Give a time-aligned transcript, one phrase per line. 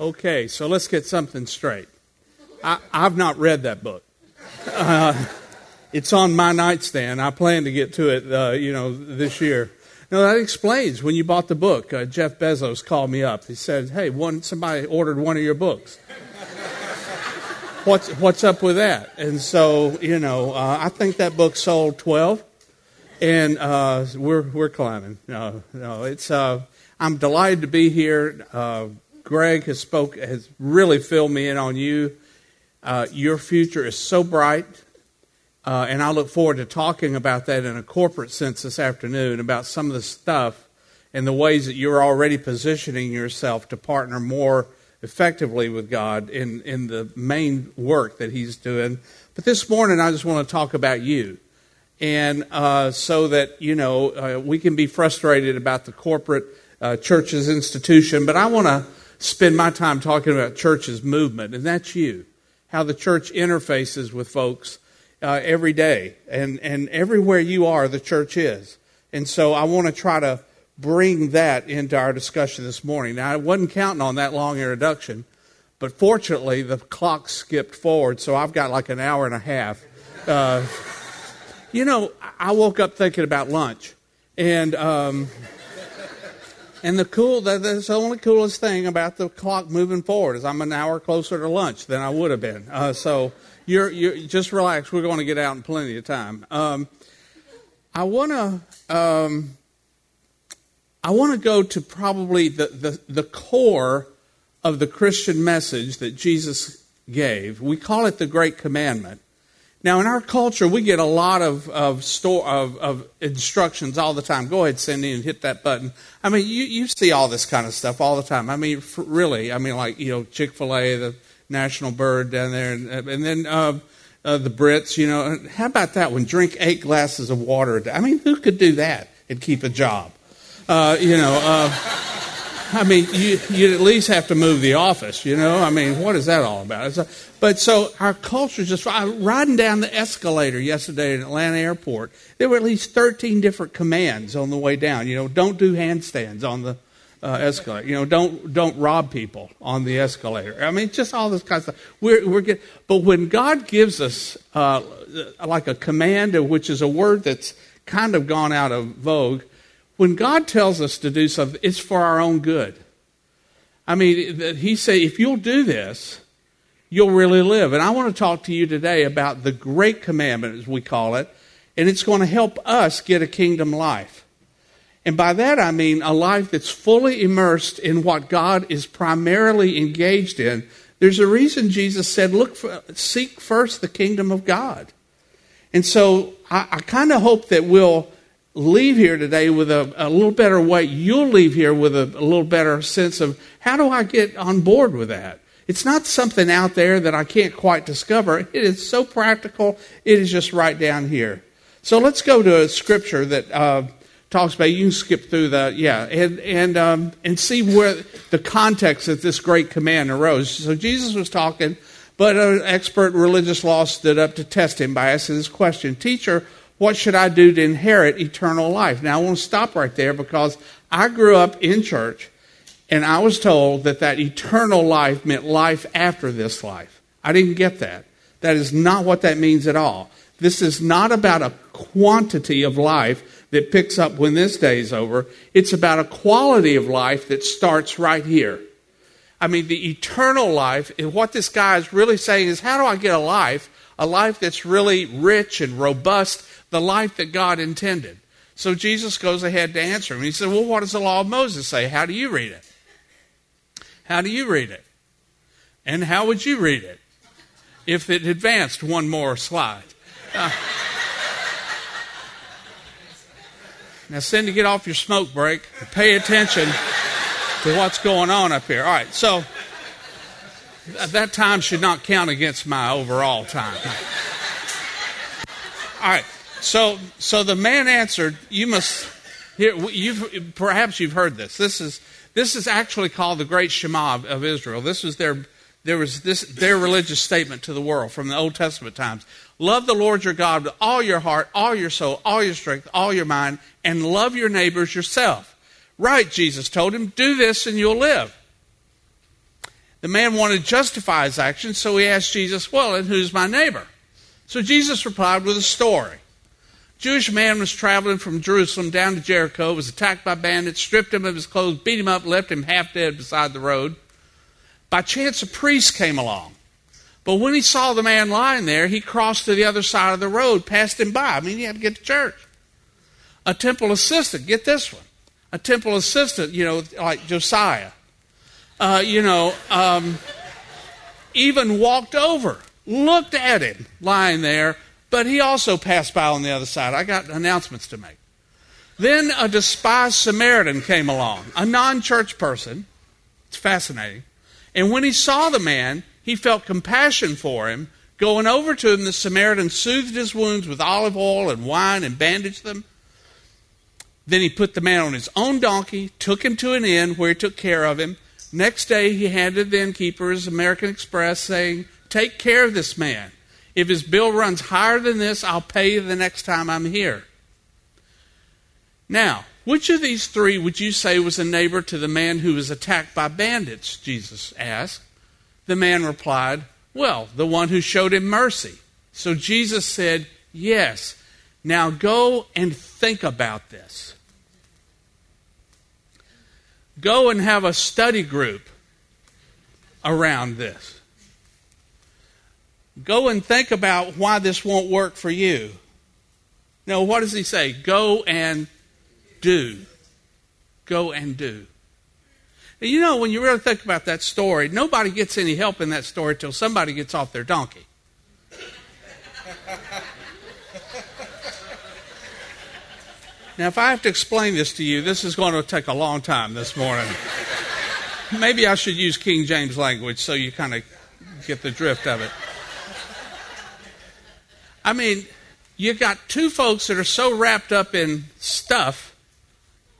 [0.00, 1.86] Okay, so let's get something straight.
[2.64, 4.02] I, have not read that book.
[4.66, 5.26] Uh,
[5.92, 7.20] it's on my nightstand.
[7.20, 9.70] I plan to get to it, uh, you know, this year.
[10.10, 11.92] No, that explains when you bought the book.
[11.92, 13.44] Uh, Jeff Bezos called me up.
[13.44, 15.98] He said, "Hey, one somebody ordered one of your books.
[17.84, 21.98] what's what's up with that?" And so, you know, uh, I think that book sold
[21.98, 22.42] twelve,
[23.20, 25.18] and uh, we're we're climbing.
[25.28, 26.30] No, no, it's.
[26.30, 26.62] Uh,
[26.98, 28.46] I'm delighted to be here.
[29.24, 32.16] Greg has spoke has really filled me in on you.
[32.82, 34.84] Uh, your future is so bright.
[35.64, 39.40] Uh, and I look forward to talking about that in a corporate sense this afternoon
[39.40, 40.68] about some of the stuff
[41.12, 44.68] and the ways that you're already positioning yourself to partner more
[45.02, 48.98] effectively with God in, in the main work that He's doing.
[49.34, 51.38] But this morning, I just want to talk about you.
[52.00, 56.44] And uh, so that, you know, uh, we can be frustrated about the corporate
[56.80, 58.86] uh, church's institution, but I want to
[59.20, 62.26] spend my time talking about church's movement, and that's you.
[62.68, 64.78] How the church interfaces with folks
[65.22, 68.78] uh, every day, and, and everywhere you are, the church is.
[69.12, 70.40] And so I want to try to
[70.78, 73.16] bring that into our discussion this morning.
[73.16, 75.26] Now, I wasn't counting on that long introduction,
[75.78, 79.82] but fortunately, the clock skipped forward, so I've got like an hour and a half.
[80.26, 80.64] Uh,
[81.72, 83.94] you know, I woke up thinking about lunch,
[84.38, 85.28] and um,
[86.82, 90.62] and the cool that's the only coolest thing about the clock moving forward is I'm
[90.62, 92.66] an hour closer to lunch than I would have been.
[92.70, 93.32] Uh, so
[93.66, 94.92] you're, you're just relax.
[94.92, 96.46] We're going to get out in plenty of time.
[96.50, 96.88] Um,
[97.94, 99.56] I want to um,
[101.02, 104.06] I want to go to probably the, the, the core
[104.62, 107.60] of the Christian message that Jesus gave.
[107.60, 109.20] We call it the Great Commandment.
[109.82, 114.12] Now, in our culture, we get a lot of of, store, of, of instructions all
[114.12, 114.48] the time.
[114.48, 115.92] Go ahead, Cindy, and hit that button.
[116.22, 118.50] I mean, you, you see all this kind of stuff all the time.
[118.50, 121.14] I mean, really, I mean, like you know, Chick Fil A, the
[121.48, 123.78] national bird down there, and, and then uh,
[124.22, 124.98] uh, the Brits.
[124.98, 126.24] You know, how about that one?
[126.24, 127.82] Drink eight glasses of water.
[127.90, 130.12] I mean, who could do that and keep a job?
[130.68, 131.68] Uh, you know, uh,
[132.72, 135.24] I mean, you you at least have to move the office.
[135.24, 136.96] You know, I mean, what is that all about?
[136.96, 137.06] A,
[137.40, 142.12] but so our culture just riding down the escalator yesterday at Atlanta Airport.
[142.38, 145.08] There were at least thirteen different commands on the way down.
[145.08, 146.76] You know, don't do handstands on the
[147.22, 147.88] uh, escalator.
[147.88, 150.62] You know, don't don't rob people on the escalator.
[150.62, 151.94] I mean, just all this kind of stuff.
[152.00, 154.82] We're we're getting, but when God gives us uh,
[155.44, 157.54] like a command, which is a word that's
[157.86, 159.42] kind of gone out of vogue,
[160.00, 162.74] when God tells us to do something, it's for our own good.
[163.86, 166.22] I mean, He said, if you'll do this,
[166.88, 167.74] you'll really live.
[167.74, 171.16] And I want to talk to you today about the great commandment, as we call
[171.16, 171.28] it,
[171.76, 174.24] and it's going to help us get a kingdom life.
[175.04, 179.76] And by that I mean a life that's fully immersed in what God is primarily
[179.76, 180.66] engaged in.
[180.98, 184.94] There's a reason Jesus said, "Look, for, seek first the kingdom of God."
[185.74, 188.10] And so I, I kind of hope that we'll
[188.54, 190.82] leave here today with a, a little better way.
[190.84, 194.60] You'll leave here with a, a little better sense of how do I get on
[194.60, 195.40] board with that.
[195.66, 198.40] It's not something out there that I can't quite discover.
[198.40, 199.78] It is so practical.
[200.04, 201.44] It is just right down here.
[201.82, 203.50] So let's go to a scripture that.
[203.52, 203.82] Uh,
[204.30, 204.70] talks about.
[204.70, 207.94] You can skip through the yeah, and and um, and see where
[208.30, 210.50] the context that this great command arose.
[210.50, 211.76] So Jesus was talking,
[212.16, 216.46] but an expert religious law stood up to test him by asking this question: Teacher,
[216.80, 219.02] what should I do to inherit eternal life?
[219.02, 220.56] Now I want to stop right there because
[220.90, 222.30] I grew up in church,
[222.88, 227.02] and I was told that that eternal life meant life after this life.
[227.22, 228.06] I didn't get that.
[228.40, 230.10] That is not what that means at all.
[230.38, 234.94] This is not about a quantity of life that picks up when this day is
[234.94, 235.26] over.
[235.52, 238.58] It's about a quality of life that starts right here.
[239.38, 242.86] I mean, the eternal life, and what this guy is really saying is, how do
[242.86, 243.68] I get a life,
[244.00, 248.18] a life that's really rich and robust, the life that God intended?
[248.56, 250.22] So Jesus goes ahead to answer him.
[250.22, 251.86] He said, Well, what does the law of Moses say?
[251.86, 252.64] How do you read it?
[254.04, 254.84] How do you read it?
[255.86, 256.98] And how would you read it
[257.86, 259.84] if it advanced one more slide?
[260.34, 260.50] Uh,
[264.10, 265.62] Now, Cindy, get off your smoke break.
[265.92, 266.64] Pay attention
[267.62, 268.82] to what's going on up here.
[268.82, 269.44] All right, so
[270.86, 273.78] that time should not count against my overall time.
[276.02, 276.24] All right,
[276.60, 279.08] so so the man answered, "You must."
[279.56, 281.58] Here, you've perhaps you've heard this.
[281.58, 282.00] This is
[282.32, 284.80] this is actually called the Great Shema of, of Israel.
[284.80, 285.46] This was their
[285.84, 289.26] there was this their religious statement to the world from the Old Testament times.
[289.58, 292.88] Love the Lord your God with all your heart, all your soul, all your strength,
[292.94, 295.56] all your mind, and love your neighbors yourself.
[295.98, 298.34] Right, Jesus told him, do this and you'll live.
[300.00, 303.46] The man wanted to justify his actions, so he asked Jesus, Well, and who's my
[303.46, 303.86] neighbor?
[304.46, 306.16] So Jesus replied with a story.
[306.16, 311.14] A Jewish man was traveling from Jerusalem down to Jericho, was attacked by bandits, stripped
[311.14, 313.96] him of his clothes, beat him up, left him half dead beside the road.
[314.88, 316.54] By chance, a priest came along.
[317.22, 320.20] But when he saw the man lying there, he crossed to the other side of
[320.20, 321.36] the road, passed him by.
[321.36, 322.34] I mean, he had to get to church.
[323.46, 325.02] A temple assistant, get this one.
[325.52, 327.92] A temple assistant, you know, like Josiah,
[328.80, 330.18] uh, you know, um,
[331.34, 334.76] even walked over, looked at him lying there,
[335.10, 336.94] but he also passed by on the other side.
[336.94, 338.16] I got announcements to make.
[338.98, 342.86] Then a despised Samaritan came along, a non church person.
[343.48, 344.22] It's fascinating.
[344.74, 347.90] And when he saw the man, he felt compassion for him.
[348.18, 352.18] Going over to him, the Samaritan soothed his wounds with olive oil and wine and
[352.18, 352.84] bandaged them.
[354.26, 357.30] Then he put the man on his own donkey, took him to an inn where
[357.30, 358.16] he took care of him.
[358.52, 363.30] Next day, he handed the innkeeper his American Express, saying, Take care of this man.
[363.74, 367.24] If his bill runs higher than this, I'll pay you the next time I'm here.
[369.08, 372.54] Now, which of these three would you say was a neighbor to the man who
[372.54, 373.96] was attacked by bandits?
[373.96, 375.02] Jesus asked.
[375.66, 376.64] The man replied,
[376.94, 378.78] Well, the one who showed him mercy.
[379.12, 381.16] So Jesus said, Yes.
[381.62, 384.09] Now go and think about this.
[387.00, 388.68] Go and have a study group
[390.04, 391.00] around this.
[393.02, 395.70] Go and think about why this won't work for you.
[396.86, 397.72] No, what does he say?
[397.72, 398.66] Go and
[399.40, 399.78] do.
[400.84, 401.66] Go and do.
[402.80, 405.90] And you know, when you really think about that story, nobody gets any help in
[405.90, 407.86] that story until somebody gets off their donkey.
[413.60, 415.92] Now, if I have to explain this to you, this is going to take a
[415.92, 417.06] long time this morning.
[418.38, 420.82] Maybe I should use King James language so you kind of
[421.46, 422.30] get the drift of it.
[424.82, 425.26] I mean,
[425.76, 429.14] you got two folks that are so wrapped up in stuff,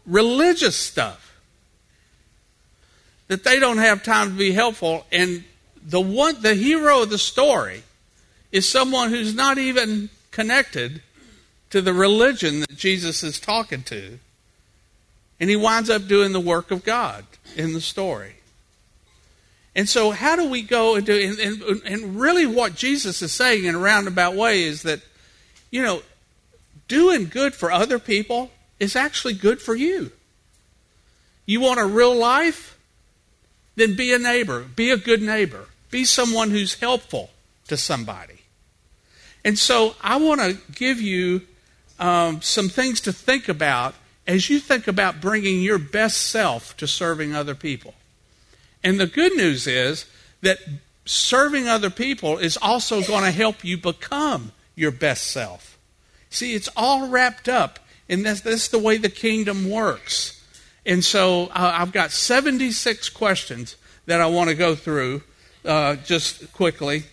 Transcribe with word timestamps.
religious 0.07 0.75
stuff, 0.75 1.39
that 3.29 3.45
they 3.45 3.61
don't 3.61 3.77
have 3.77 4.03
time 4.03 4.31
to 4.31 4.39
be 4.39 4.53
helpful. 4.53 5.05
And 5.13 5.45
the 5.83 6.01
one, 6.01 6.41
the 6.41 6.55
hero 6.55 7.03
of 7.03 7.11
the 7.11 7.19
story 7.19 7.83
is 8.53 8.67
someone 8.67 9.11
who's 9.11 9.35
not 9.35 9.59
even 9.59 10.09
connected 10.31 11.03
to 11.71 11.81
the 11.81 11.93
religion 11.93 12.61
that 12.61 12.77
Jesus 12.77 13.23
is 13.23 13.41
talking 13.41 13.83
to. 13.85 14.19
And 15.39 15.49
he 15.49 15.57
winds 15.57 15.89
up 15.89 16.07
doing 16.07 16.33
the 16.33 16.41
work 16.41 16.71
of 16.71 16.85
God 16.85 17.25
in 17.57 17.73
the 17.73 17.81
story. 17.81 18.37
And 19.75 19.89
so, 19.89 20.11
how 20.11 20.37
do 20.37 20.49
we 20.49 20.63
go 20.63 21.01
do, 21.01 21.15
and, 21.15 21.39
and, 21.39 21.83
and 21.85 22.21
really 22.21 22.45
what 22.45 22.75
Jesus 22.75 23.23
is 23.23 23.33
saying 23.33 23.65
in 23.65 23.75
a 23.75 23.79
roundabout 23.79 24.35
way 24.35 24.63
is 24.63 24.83
that, 24.83 25.01
you 25.71 25.81
know, 25.81 26.03
doing 26.89 27.29
good 27.29 27.55
for 27.55 27.71
other 27.71 27.99
people 27.99 28.51
is 28.79 28.97
actually 28.97 29.35
good 29.35 29.63
for 29.63 29.75
you. 29.75 30.11
You 31.47 31.61
want 31.61 31.81
a 31.81 31.87
real 31.87 32.15
life? 32.15 32.71
then 33.81 33.95
be 33.95 34.13
a 34.13 34.19
neighbor. 34.19 34.63
Be 34.63 34.91
a 34.91 34.97
good 34.97 35.23
neighbor. 35.23 35.67
Be 35.91 36.05
someone 36.05 36.51
who's 36.51 36.75
helpful 36.75 37.31
to 37.69 37.77
somebody. 37.77 38.43
And 39.45 39.59
so 39.59 39.97
I 40.03 40.17
want 40.17 40.41
to 40.41 40.59
give 40.73 41.01
you 41.01 41.43
um, 42.01 42.41
some 42.41 42.69
things 42.69 43.01
to 43.03 43.13
think 43.13 43.49
about 43.49 43.95
as 44.27 44.49
you 44.49 44.59
think 44.59 44.89
about 44.89 45.21
bringing 45.21 45.61
your 45.61 45.79
best 45.79 46.29
self 46.29 46.77
to 46.79 46.87
serving 46.87 47.35
other 47.35 47.55
people. 47.55 47.95
And 48.83 48.99
the 48.99 49.07
good 49.07 49.37
news 49.37 49.67
is 49.67 50.07
that 50.41 50.59
serving 51.05 51.69
other 51.69 51.91
people 51.91 52.39
is 52.39 52.57
also 52.57 53.03
going 53.03 53.25
to 53.25 53.31
help 53.31 53.65
you 53.65 53.77
become 53.77 54.53
your 54.75 54.91
best 54.91 55.27
self. 55.27 55.79
See, 56.31 56.55
it's 56.55 56.69
all 56.77 57.09
wrapped 57.09 57.49
up, 57.49 57.81
and 58.09 58.25
that's, 58.25 58.41
that's 58.41 58.69
the 58.69 58.79
way 58.79 58.97
the 58.97 59.09
kingdom 59.11 59.69
works. 59.69 60.43
And 60.87 61.05
so 61.05 61.47
uh, 61.47 61.75
I've 61.79 61.93
got 61.93 62.11
76 62.11 63.09
questions 63.11 63.77
that 64.07 64.21
I 64.21 64.27
want 64.27 64.49
to 64.49 64.55
go 64.55 64.75
through 64.75 65.23
uh, 65.65 65.97
just 65.97 66.53
quickly. 66.53 67.05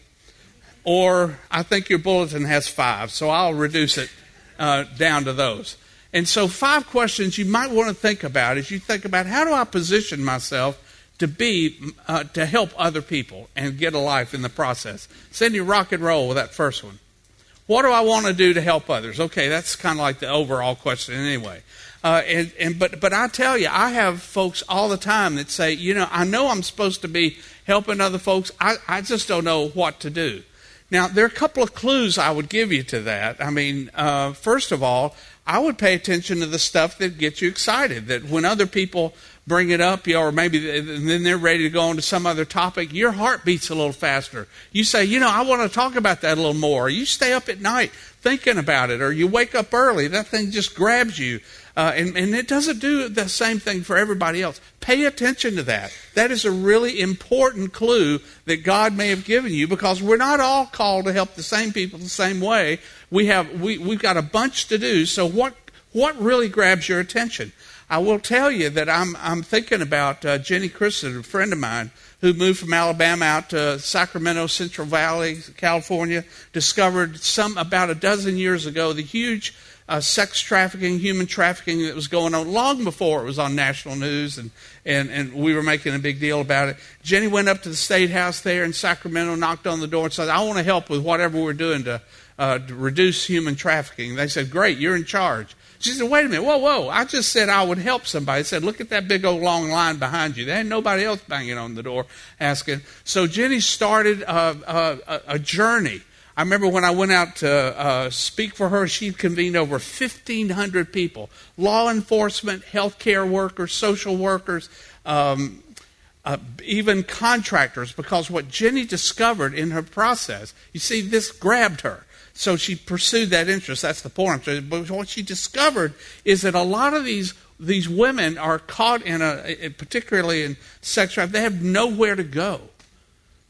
Or 0.84 1.40
I 1.52 1.64
think 1.64 1.90
your 1.90 2.00
bulletin 2.00 2.46
has 2.46 2.70
five, 2.70 3.12
so 3.12 3.30
I'll 3.30 3.54
reduce 3.54 3.98
it 3.98 4.10
uh, 4.60 4.84
down 4.98 5.26
to 5.26 5.34
those. 5.34 5.78
And 6.14 6.28
so, 6.28 6.48
five 6.48 6.88
questions 6.88 7.38
you 7.38 7.46
might 7.46 7.72
want 7.72 7.90
to 7.90 7.94
think 7.94 8.24
about 8.24 8.58
as 8.58 8.72
you 8.72 8.80
think 8.80 9.06
about 9.06 9.26
how 9.26 9.44
do 9.44 9.54
I 9.54 9.66
position 9.66 10.24
myself 10.24 10.82
to 11.20 11.28
be 11.28 11.78
uh, 12.08 12.24
to 12.26 12.46
help 12.46 12.72
other 12.78 13.02
people 13.02 13.50
and 13.56 13.78
get 13.78 13.94
a 13.94 14.00
life 14.00 14.34
in 14.34 14.42
the 14.42 14.50
process. 14.50 15.08
Cindy, 15.32 15.60
rock 15.60 15.92
and 15.92 16.04
roll 16.04 16.28
with 16.28 16.38
that 16.38 16.54
first 16.54 16.84
one. 16.84 17.00
What 17.66 17.82
do 17.82 17.90
I 17.90 18.02
want 18.02 18.26
to 18.28 18.34
do 18.34 18.54
to 18.54 18.62
help 18.62 18.90
others? 18.90 19.20
Okay, 19.20 19.50
that's 19.50 19.76
kind 19.76 20.00
of 20.00 20.02
like 20.02 20.20
the 20.20 20.30
overall 20.30 20.76
question 20.76 21.16
anyway. 21.16 21.62
Uh, 22.04 22.22
and, 22.26 22.52
and 22.60 22.80
but 22.80 23.02
but 23.02 23.14
I 23.14 23.28
tell 23.28 23.58
you, 23.58 23.68
I 23.70 23.90
have 23.90 24.22
folks 24.22 24.64
all 24.70 24.88
the 24.88 24.98
time 24.98 25.36
that 25.36 25.50
say, 25.50 25.74
you 25.74 25.94
know, 25.94 26.08
I 26.10 26.24
know 26.24 26.48
I'm 26.48 26.64
supposed 26.64 27.02
to 27.02 27.08
be 27.08 27.38
helping 27.66 28.00
other 28.00 28.20
folks. 28.20 28.52
I, 28.62 28.76
I 28.88 29.02
just 29.02 29.28
don't 29.28 29.44
know 29.44 29.68
what 29.70 30.00
to 30.02 30.10
do. 30.10 30.44
Now, 30.90 31.08
there 31.08 31.26
are 31.26 31.28
a 31.28 31.32
couple 31.32 31.64
of 31.64 31.74
clues 31.74 32.18
I 32.18 32.32
would 32.32 32.50
give 32.50 32.72
you 32.72 32.84
to 32.84 33.02
that. 33.02 33.44
I 33.44 33.50
mean, 33.50 33.92
uh, 33.94 34.34
first 34.34 34.72
of 34.72 34.82
all, 34.82 35.16
I 35.46 35.60
would 35.60 35.78
pay 35.78 35.94
attention 35.94 36.40
to 36.40 36.46
the 36.46 36.60
stuff 36.60 36.98
that 36.98 37.18
gets 37.18 37.42
you 37.42 37.50
excited. 37.50 38.08
That 38.08 38.26
when 38.26 38.46
other 38.46 38.68
people 38.68 39.14
bring 39.48 39.70
it 39.70 39.80
up, 39.80 40.06
you 40.06 40.18
or 40.18 40.32
maybe 40.32 40.60
then 40.60 41.24
they're 41.24 41.38
ready 41.38 41.64
to 41.64 41.70
go 41.70 41.82
on 41.82 41.96
to 41.96 42.02
some 42.02 42.26
other 42.26 42.44
topic, 42.44 42.94
your 42.94 43.14
heart 43.14 43.46
beats 43.46 43.70
a 43.70 43.76
little 43.76 43.94
faster. 43.94 44.48
You 44.74 44.84
say, 44.84 45.06
you 45.06 45.20
know, 45.20 45.30
I 45.30 45.42
want 45.44 45.62
to 45.62 45.74
talk 45.74 45.96
about 45.96 46.22
that 46.22 46.38
a 46.38 46.42
little 46.42 46.54
more. 46.54 46.90
You 46.90 47.06
stay 47.06 47.32
up 47.32 47.48
at 47.48 47.62
night 47.62 47.92
thinking 47.92 48.58
about 48.58 48.90
it, 48.90 49.02
or 49.02 49.12
you 49.12 49.26
wake 49.26 49.56
up 49.56 49.74
early. 49.74 50.10
That 50.10 50.28
thing 50.28 50.52
just 50.52 50.76
grabs 50.76 51.18
you. 51.18 51.40
Uh, 51.78 51.94
and, 51.96 52.18
and 52.18 52.36
it 52.36 52.48
doesn't 52.48 52.80
do 52.80 53.08
the 53.08 53.30
same 53.30 53.60
thing 53.60 53.84
for 53.84 53.96
everybody 53.96 54.42
else. 54.42 54.60
Pay 54.82 55.06
attention 55.06 55.56
to 55.58 55.64
that. 55.64 55.96
That 56.16 56.32
is 56.32 56.44
a 56.44 56.52
really 56.52 57.00
important 57.00 57.72
clue 57.72 58.20
that 58.46 58.64
God 58.64 58.98
may 58.98 59.10
have 59.10 59.26
given 59.26 59.54
you 59.54 59.68
because 59.68 60.02
we're 60.02 60.18
not 60.18 60.40
all 60.40 60.66
called 60.66 61.06
to 61.06 61.14
help 61.14 61.36
the 61.36 61.44
same 61.44 61.72
people 61.72 62.00
the 62.00 62.10
same 62.10 62.42
way. 62.42 62.80
We 63.12 63.28
have 63.28 63.62
we, 63.62 63.78
we've 63.78 64.02
got 64.02 64.18
a 64.18 64.24
bunch 64.24 64.68
to 64.70 64.80
do. 64.80 65.06
So 65.06 65.28
what 65.28 65.54
what 65.94 66.20
really 66.20 66.50
grabs 66.50 66.90
your 66.90 67.00
attention? 67.00 67.54
I 67.90 68.00
will 68.00 68.20
tell 68.20 68.52
you 68.52 68.70
that 68.72 68.90
I'm 68.90 69.16
I'm 69.16 69.42
thinking 69.42 69.82
about 69.82 70.26
uh, 70.26 70.38
Jenny 70.40 70.68
Christen, 70.68 71.18
a 71.18 71.24
friend 71.24 71.54
of 71.54 71.60
mine 71.60 71.92
who 72.20 72.34
moved 72.34 72.60
from 72.60 72.74
Alabama 72.74 73.24
out 73.24 73.50
to 73.52 73.80
Sacramento, 73.80 74.48
Central 74.48 74.86
Valley, 74.86 75.38
California, 75.56 76.26
discovered 76.52 77.20
some 77.20 77.58
about 77.58 77.90
a 77.90 77.96
dozen 77.96 78.36
years 78.36 78.66
ago 78.66 78.92
the 78.92 79.02
huge 79.04 79.54
uh, 79.88 80.02
sex 80.02 80.42
trafficking, 80.42 81.00
human 81.00 81.28
trafficking 81.28 81.84
that 81.84 81.96
was 81.96 82.10
going 82.10 82.36
on 82.36 82.52
long 82.52 82.84
before 82.84 83.22
it 83.22 83.26
was 83.26 83.40
on 83.40 83.56
national 83.56 83.96
news, 83.96 84.38
and, 84.38 84.52
and, 84.86 85.10
and 85.10 85.34
we 85.34 85.54
were 85.54 85.64
making 85.64 85.96
a 85.96 86.00
big 86.00 86.20
deal 86.20 86.42
about 86.42 86.68
it. 86.68 86.76
Jenny 87.04 87.28
went 87.28 87.48
up 87.48 87.62
to 87.62 87.70
the 87.70 87.76
state 87.76 88.10
house 88.10 88.42
there 88.42 88.66
in 88.66 88.74
Sacramento, 88.74 89.36
knocked 89.36 89.66
on 89.66 89.80
the 89.80 89.88
door, 89.88 90.04
and 90.04 90.14
said, 90.14 90.28
I 90.28 90.44
want 90.44 90.58
to 90.58 90.64
help 90.64 90.90
with 90.90 91.02
whatever 91.02 91.42
we're 91.42 91.54
doing 91.54 91.86
to 91.86 92.02
uh, 92.38 92.60
to 92.60 92.76
reduce 92.76 93.26
human 93.26 93.56
trafficking. 93.56 94.16
They 94.16 94.28
said, 94.28 94.52
Great, 94.52 94.78
you're 94.78 94.96
in 94.96 95.06
charge. 95.06 95.56
She 95.80 95.92
said, 95.92 96.10
Wait 96.10 96.26
a 96.26 96.30
minute, 96.30 96.44
whoa, 96.44 96.58
whoa. 96.58 96.90
I 96.90 97.06
just 97.06 97.32
said 97.32 97.50
I 97.50 97.64
would 97.64 97.78
help 97.78 98.08
somebody. 98.08 98.40
I 98.40 98.44
said, 98.44 98.64
Look 98.64 98.82
at 98.82 98.90
that 98.90 99.08
big 99.08 99.26
old 99.26 99.42
long 99.42 99.70
line 99.70 99.98
behind 99.98 100.38
you. 100.38 100.46
There 100.46 100.58
ain't 100.58 100.70
nobody 100.70 101.04
else 101.04 101.22
banging 101.22 101.58
on 101.58 101.76
the 101.76 101.84
door 101.84 102.06
asking. 102.40 102.82
So 103.04 103.28
Jenny 103.28 103.60
started 103.60 104.22
a, 104.22 105.00
a, 105.08 105.22
a 105.36 105.40
journey. 105.40 106.02
I 106.36 106.42
remember 106.42 106.68
when 106.68 106.86
I 106.86 106.92
went 106.92 107.12
out 107.12 107.38
to 107.38 107.52
uh, 107.52 108.10
speak 108.12 108.56
for 108.56 108.70
her, 108.70 108.88
she 108.88 109.12
convened 109.12 109.56
over 109.56 109.74
1,500 109.74 110.94
people 110.94 111.32
law 111.58 111.90
enforcement, 111.90 112.64
healthcare 112.64 113.28
workers, 113.28 113.74
social 113.74 114.16
workers, 114.16 114.70
um, 115.04 115.64
uh, 116.24 116.38
even 116.64 117.04
contractors, 117.04 117.92
because 117.92 118.30
what 118.30 118.50
Jenny 118.50 118.86
discovered 118.86 119.54
in 119.54 119.72
her 119.72 119.82
process, 119.82 120.54
you 120.74 120.80
see, 120.80 121.02
this 121.02 121.32
grabbed 121.32 121.82
her. 121.82 122.06
So 122.38 122.56
she 122.56 122.76
pursued 122.76 123.32
that 123.32 123.50
interest. 123.50 123.82
That's 123.82 124.02
the 124.02 124.12
point. 124.12 124.46
But 124.46 124.92
what 124.92 125.10
she 125.10 125.24
discovered 125.24 125.96
is 126.24 126.44
that 126.44 126.54
a 126.54 126.62
lot 126.62 126.94
of 126.94 127.04
these 127.04 127.34
these 127.60 127.90
women 127.90 128.38
are 128.38 128.60
caught 128.60 129.02
in 129.02 129.24
a, 129.24 129.70
particularly 129.70 130.44
in 130.44 130.58
sex 130.80 131.14
trafficking. 131.14 131.34
They 131.34 131.42
have 131.42 131.64
nowhere 131.64 132.16
to 132.16 132.24
go. 132.24 132.62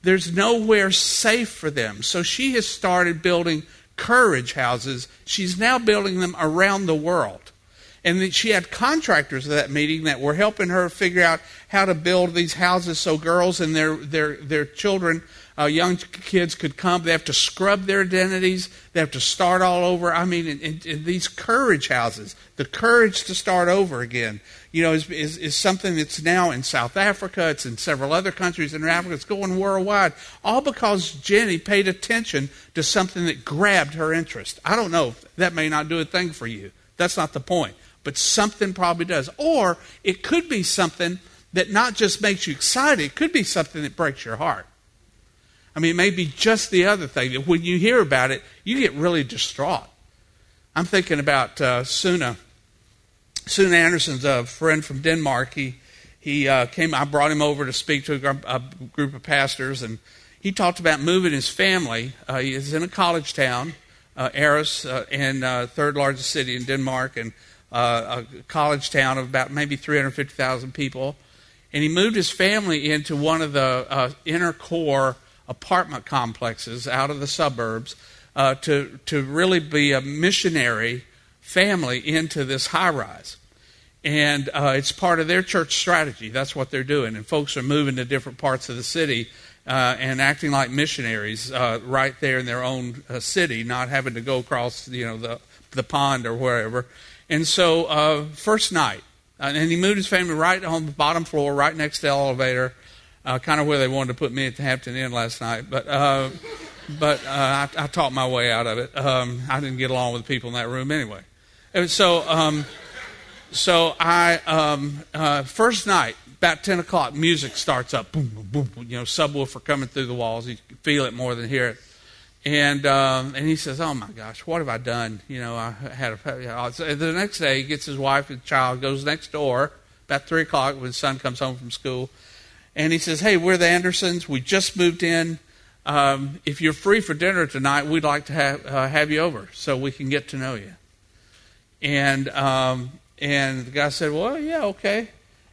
There's 0.03 0.33
nowhere 0.33 0.91
safe 0.91 1.49
for 1.49 1.69
them. 1.69 2.01
So 2.01 2.23
she 2.23 2.53
has 2.53 2.65
started 2.65 3.21
building 3.21 3.63
courage 3.97 4.53
houses. 4.53 5.09
She's 5.25 5.59
now 5.59 5.77
building 5.77 6.21
them 6.21 6.37
around 6.39 6.85
the 6.85 6.95
world. 6.95 7.51
And 8.05 8.33
she 8.33 8.51
had 8.51 8.71
contractors 8.71 9.49
at 9.49 9.55
that 9.55 9.69
meeting 9.69 10.05
that 10.05 10.21
were 10.21 10.35
helping 10.35 10.69
her 10.69 10.87
figure 10.87 11.23
out 11.23 11.41
how 11.67 11.83
to 11.83 11.93
build 11.93 12.33
these 12.33 12.53
houses 12.53 12.99
so 12.99 13.17
girls 13.17 13.59
and 13.59 13.75
their, 13.75 13.97
their, 13.97 14.37
their 14.37 14.63
children 14.65 15.23
uh, 15.59 15.65
young 15.65 15.97
kids 15.97 16.53
could 16.53 16.77
come. 16.77 17.01
They 17.01 17.11
have 17.11 17.25
to 17.25 17.33
scrub 17.33 17.83
their 17.83 18.01
identities. 18.01 18.69
They 18.93 18.99
have 18.99 19.11
to 19.11 19.19
start 19.19 19.63
all 19.63 19.83
over. 19.83 20.13
I 20.13 20.23
mean, 20.23 20.45
in, 20.45 20.59
in, 20.59 20.81
in 20.85 21.03
these 21.03 21.27
courage 21.27 21.87
houses, 21.87 22.35
the 22.57 22.65
courage 22.65 23.23
to 23.23 23.33
start 23.33 23.67
over 23.67 24.01
again, 24.01 24.39
you 24.71 24.83
know, 24.83 24.93
is, 24.93 25.09
is, 25.09 25.37
is, 25.37 25.55
something 25.55 25.95
that's 25.95 26.21
now 26.21 26.51
in 26.51 26.61
South 26.61 26.95
Africa. 26.95 27.49
It's 27.49 27.65
in 27.65 27.77
several 27.77 28.13
other 28.13 28.31
countries 28.31 28.75
in 28.75 28.87
Africa. 28.87 29.15
It's 29.15 29.25
going 29.25 29.57
worldwide. 29.57 30.13
All 30.43 30.61
because 30.61 31.13
Jenny 31.13 31.57
paid 31.57 31.87
attention 31.87 32.49
to 32.75 32.83
something 32.83 33.25
that 33.25 33.43
grabbed 33.43 33.95
her 33.95 34.13
interest. 34.13 34.59
I 34.63 34.75
don't 34.75 34.91
know. 34.91 35.15
That 35.37 35.53
may 35.53 35.69
not 35.69 35.89
do 35.89 35.99
a 35.99 36.05
thing 36.05 36.29
for 36.29 36.45
you. 36.45 36.71
That's 36.97 37.17
not 37.17 37.33
the 37.33 37.39
point. 37.39 37.75
But 38.03 38.17
something 38.17 38.73
probably 38.73 39.05
does. 39.05 39.29
Or 39.37 39.77
it 40.03 40.21
could 40.21 40.49
be 40.49 40.61
something 40.61 41.19
that 41.53 41.71
not 41.71 41.95
just 41.95 42.21
makes 42.21 42.45
you 42.45 42.53
excited, 42.53 43.03
it 43.03 43.15
could 43.15 43.33
be 43.33 43.43
something 43.43 43.81
that 43.81 43.95
breaks 43.95 44.23
your 44.23 44.35
heart. 44.35 44.67
I 45.77 45.79
mean, 45.79 45.91
it 45.91 45.95
may 45.95 46.09
be 46.09 46.25
just 46.25 46.71
the 46.71 46.85
other 46.85 47.05
thing. 47.05 47.35
When 47.43 47.61
you 47.61 47.77
hear 47.77 48.01
about 48.01 48.31
it, 48.31 48.41
you 48.63 48.79
get 48.79 48.93
really 48.93 49.23
distraught. 49.23 49.87
I'm 50.75 50.85
thinking 50.85 51.19
about 51.19 51.61
uh, 51.61 51.83
Suna. 51.83 52.35
Suna 53.45 53.75
Anderson's 53.75 54.25
a 54.25 54.43
friend 54.45 54.83
from 54.83 55.01
Denmark. 55.03 55.53
He, 55.53 55.75
he 56.19 56.47
uh, 56.47 56.65
came, 56.65 56.95
I 56.95 57.05
brought 57.05 57.29
him 57.29 57.43
over 57.43 57.63
to 57.63 57.71
speak 57.71 58.05
to 58.05 58.15
a, 58.15 58.55
a, 58.55 58.59
group 58.91 59.13
of 59.13 59.21
pastors, 59.21 59.83
and 59.83 59.99
he 60.39 60.51
talked 60.51 60.79
about 60.79 60.99
moving 60.99 61.31
his 61.31 61.47
family. 61.47 62.13
Uh, 62.27 62.39
he 62.39 62.55
is 62.55 62.73
in 62.73 62.81
a 62.81 62.87
college 62.87 63.35
town, 63.35 63.73
uh, 64.15 64.29
Aarhus, 64.29 64.83
uh, 64.83 65.05
and 65.11 65.43
uh, 65.43 65.67
third 65.67 65.95
largest 65.95 66.31
city 66.31 66.55
in 66.55 66.63
Denmark, 66.63 67.17
and 67.17 67.33
uh, 67.71 68.23
a 68.23 68.41
college 68.47 68.89
town 68.89 69.19
of 69.19 69.29
about 69.29 69.51
maybe 69.51 69.75
350,000 69.75 70.73
people. 70.73 71.15
And 71.71 71.83
he 71.83 71.89
moved 71.89 72.15
his 72.15 72.31
family 72.31 72.89
into 72.89 73.15
one 73.15 73.43
of 73.43 73.53
the 73.53 73.85
uh, 73.87 74.11
inner 74.25 74.53
core 74.53 75.17
apartment 75.47 76.05
complexes 76.05 76.87
out 76.87 77.09
of 77.09 77.19
the 77.19 77.27
suburbs 77.27 77.95
uh, 78.35 78.55
to, 78.55 78.99
to 79.05 79.23
really 79.23 79.59
be 79.59 79.91
a 79.91 80.01
missionary 80.01 81.03
family 81.41 81.99
into 82.07 82.43
this 82.43 82.67
high 82.67 82.89
rise. 82.89 83.37
And 84.03 84.49
uh, 84.53 84.73
it's 84.75 84.91
part 84.91 85.19
of 85.19 85.27
their 85.27 85.41
church 85.41 85.75
strategy. 85.75 86.29
That's 86.29 86.55
what 86.55 86.69
they're 86.69 86.83
doing. 86.83 87.15
And 87.15 87.25
folks 87.25 87.57
are 87.57 87.63
moving 87.63 87.95
to 87.95 88.05
different 88.05 88.37
parts 88.37 88.69
of 88.69 88.75
the 88.75 88.83
city 88.83 89.27
uh, 89.67 89.97
and 89.99 90.21
acting 90.21 90.51
like 90.51 90.69
missionaries 90.69 91.51
uh, 91.51 91.79
right 91.83 92.15
there 92.21 92.39
in 92.39 92.45
their 92.45 92.63
own 92.63 93.03
uh, 93.09 93.19
city, 93.19 93.63
not 93.63 93.89
having 93.89 94.13
to 94.13 94.21
go 94.21 94.39
across 94.39 94.87
you 94.87 95.05
know 95.05 95.17
the 95.17 95.39
the 95.71 95.83
pond 95.83 96.25
or 96.25 96.33
wherever. 96.33 96.85
And 97.29 97.45
so, 97.45 97.85
uh, 97.85 98.25
first 98.33 98.71
night, 98.71 99.03
and 99.37 99.69
he 99.69 99.75
moved 99.75 99.97
his 99.97 100.07
family 100.07 100.33
right 100.33 100.63
on 100.63 100.85
the 100.85 100.93
bottom 100.93 101.25
floor, 101.25 101.53
right 101.53 101.75
next 101.75 101.97
to 101.97 102.01
the 102.03 102.07
elevator 102.07 102.73
uh, 103.27 103.37
kind 103.39 103.59
of 103.59 103.67
where 103.67 103.77
they 103.77 103.89
wanted 103.89 104.07
to 104.07 104.13
put 104.13 104.31
me 104.31 104.47
at 104.47 104.55
the 104.55 104.63
Hampton 104.63 104.95
Inn 104.95 105.11
last 105.11 105.41
night. 105.41 105.69
But 105.69 105.87
uh, 105.87 106.29
but 106.97 107.23
uh, 107.25 107.29
I, 107.29 107.69
I 107.77 107.87
talked 107.87 108.13
my 108.13 108.27
way 108.27 108.51
out 108.51 108.65
of 108.65 108.77
it. 108.77 108.97
Um, 108.97 109.41
I 109.49 109.59
didn't 109.59 109.77
get 109.77 109.91
along 109.91 110.13
with 110.13 110.25
the 110.25 110.27
people 110.27 110.47
in 110.49 110.53
that 110.55 110.69
room 110.69 110.89
anyway. 110.91 111.21
And 111.73 111.89
so 111.89 112.27
um, 112.27 112.65
so 113.51 113.95
I 113.99 114.39
um, 114.47 115.03
uh, 115.13 115.43
first 115.43 115.85
night 115.85 116.15
about 116.37 116.63
ten 116.63 116.79
o'clock, 116.79 117.13
music 117.13 117.57
starts 117.57 117.93
up. 117.93 118.13
Boom, 118.13 118.31
boom, 118.49 118.71
boom. 118.73 118.85
You 118.87 118.97
know, 118.97 119.03
subwoofer 119.03 119.61
coming 119.61 119.89
through 119.89 120.05
the 120.05 120.13
walls. 120.13 120.47
You 120.47 120.55
feel 120.81 121.03
it 121.03 121.13
more 121.13 121.35
than 121.35 121.49
hear 121.49 121.67
it. 121.67 121.77
And 122.45 122.85
um, 122.85 123.35
and 123.35 123.45
he 123.45 123.57
says, 123.57 123.81
"Oh 123.81 123.93
my 123.93 124.09
gosh, 124.11 124.47
what 124.47 124.59
have 124.59 124.69
I 124.69 124.77
done?" 124.77 125.19
You 125.27 125.41
know, 125.41 125.57
I 125.57 125.71
had 125.71 126.13
a. 126.13 126.95
The 126.95 127.11
next 127.13 127.39
day, 127.39 127.61
he 127.61 127.67
gets 127.67 127.85
his 127.85 127.97
wife 127.97 128.29
and 128.29 128.41
child, 128.45 128.79
goes 128.79 129.03
next 129.03 129.33
door 129.33 129.73
about 130.07 130.23
three 130.23 130.41
o'clock 130.41 130.75
when 130.75 130.85
his 130.85 130.95
son 130.95 131.19
comes 131.19 131.39
home 131.39 131.57
from 131.57 131.69
school, 131.69 132.09
and 132.77 132.93
he 132.93 132.99
says, 132.99 133.19
Hey, 133.19 133.35
we're 133.35 133.57
the 133.57 133.67
Andersons. 133.67 134.29
We 134.29 134.39
just 134.39 134.77
moved 134.77 135.03
in. 135.03 135.39
Um, 135.85 136.39
if 136.45 136.61
you're 136.61 136.73
free 136.73 137.01
for 137.01 137.13
dinner 137.13 137.47
tonight, 137.47 137.87
we'd 137.87 138.03
like 138.03 138.25
to 138.25 138.33
have, 138.33 138.65
uh, 138.65 138.87
have 138.87 139.09
you 139.09 139.19
over 139.19 139.49
so 139.51 139.75
we 139.75 139.91
can 139.91 140.09
get 140.09 140.29
to 140.29 140.37
know 140.37 140.53
you. 140.53 140.73
And, 141.81 142.29
um, 142.29 142.91
and 143.19 143.65
the 143.65 143.71
guy 143.71 143.89
said, 143.89 144.11
Well, 144.13 144.39
yeah, 144.39 144.65
okay. 144.65 145.09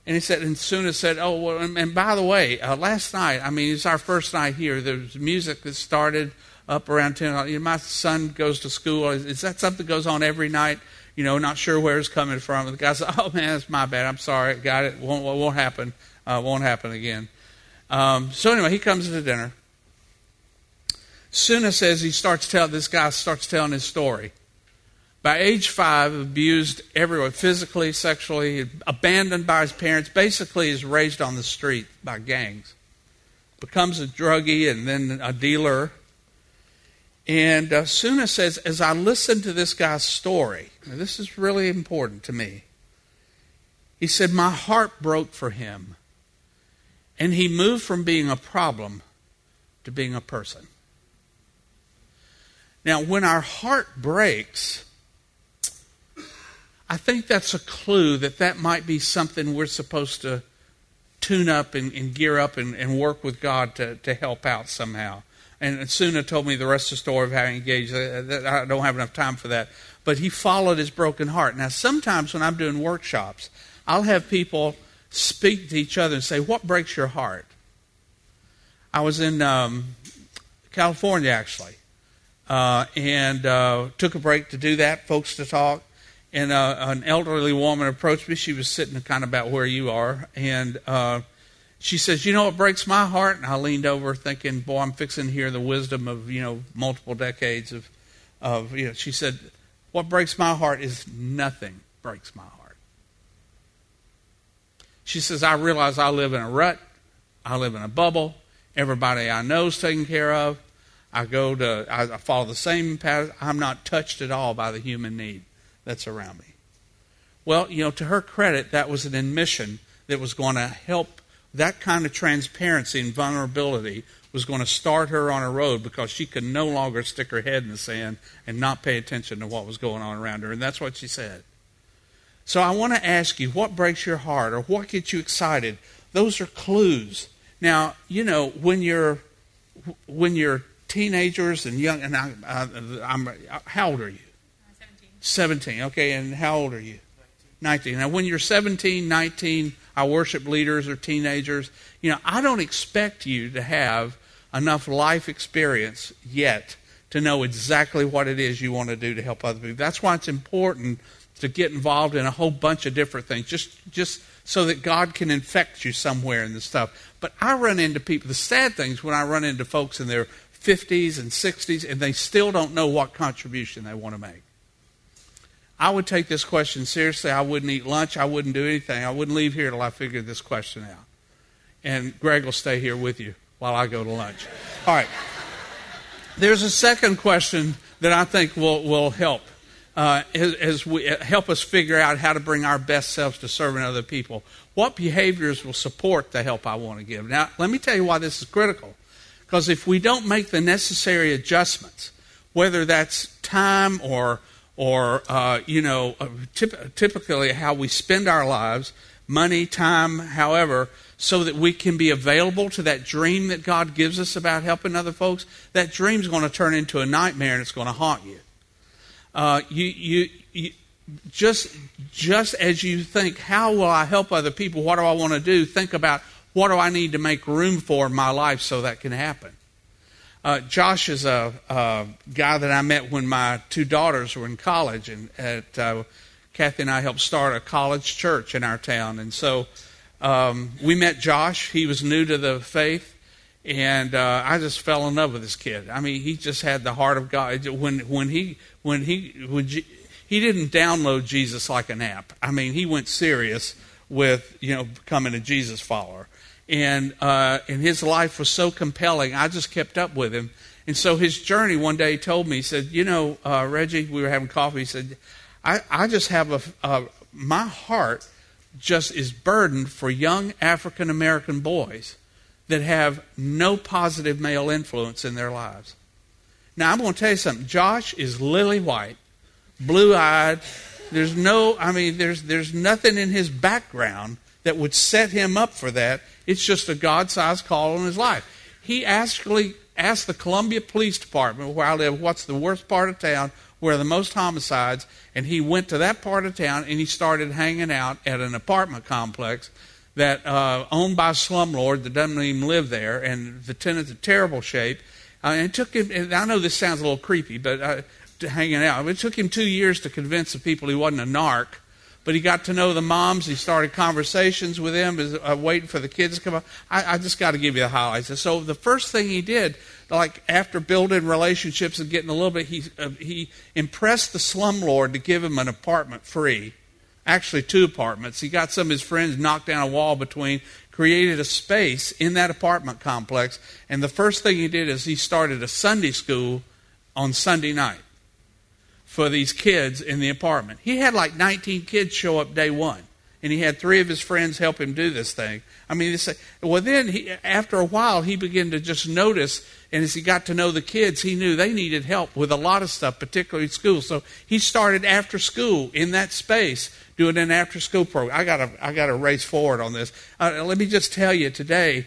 And 0.06 0.14
he 0.14 0.20
said, 0.20 0.42
and 0.42 0.56
Suna 0.58 0.92
said, 0.92 1.16
Oh, 1.18 1.40
well, 1.40 1.58
and, 1.58 1.94
by 1.94 2.14
the 2.14 2.22
way, 2.22 2.60
uh, 2.60 2.76
last 2.76 3.14
night, 3.14 3.40
I 3.42 3.48
mean, 3.48 3.72
it's 3.72 3.86
our 3.86 3.96
first 3.96 4.34
night 4.34 4.56
here. 4.56 4.82
There 4.82 4.98
was 4.98 5.16
music 5.16 5.62
that 5.62 5.74
started 5.74 6.32
up 6.68 6.90
around 6.90 7.16
10. 7.16 7.48
You 7.48 7.58
know, 7.58 7.64
my 7.64 7.78
son 7.78 8.28
goes 8.28 8.60
to 8.60 8.70
school. 8.70 9.08
Is, 9.08 9.24
is 9.24 9.40
that 9.40 9.60
something 9.60 9.86
that 9.86 9.90
goes 9.90 10.06
on 10.06 10.22
every 10.22 10.50
night? 10.50 10.78
You 11.16 11.24
know, 11.24 11.38
not 11.38 11.56
sure 11.56 11.80
where 11.80 11.98
it's 11.98 12.08
coming 12.08 12.38
from. 12.38 12.66
And 12.66 12.76
the 12.76 12.80
guy 12.80 12.92
said, 12.92 13.14
Oh, 13.18 13.30
man, 13.32 13.48
that's 13.48 13.70
my 13.70 13.86
bad. 13.86 14.04
I'm 14.04 14.18
sorry. 14.18 14.56
Got 14.56 14.84
it. 14.84 14.98
Won't, 14.98 15.24
won't 15.24 15.54
happen 15.54 15.94
uh, 16.26 16.40
won't 16.44 16.62
happen 16.62 16.92
again. 16.92 17.28
Um, 17.90 18.32
so 18.32 18.52
anyway, 18.52 18.70
he 18.70 18.78
comes 18.78 19.08
to 19.08 19.22
dinner. 19.22 19.52
Suna 21.30 21.72
says 21.72 22.00
he 22.00 22.10
starts 22.10 22.48
telling 22.48 22.70
this 22.70 22.88
guy 22.88 23.10
starts 23.10 23.46
telling 23.46 23.72
his 23.72 23.84
story. 23.84 24.32
By 25.22 25.38
age 25.38 25.70
five, 25.70 26.14
abused 26.14 26.82
everywhere, 26.94 27.30
physically, 27.30 27.92
sexually, 27.92 28.68
abandoned 28.86 29.46
by 29.46 29.62
his 29.62 29.72
parents, 29.72 30.10
basically 30.10 30.68
is 30.68 30.84
raised 30.84 31.22
on 31.22 31.34
the 31.34 31.42
street 31.42 31.86
by 32.04 32.18
gangs. 32.18 32.74
Becomes 33.58 34.00
a 34.00 34.06
druggie 34.06 34.70
and 34.70 34.86
then 34.86 35.20
a 35.22 35.32
dealer. 35.32 35.92
And 37.26 37.72
uh, 37.72 37.86
Suna 37.86 38.26
says, 38.26 38.58
as 38.58 38.80
I 38.82 38.92
listened 38.92 39.44
to 39.44 39.54
this 39.54 39.72
guy's 39.72 40.04
story, 40.04 40.68
this 40.86 41.18
is 41.18 41.38
really 41.38 41.68
important 41.68 42.22
to 42.24 42.32
me. 42.32 42.64
He 43.98 44.06
said, 44.06 44.30
My 44.30 44.50
heart 44.50 45.00
broke 45.00 45.32
for 45.32 45.50
him. 45.50 45.96
And 47.18 47.32
he 47.32 47.48
moved 47.48 47.82
from 47.82 48.02
being 48.04 48.28
a 48.28 48.36
problem 48.36 49.02
to 49.84 49.92
being 49.92 50.14
a 50.14 50.20
person. 50.20 50.66
Now, 52.84 53.02
when 53.02 53.24
our 53.24 53.40
heart 53.40 53.88
breaks, 53.96 54.84
I 56.88 56.96
think 56.96 57.26
that's 57.26 57.54
a 57.54 57.58
clue 57.58 58.16
that 58.18 58.38
that 58.38 58.58
might 58.58 58.86
be 58.86 58.98
something 58.98 59.54
we're 59.54 59.66
supposed 59.66 60.22
to 60.22 60.42
tune 61.20 61.48
up 61.48 61.74
and, 61.74 61.92
and 61.92 62.14
gear 62.14 62.38
up 62.38 62.58
and, 62.58 62.74
and, 62.74 63.00
work 63.00 63.24
with 63.24 63.40
God 63.40 63.74
to, 63.76 63.96
to 63.96 64.12
help 64.12 64.44
out 64.44 64.68
somehow. 64.68 65.22
And 65.58 65.88
Suna 65.88 66.22
told 66.22 66.46
me 66.46 66.56
the 66.56 66.66
rest 66.66 66.92
of 66.92 66.98
the 66.98 67.00
story 67.00 67.24
of 67.24 67.32
how 67.32 67.46
he 67.46 67.56
engaged. 67.56 67.94
Uh, 67.94 67.96
uh, 67.98 68.62
I 68.62 68.64
don't 68.66 68.84
have 68.84 68.96
enough 68.96 69.14
time 69.14 69.36
for 69.36 69.48
that. 69.48 69.68
But 70.04 70.18
he 70.18 70.28
followed 70.28 70.76
his 70.76 70.90
broken 70.90 71.28
heart. 71.28 71.56
Now, 71.56 71.68
sometimes 71.68 72.34
when 72.34 72.42
I'm 72.42 72.56
doing 72.56 72.80
workshops, 72.80 73.48
I'll 73.86 74.02
have 74.02 74.28
people 74.28 74.76
speak 75.14 75.70
to 75.70 75.78
each 75.78 75.96
other 75.98 76.14
and 76.14 76.24
say, 76.24 76.40
What 76.40 76.64
breaks 76.64 76.96
your 76.96 77.08
heart? 77.08 77.46
I 78.92 79.00
was 79.00 79.20
in 79.20 79.42
um, 79.42 79.96
California 80.72 81.30
actually, 81.30 81.74
uh, 82.48 82.86
and 82.96 83.44
uh, 83.46 83.88
took 83.98 84.14
a 84.14 84.18
break 84.18 84.50
to 84.50 84.56
do 84.56 84.76
that, 84.76 85.06
folks 85.06 85.36
to 85.36 85.46
talk. 85.46 85.82
And 86.32 86.50
uh, 86.50 86.76
an 86.80 87.04
elderly 87.04 87.52
woman 87.52 87.86
approached 87.86 88.28
me. 88.28 88.34
She 88.34 88.52
was 88.52 88.68
sitting 88.68 89.00
kind 89.02 89.22
of 89.22 89.30
about 89.30 89.50
where 89.50 89.66
you 89.66 89.90
are, 89.90 90.28
and 90.34 90.80
uh, 90.84 91.20
she 91.78 91.96
says, 91.96 92.26
"You 92.26 92.32
know 92.32 92.46
what 92.46 92.56
breaks 92.56 92.88
my 92.88 93.06
heart?" 93.06 93.36
And 93.36 93.46
I 93.46 93.54
leaned 93.54 93.86
over, 93.86 94.16
thinking, 94.16 94.58
"Boy, 94.60 94.80
I'm 94.80 94.90
fixing 94.90 95.26
to 95.26 95.32
hear 95.32 95.52
the 95.52 95.60
wisdom 95.60 96.08
of 96.08 96.28
you 96.28 96.42
know 96.42 96.64
multiple 96.74 97.14
decades 97.14 97.72
of 97.72 97.88
of 98.40 98.76
you 98.76 98.88
know." 98.88 98.92
She 98.94 99.12
said, 99.12 99.38
"What 99.92 100.08
breaks 100.08 100.36
my 100.36 100.54
heart 100.54 100.80
is 100.80 101.06
nothing 101.06 101.80
breaks 102.02 102.34
my 102.34 102.42
heart." 102.42 102.63
She 105.04 105.20
says, 105.20 105.42
I 105.42 105.54
realize 105.54 105.98
I 105.98 106.08
live 106.08 106.32
in 106.32 106.40
a 106.40 106.50
rut. 106.50 106.78
I 107.44 107.56
live 107.56 107.74
in 107.74 107.82
a 107.82 107.88
bubble. 107.88 108.34
Everybody 108.74 109.30
I 109.30 109.42
know 109.42 109.66
is 109.66 109.78
taken 109.78 110.06
care 110.06 110.32
of. 110.32 110.58
I 111.12 111.26
go 111.26 111.54
to, 111.54 111.86
I 111.88 112.06
follow 112.16 112.46
the 112.46 112.54
same 112.54 112.98
path. 112.98 113.30
I'm 113.40 113.58
not 113.58 113.84
touched 113.84 114.20
at 114.20 114.32
all 114.32 114.54
by 114.54 114.72
the 114.72 114.80
human 114.80 115.16
need 115.16 115.42
that's 115.84 116.08
around 116.08 116.40
me. 116.40 116.46
Well, 117.44 117.70
you 117.70 117.84
know, 117.84 117.90
to 117.92 118.06
her 118.06 118.20
credit, 118.20 118.72
that 118.72 118.88
was 118.88 119.04
an 119.04 119.14
admission 119.14 119.78
that 120.06 120.18
was 120.18 120.34
going 120.34 120.56
to 120.56 120.66
help 120.66 121.20
that 121.52 121.78
kind 121.80 122.04
of 122.04 122.12
transparency 122.12 123.00
and 123.00 123.14
vulnerability 123.14 124.04
was 124.32 124.44
going 124.44 124.58
to 124.58 124.66
start 124.66 125.10
her 125.10 125.30
on 125.30 125.44
a 125.44 125.50
road 125.50 125.84
because 125.84 126.10
she 126.10 126.26
could 126.26 126.42
no 126.42 126.66
longer 126.66 127.04
stick 127.04 127.30
her 127.30 127.42
head 127.42 127.62
in 127.62 127.68
the 127.68 127.76
sand 127.76 128.16
and 128.46 128.58
not 128.58 128.82
pay 128.82 128.98
attention 128.98 129.38
to 129.38 129.46
what 129.46 129.64
was 129.64 129.78
going 129.78 130.02
on 130.02 130.18
around 130.18 130.42
her. 130.42 130.50
And 130.50 130.60
that's 130.60 130.80
what 130.80 130.96
she 130.96 131.06
said. 131.06 131.44
So 132.44 132.60
I 132.60 132.70
want 132.72 132.94
to 132.94 133.06
ask 133.06 133.40
you, 133.40 133.50
what 133.50 133.74
breaks 133.74 134.06
your 134.06 134.18
heart 134.18 134.52
or 134.52 134.60
what 134.62 134.88
gets 134.88 135.12
you 135.12 135.18
excited? 135.18 135.78
Those 136.12 136.40
are 136.40 136.46
clues. 136.46 137.28
Now, 137.60 137.94
you 138.08 138.24
know, 138.24 138.50
when 138.50 138.82
you're 138.82 139.18
when 140.06 140.36
you're 140.36 140.62
teenagers 140.88 141.66
and 141.66 141.78
young, 141.78 142.02
and 142.02 142.16
I, 142.16 142.32
am 142.46 143.28
how 143.66 143.90
old 143.90 144.00
are 144.00 144.08
you? 144.08 144.18
17. 144.78 145.08
17. 145.20 145.82
Okay, 145.82 146.12
and 146.12 146.34
how 146.34 146.56
old 146.56 146.74
are 146.74 146.80
you? 146.80 147.00
19. 147.60 147.94
19. 147.94 147.98
Now, 147.98 148.08
when 148.08 148.24
you're 148.24 148.38
17, 148.38 149.08
19, 149.08 149.72
our 149.96 150.06
worship 150.06 150.46
leaders 150.46 150.86
are 150.86 150.96
teenagers. 150.96 151.70
You 152.00 152.12
know, 152.12 152.18
I 152.24 152.40
don't 152.40 152.60
expect 152.60 153.26
you 153.26 153.50
to 153.50 153.62
have 153.62 154.16
enough 154.52 154.86
life 154.86 155.28
experience 155.28 156.12
yet 156.24 156.76
to 157.10 157.20
know 157.20 157.42
exactly 157.42 158.04
what 158.04 158.28
it 158.28 158.38
is 158.38 158.60
you 158.60 158.72
want 158.72 158.88
to 158.90 158.96
do 158.96 159.14
to 159.14 159.22
help 159.22 159.44
other 159.44 159.58
people. 159.58 159.76
That's 159.76 160.02
why 160.02 160.14
it's 160.14 160.28
important 160.28 161.00
to 161.40 161.48
get 161.48 161.72
involved 161.72 162.14
in 162.14 162.26
a 162.26 162.30
whole 162.30 162.50
bunch 162.50 162.86
of 162.86 162.94
different 162.94 163.26
things, 163.26 163.46
just 163.46 163.70
just 163.90 164.22
so 164.44 164.66
that 164.66 164.82
God 164.82 165.14
can 165.14 165.30
infect 165.30 165.84
you 165.84 165.92
somewhere 165.92 166.44
in 166.44 166.52
the 166.52 166.60
stuff. 166.60 167.12
But 167.20 167.32
I 167.40 167.54
run 167.54 167.78
into 167.78 168.00
people. 168.00 168.28
The 168.28 168.34
sad 168.34 168.74
things 168.74 169.02
when 169.02 169.14
I 169.14 169.24
run 169.24 169.42
into 169.42 169.64
folks 169.64 170.00
in 170.00 170.06
their 170.06 170.26
50s 170.60 171.18
and 171.18 171.30
60s, 171.30 171.88
and 171.88 172.00
they 172.00 172.12
still 172.12 172.52
don't 172.52 172.74
know 172.74 172.86
what 172.86 173.14
contribution 173.14 173.84
they 173.84 173.94
want 173.94 174.14
to 174.14 174.20
make. 174.20 174.42
I 175.78 175.90
would 175.90 176.06
take 176.06 176.28
this 176.28 176.44
question 176.44 176.86
seriously. 176.86 177.30
I 177.30 177.40
wouldn't 177.40 177.70
eat 177.70 177.84
lunch. 177.84 178.16
I 178.16 178.24
wouldn't 178.24 178.54
do 178.54 178.64
anything. 178.64 179.04
I 179.04 179.10
wouldn't 179.10 179.36
leave 179.36 179.54
here 179.54 179.70
till 179.70 179.82
I 179.82 179.90
figured 179.90 180.26
this 180.26 180.40
question 180.40 180.84
out. 180.84 181.04
And 181.82 182.18
Greg 182.20 182.44
will 182.44 182.52
stay 182.52 182.80
here 182.80 182.96
with 182.96 183.20
you 183.20 183.34
while 183.58 183.74
I 183.74 183.86
go 183.86 184.04
to 184.04 184.10
lunch. 184.10 184.46
All 184.86 184.94
right. 184.94 185.08
There's 186.38 186.62
a 186.62 186.70
second 186.70 187.16
question 187.16 187.74
that 188.00 188.12
I 188.12 188.24
think 188.24 188.56
will, 188.56 188.84
will 188.84 189.10
help 189.10 189.42
uh, 189.96 190.22
as, 190.34 190.54
as, 190.54 190.86
we 190.86 191.08
uh, 191.08 191.22
help 191.22 191.48
us 191.48 191.60
figure 191.60 191.98
out 191.98 192.18
how 192.18 192.32
to 192.32 192.40
bring 192.40 192.64
our 192.64 192.78
best 192.78 193.10
selves 193.10 193.38
to 193.38 193.48
serving 193.48 193.82
other 193.82 194.02
people. 194.02 194.42
What 194.74 194.96
behaviors 194.96 195.64
will 195.64 195.72
support 195.72 196.32
the 196.32 196.42
help 196.42 196.66
I 196.66 196.74
want 196.74 196.98
to 196.98 197.04
give? 197.04 197.28
Now, 197.28 197.50
let 197.58 197.70
me 197.70 197.78
tell 197.78 197.94
you 197.94 198.04
why 198.04 198.18
this 198.18 198.42
is 198.42 198.48
critical. 198.48 198.94
Because 199.40 199.68
if 199.68 199.86
we 199.86 199.98
don't 199.98 200.26
make 200.26 200.48
the 200.48 200.60
necessary 200.60 201.32
adjustments, 201.32 202.10
whether 202.52 202.84
that's 202.84 203.36
time 203.42 204.00
or 204.02 204.40
or 204.76 205.22
uh, 205.28 205.60
you 205.66 205.80
know, 205.80 206.16
uh, 206.18 206.26
typ- 206.54 206.94
typically 206.96 207.52
how 207.52 207.72
we 207.74 207.86
spend 207.86 208.26
our 208.26 208.44
lives, 208.44 208.92
money, 209.28 209.66
time, 209.66 210.18
however, 210.18 210.88
so 211.16 211.44
that 211.44 211.54
we 211.54 211.72
can 211.72 211.96
be 211.96 212.10
available 212.10 212.68
to 212.70 212.82
that 212.82 213.04
dream 213.04 213.48
that 213.48 213.62
God 213.62 213.94
gives 213.94 214.18
us 214.18 214.34
about 214.34 214.62
helping 214.64 214.96
other 214.96 215.12
folks, 215.12 215.46
that 215.72 215.92
dream's 215.92 216.26
going 216.26 216.42
to 216.42 216.50
turn 216.50 216.74
into 216.74 216.98
a 216.98 217.06
nightmare 217.06 217.52
and 217.52 217.62
it's 217.62 217.72
going 217.72 217.86
to 217.86 217.92
haunt 217.92 218.24
you. 218.24 218.40
Uh, 219.34 219.62
you, 219.68 219.84
you, 219.84 220.28
you, 220.52 220.70
just, 221.30 221.76
just 222.12 222.54
as 222.54 222.82
you 222.82 223.02
think, 223.02 223.38
how 223.38 223.72
will 223.72 223.84
I 223.84 224.04
help 224.04 224.32
other 224.32 224.50
people? 224.50 224.82
What 224.82 224.96
do 224.96 225.02
I 225.02 225.12
want 225.12 225.32
to 225.32 225.40
do? 225.40 225.64
Think 225.64 225.92
about 225.92 226.22
what 226.52 226.68
do 226.68 226.74
I 226.74 226.88
need 226.88 227.12
to 227.12 227.18
make 227.18 227.46
room 227.46 227.80
for 227.80 228.06
in 228.06 228.14
my 228.14 228.30
life 228.30 228.60
so 228.60 228.82
that 228.82 229.00
can 229.00 229.12
happen. 229.12 229.52
Uh, 230.44 230.60
Josh 230.60 231.08
is 231.08 231.24
a, 231.24 231.54
a, 231.70 232.06
guy 232.32 232.58
that 232.58 232.70
I 232.70 232.82
met 232.82 233.10
when 233.10 233.26
my 233.26 233.62
two 233.70 233.84
daughters 233.86 234.36
were 234.36 234.44
in 234.44 234.58
college, 234.58 235.08
and 235.08 235.30
at 235.38 235.78
uh, 235.78 236.04
Kathy 236.52 236.82
and 236.82 236.90
I 236.90 237.00
helped 237.00 237.20
start 237.20 237.56
a 237.56 237.60
college 237.60 238.16
church 238.16 238.54
in 238.54 238.62
our 238.62 238.76
town, 238.76 239.18
and 239.18 239.32
so 239.32 239.66
um, 240.20 240.72
we 240.82 240.94
met 240.94 241.18
Josh. 241.18 241.70
He 241.70 241.86
was 241.86 242.04
new 242.04 242.26
to 242.26 242.36
the 242.36 242.60
faith, 242.60 243.13
and 243.64 244.14
uh, 244.14 244.42
I 244.44 244.58
just 244.58 244.80
fell 244.80 245.08
in 245.08 245.14
love 245.14 245.32
with 245.32 245.42
this 245.42 245.56
kid. 245.56 245.88
I 245.88 246.00
mean, 246.00 246.20
he 246.20 246.36
just 246.36 246.62
had 246.62 246.84
the 246.84 246.94
heart 246.94 247.16
of 247.16 247.30
God. 247.30 247.66
When 247.66 248.00
when 248.00 248.28
he 248.28 248.58
when 248.82 249.04
he 249.04 249.46
when 249.48 249.66
he 249.66 250.40
didn't 250.40 250.68
download 250.68 251.24
Jesus 251.24 251.70
like 251.70 251.88
an 251.88 252.02
app. 252.02 252.32
I 252.42 252.50
mean, 252.50 252.72
he 252.74 252.84
went 252.84 253.08
serious 253.08 253.74
with 254.10 254.56
you 254.60 254.74
know 254.74 254.84
becoming 254.84 255.34
a 255.34 255.40
Jesus 255.40 255.80
follower, 255.80 256.28
and 256.68 257.14
uh, 257.20 257.60
and 257.68 257.80
his 257.80 258.02
life 258.02 258.38
was 258.38 258.50
so 258.50 258.70
compelling. 258.70 259.34
I 259.34 259.48
just 259.48 259.70
kept 259.70 259.96
up 259.96 260.14
with 260.14 260.34
him, 260.34 260.50
and 260.86 260.96
so 260.96 261.16
his 261.16 261.40
journey. 261.40 261.76
One 261.76 261.96
day, 261.96 262.12
he 262.12 262.18
told 262.18 262.46
me, 262.46 262.56
he 262.56 262.62
said, 262.62 262.86
"You 262.86 263.04
know, 263.04 263.38
uh, 263.46 263.66
Reggie, 263.68 264.04
we 264.04 264.20
were 264.20 264.28
having 264.28 264.48
coffee. 264.48 264.80
He 264.80 264.84
said, 264.84 265.16
I 265.64 265.80
I 265.90 266.06
just 266.06 266.28
have 266.28 266.74
a, 266.82 267.06
my 267.32 267.64
heart." 267.66 268.28
just 268.76 269.12
is 269.14 269.30
burdened 269.30 269.88
for 269.88 270.10
young 270.10 270.52
African 270.60 271.08
American 271.08 271.60
boys 271.60 272.16
that 272.68 272.82
have 272.82 273.22
no 273.36 273.76
positive 273.76 274.40
male 274.40 274.70
influence 274.70 275.24
in 275.24 275.34
their 275.34 275.50
lives. 275.50 275.96
Now, 276.76 276.92
I'm 276.92 276.98
going 276.98 277.12
to 277.12 277.18
tell 277.18 277.30
you 277.30 277.36
something. 277.36 277.66
Josh 277.66 278.14
is 278.14 278.40
lily 278.40 278.80
white, 278.80 279.16
blue 279.78 280.14
eyed. 280.14 280.60
There's 281.12 281.36
no, 281.36 281.76
I 281.78 281.92
mean, 281.92 282.18
there's, 282.18 282.44
there's 282.44 282.74
nothing 282.74 283.18
in 283.18 283.30
his 283.30 283.48
background 283.48 284.38
that 284.64 284.76
would 284.76 284.94
set 284.94 285.30
him 285.30 285.56
up 285.56 285.70
for 285.70 285.90
that. 285.90 286.22
It's 286.46 286.64
just 286.64 286.88
a 286.88 286.94
God 286.94 287.30
sized 287.30 287.66
call 287.66 287.96
on 287.96 288.06
his 288.06 288.16
life. 288.16 288.50
He 288.82 289.04
actually 289.04 289.74
asked 289.96 290.26
the 290.26 290.34
Columbia 290.34 290.80
Police 290.80 291.18
Department, 291.18 291.74
where 291.74 291.86
I 291.86 291.94
live, 291.94 292.20
what's 292.20 292.44
the 292.44 292.54
worst 292.54 292.88
part 292.88 293.08
of 293.08 293.18
town, 293.18 293.52
where 293.78 293.96
the 293.96 294.04
most 294.04 294.34
homicides, 294.34 295.06
and 295.34 295.46
he 295.46 295.60
went 295.60 295.88
to 295.88 295.98
that 295.98 296.22
part 296.22 296.46
of 296.46 296.56
town 296.56 296.84
and 296.88 296.98
he 296.98 297.04
started 297.04 297.52
hanging 297.52 297.90
out 297.90 298.16
at 298.26 298.40
an 298.40 298.54
apartment 298.54 299.04
complex 299.04 299.70
that 300.16 300.46
uh, 300.46 300.86
owned 300.92 301.16
by 301.16 301.30
a 301.30 301.32
slumlord 301.32 302.04
that 302.04 302.12
doesn't 302.12 302.40
even 302.40 302.66
live 302.66 302.90
there, 302.90 303.22
and 303.22 303.62
the 303.64 303.74
tenant's 303.74 304.10
in 304.10 304.16
terrible 304.18 304.60
shape. 304.60 304.98
Uh, 305.42 305.48
and 305.48 305.66
it 305.66 305.74
took 305.74 305.94
him. 305.94 306.32
I 306.32 306.44
know 306.44 306.58
this 306.58 306.74
sounds 306.74 307.00
a 307.00 307.02
little 307.02 307.18
creepy, 307.18 307.58
but 307.58 307.80
uh, 307.80 308.02
hanging 308.40 308.76
out. 308.76 309.06
It 309.06 309.18
took 309.18 309.38
him 309.38 309.48
two 309.48 309.68
years 309.68 310.00
to 310.00 310.10
convince 310.10 310.52
the 310.52 310.58
people 310.58 310.88
he 310.88 310.94
wasn't 310.94 311.22
a 311.22 311.24
narc. 311.24 311.68
But 312.24 312.34
he 312.34 312.40
got 312.40 312.64
to 312.64 312.72
know 312.72 312.94
the 312.94 313.02
moms. 313.02 313.44
He 313.44 313.54
started 313.54 313.92
conversations 313.92 314.80
with 314.80 314.94
them, 314.94 315.18
uh, 315.42 315.56
waiting 315.56 315.88
for 315.88 315.98
the 315.98 316.08
kids 316.08 316.36
to 316.36 316.40
come 316.40 316.54
up. 316.54 316.64
I, 316.90 317.14
I 317.14 317.18
just 317.18 317.38
got 317.38 317.50
to 317.50 317.58
give 317.58 317.76
you 317.76 317.82
the 317.82 317.88
highlights. 317.88 318.30
And 318.30 318.38
so 318.38 318.60
the 318.60 318.74
first 318.74 319.12
thing 319.12 319.28
he 319.28 319.42
did, 319.42 319.76
like 320.08 320.42
after 320.48 320.80
building 320.80 321.26
relationships 321.26 321.98
and 321.98 322.08
getting 322.08 322.30
a 322.30 322.32
little 322.32 322.50
bit, 322.50 322.66
he 322.66 322.84
uh, 322.98 323.10
he 323.10 323.50
impressed 323.74 324.32
the 324.32 324.38
slumlord 324.38 325.12
to 325.12 325.18
give 325.18 325.44
him 325.44 325.58
an 325.58 325.68
apartment 325.68 326.24
free 326.24 326.72
actually 327.26 327.62
two 327.62 327.84
apartments. 327.84 328.40
He 328.40 328.48
got 328.48 328.70
some 328.70 328.88
of 328.88 328.90
his 328.90 329.02
friends 329.02 329.38
knocked 329.38 329.66
down 329.66 329.82
a 329.82 329.90
wall 329.90 330.16
between, 330.16 330.60
created 330.90 331.40
a 331.40 331.44
space 331.44 332.12
in 332.12 332.34
that 332.34 332.50
apartment 332.50 333.00
complex, 333.00 333.58
and 333.88 334.02
the 334.02 334.08
first 334.08 334.42
thing 334.42 334.56
he 334.56 334.68
did 334.68 334.88
is 334.88 335.04
he 335.04 335.16
started 335.16 335.62
a 335.62 335.68
Sunday 335.68 336.12
school 336.12 336.62
on 337.16 337.32
Sunday 337.32 337.72
night 337.72 338.00
for 339.04 339.28
these 339.28 339.52
kids 339.52 340.00
in 340.00 340.20
the 340.20 340.28
apartment. 340.28 340.80
He 340.82 340.98
had 340.98 341.14
like 341.14 341.36
19 341.36 341.82
kids 341.82 342.12
show 342.12 342.38
up 342.38 342.54
day 342.54 342.70
one, 342.70 343.02
and 343.44 343.52
he 343.52 343.60
had 343.60 343.78
three 343.78 344.00
of 344.00 344.08
his 344.08 344.22
friends 344.22 344.56
help 344.56 344.80
him 344.80 344.94
do 344.94 345.10
this 345.10 345.34
thing. 345.34 345.60
I 345.86 345.92
mean, 345.92 346.16
well, 346.62 346.80
then 346.80 347.08
he, 347.08 347.30
after 347.44 347.78
a 347.78 347.84
while, 347.84 348.22
he 348.22 348.36
began 348.36 348.70
to 348.70 348.80
just 348.80 349.06
notice, 349.06 349.62
and 349.92 350.02
as 350.02 350.14
he 350.14 350.22
got 350.22 350.46
to 350.46 350.54
know 350.54 350.70
the 350.70 350.80
kids, 350.80 351.20
he 351.20 351.34
knew 351.34 351.54
they 351.54 351.74
needed 351.74 352.06
help 352.06 352.34
with 352.34 352.50
a 352.50 352.56
lot 352.56 352.82
of 352.82 352.88
stuff, 352.88 353.18
particularly 353.18 353.68
school. 353.68 354.00
So 354.00 354.22
he 354.46 354.58
started 354.58 355.04
after 355.04 355.38
school 355.38 355.90
in 355.92 356.12
that 356.12 356.32
space 356.32 356.88
doing 357.18 357.36
an 357.36 357.50
after 357.50 357.80
school 357.80 358.06
program. 358.06 358.34
I 358.34 358.44
got 358.44 358.56
to 358.56 358.70
I 358.80 358.94
got 358.94 359.06
to 359.06 359.14
race 359.14 359.44
forward 359.44 359.82
on 359.82 359.92
this. 359.92 360.10
Uh, 360.40 360.64
let 360.64 360.78
me 360.78 360.86
just 360.86 361.12
tell 361.12 361.34
you 361.34 361.50
today. 361.50 362.06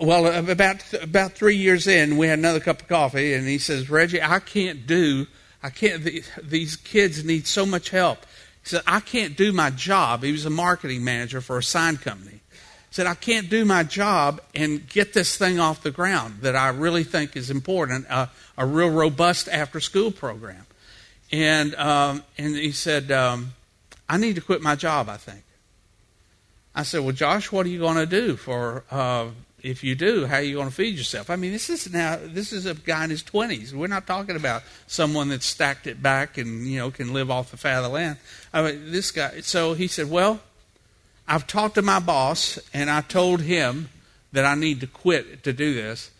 Well, 0.00 0.28
uh, 0.28 0.50
about 0.50 0.94
about 0.94 1.32
three 1.32 1.56
years 1.56 1.86
in, 1.86 2.16
we 2.16 2.26
had 2.26 2.38
another 2.38 2.58
cup 2.58 2.80
of 2.80 2.88
coffee, 2.88 3.34
and 3.34 3.46
he 3.46 3.58
says, 3.58 3.90
"Reggie, 3.90 4.22
I 4.22 4.38
can't 4.38 4.86
do. 4.86 5.26
I 5.62 5.68
can't. 5.68 6.02
These 6.42 6.76
kids 6.76 7.22
need 7.22 7.46
so 7.46 7.66
much 7.66 7.90
help." 7.90 8.24
He 8.62 8.68
said, 8.68 8.82
"I 8.86 9.00
can't 9.00 9.36
do 9.36 9.52
my 9.52 9.70
job." 9.70 10.22
He 10.22 10.32
was 10.32 10.46
a 10.46 10.50
marketing 10.50 11.04
manager 11.04 11.40
for 11.40 11.58
a 11.58 11.62
sign 11.62 11.96
company. 11.96 12.40
He 12.50 12.94
said, 12.94 13.06
"I 13.06 13.14
can't 13.14 13.48
do 13.48 13.64
my 13.64 13.82
job 13.82 14.40
and 14.54 14.88
get 14.88 15.12
this 15.12 15.36
thing 15.36 15.58
off 15.58 15.82
the 15.82 15.90
ground 15.90 16.38
that 16.42 16.56
I 16.56 16.68
really 16.68 17.04
think 17.04 17.36
is 17.36 17.50
important. 17.50 18.06
Uh, 18.08 18.26
a 18.56 18.66
real 18.66 18.90
robust 18.90 19.48
after 19.48 19.80
school 19.80 20.10
program." 20.10 20.66
And, 21.32 21.74
um, 21.76 22.22
and 22.36 22.54
he 22.54 22.72
said, 22.72 23.10
um, 23.10 23.54
I 24.08 24.18
need 24.18 24.34
to 24.34 24.42
quit 24.42 24.60
my 24.60 24.76
job, 24.76 25.08
I 25.08 25.16
think. 25.16 25.42
I 26.74 26.82
said, 26.82 27.00
Well, 27.00 27.12
Josh, 27.12 27.50
what 27.50 27.64
are 27.64 27.70
you 27.70 27.78
going 27.78 27.96
to 27.96 28.06
do 28.06 28.36
for, 28.36 28.84
uh, 28.90 29.28
if 29.62 29.84
you 29.84 29.94
do, 29.94 30.26
how 30.26 30.36
are 30.36 30.42
you 30.42 30.56
going 30.56 30.68
to 30.68 30.74
feed 30.74 30.96
yourself? 30.96 31.30
I 31.30 31.36
mean, 31.36 31.52
this 31.52 31.70
is 31.70 31.92
now, 31.92 32.18
this 32.20 32.52
is 32.52 32.66
a 32.66 32.74
guy 32.74 33.04
in 33.04 33.10
his 33.10 33.22
20s. 33.22 33.72
We're 33.72 33.86
not 33.86 34.06
talking 34.06 34.36
about 34.36 34.62
someone 34.86 35.28
that's 35.28 35.46
stacked 35.46 35.86
it 35.86 36.02
back 36.02 36.36
and, 36.36 36.66
you 36.66 36.78
know, 36.78 36.90
can 36.90 37.12
live 37.12 37.30
off 37.30 37.52
the 37.52 37.56
fat 37.56 37.78
of 37.78 37.84
the 37.84 37.88
land. 37.88 38.18
I 38.52 38.62
mean, 38.62 38.90
this 38.90 39.10
guy, 39.10 39.40
so 39.40 39.74
he 39.74 39.86
said, 39.86 40.10
Well, 40.10 40.40
I've 41.28 41.46
talked 41.46 41.76
to 41.76 41.82
my 41.82 42.00
boss 42.00 42.58
and 42.74 42.90
I 42.90 43.02
told 43.02 43.42
him 43.42 43.88
that 44.32 44.44
I 44.44 44.54
need 44.54 44.80
to 44.80 44.86
quit 44.86 45.44
to 45.44 45.52
do 45.52 45.74
this. 45.74 46.10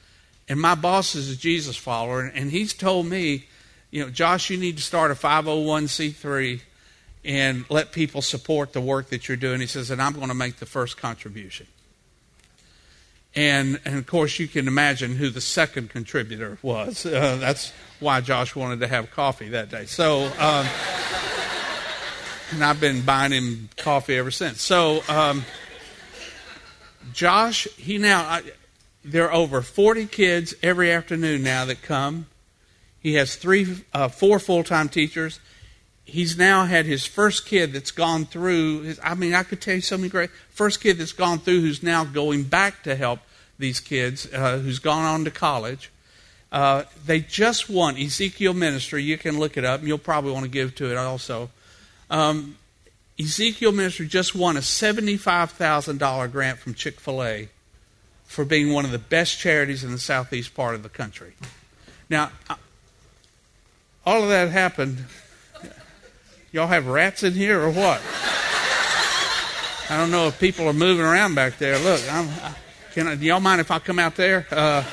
And 0.48 0.61
my 0.61 0.74
boss 0.74 1.14
is 1.14 1.31
a 1.31 1.37
Jesus 1.37 1.76
follower, 1.76 2.20
and 2.22 2.50
he's 2.50 2.74
told 2.74 3.07
me, 3.07 3.46
you 3.90 4.05
know, 4.05 4.11
Josh, 4.11 4.50
you 4.50 4.59
need 4.59 4.76
to 4.76 4.83
start 4.83 5.11
a 5.11 5.14
501c3 5.14 6.61
and 7.24 7.64
let 7.70 7.92
people 7.92 8.22
support 8.22 8.72
the 8.72 8.81
work 8.81 9.11
that 9.11 9.28
you're 9.28 9.37
doing. 9.37 9.61
He 9.61 9.66
says, 9.66 9.90
and 9.90 10.02
I'm 10.02 10.14
going 10.14 10.28
to 10.28 10.35
make 10.35 10.57
the 10.57 10.66
first 10.66 10.96
contribution. 10.96 11.66
And, 13.35 13.81
and 13.85 13.97
of 13.97 14.07
course, 14.07 14.38
you 14.38 14.47
can 14.47 14.68
imagine 14.68 15.16
who 15.16 15.31
the 15.31 15.40
second 15.40 15.90
contributor 15.90 16.59
was. 16.61 17.07
Uh, 17.07 17.37
that's 17.37 17.73
why 17.99 18.21
Josh 18.21 18.55
wanted 18.55 18.81
to 18.81 18.88
have 18.88 19.11
coffee 19.11 19.51
that 19.51 19.71
day. 19.71 19.87
So, 19.87 20.25
um, 20.38 20.66
and 22.51 22.62
I've 22.62 22.81
been 22.81 23.03
buying 23.03 23.33
him 23.33 23.71
coffee 23.77 24.16
ever 24.16 24.31
since. 24.31 24.61
So, 24.61 25.03
um, 25.09 25.45
Josh, 27.12 27.66
he 27.77 27.99
now, 27.99 28.21
I, 28.23 28.42
there 29.05 29.31
are 29.31 29.33
over 29.33 29.62
40 29.62 30.07
kids 30.07 30.55
every 30.62 30.90
afternoon 30.92 31.42
now 31.42 31.64
that 31.64 31.83
come. 31.83 32.27
He 33.01 33.14
has 33.14 33.35
three, 33.35 33.83
uh, 33.92 34.09
four 34.09 34.38
full 34.38 34.62
time 34.62 34.88
teachers. 34.88 35.40
He's 36.05 36.37
now 36.37 36.65
had 36.65 36.85
his 36.85 37.07
first 37.07 37.47
kid 37.47 37.73
that's 37.73 37.93
gone 37.93 38.27
through. 38.27 38.83
His, 38.83 39.01
I 39.03 39.15
mean, 39.15 39.35
I 39.35 39.45
could 39.45 39.61
tell 39.61 39.75
you 39.75 39.81
so 39.81 39.97
many 39.97 40.09
great. 40.09 40.31
First 40.51 40.81
kid 40.81 40.99
that's 40.99 41.12
gone 41.12 41.38
through 41.38 41.61
who's 41.61 41.83
now 41.83 42.05
going 42.05 42.43
back 42.45 42.83
to 42.83 42.97
help 42.97 43.21
these 43.59 43.81
kids, 43.81 44.33
uh, 44.33 44.59
who's 44.59 44.79
gone 44.79 45.05
on 45.05 45.25
to 45.25 45.31
college. 45.31 45.91
Uh, 46.51 46.85
they 47.07 47.21
just 47.21 47.71
won 47.71 47.97
Ezekiel 47.97 48.53
Ministry. 48.53 49.03
You 49.03 49.17
can 49.17 49.38
look 49.38 49.57
it 49.57 49.65
up, 49.65 49.81
and 49.81 49.88
you'll 49.88 49.99
probably 49.99 50.33
want 50.33 50.45
to 50.45 50.51
give 50.51 50.75
to 50.77 50.91
it 50.91 50.97
also. 50.99 51.51
Um, 52.11 52.57
Ezekiel 53.19 53.73
Ministry 53.73 54.07
just 54.07 54.35
won 54.35 54.57
a 54.57 54.61
$75,000 54.61 56.33
grant 56.33 56.59
from 56.59 56.75
Chick 56.75 57.01
fil 57.01 57.23
A 57.23 57.49
for 58.27 58.45
being 58.45 58.73
one 58.73 58.85
of 58.85 58.91
the 58.91 58.99
best 58.99 59.38
charities 59.38 59.85
in 59.85 59.93
the 59.93 59.99
southeast 59.99 60.55
part 60.55 60.75
of 60.75 60.83
the 60.83 60.88
country. 60.88 61.35
Now, 62.11 62.33
uh, 62.51 62.57
all 64.05 64.23
of 64.23 64.29
that 64.31 64.51
happened. 64.51 65.05
Y'all 66.53 66.67
have 66.67 66.87
rats 66.87 67.23
in 67.23 67.33
here 67.33 67.62
or 67.62 67.71
what? 67.71 68.03
I 69.88 69.97
don't 69.97 70.11
know 70.11 70.27
if 70.27 70.38
people 70.38 70.69
are 70.69 70.75
moving 70.75 71.05
around 71.05 71.35
back 71.35 71.57
there. 71.57 71.79
Look, 71.79 72.01
I'm, 72.12 72.29
I, 72.29 72.55
can 72.93 73.09
I, 73.09 73.15
do 73.15 73.25
y'all 73.25 73.41
mind 73.41 73.62
if 73.62 73.71
I 73.71 73.79
come 73.79 73.99
out 73.99 74.17
there? 74.17 74.47
Uh, 74.51 74.85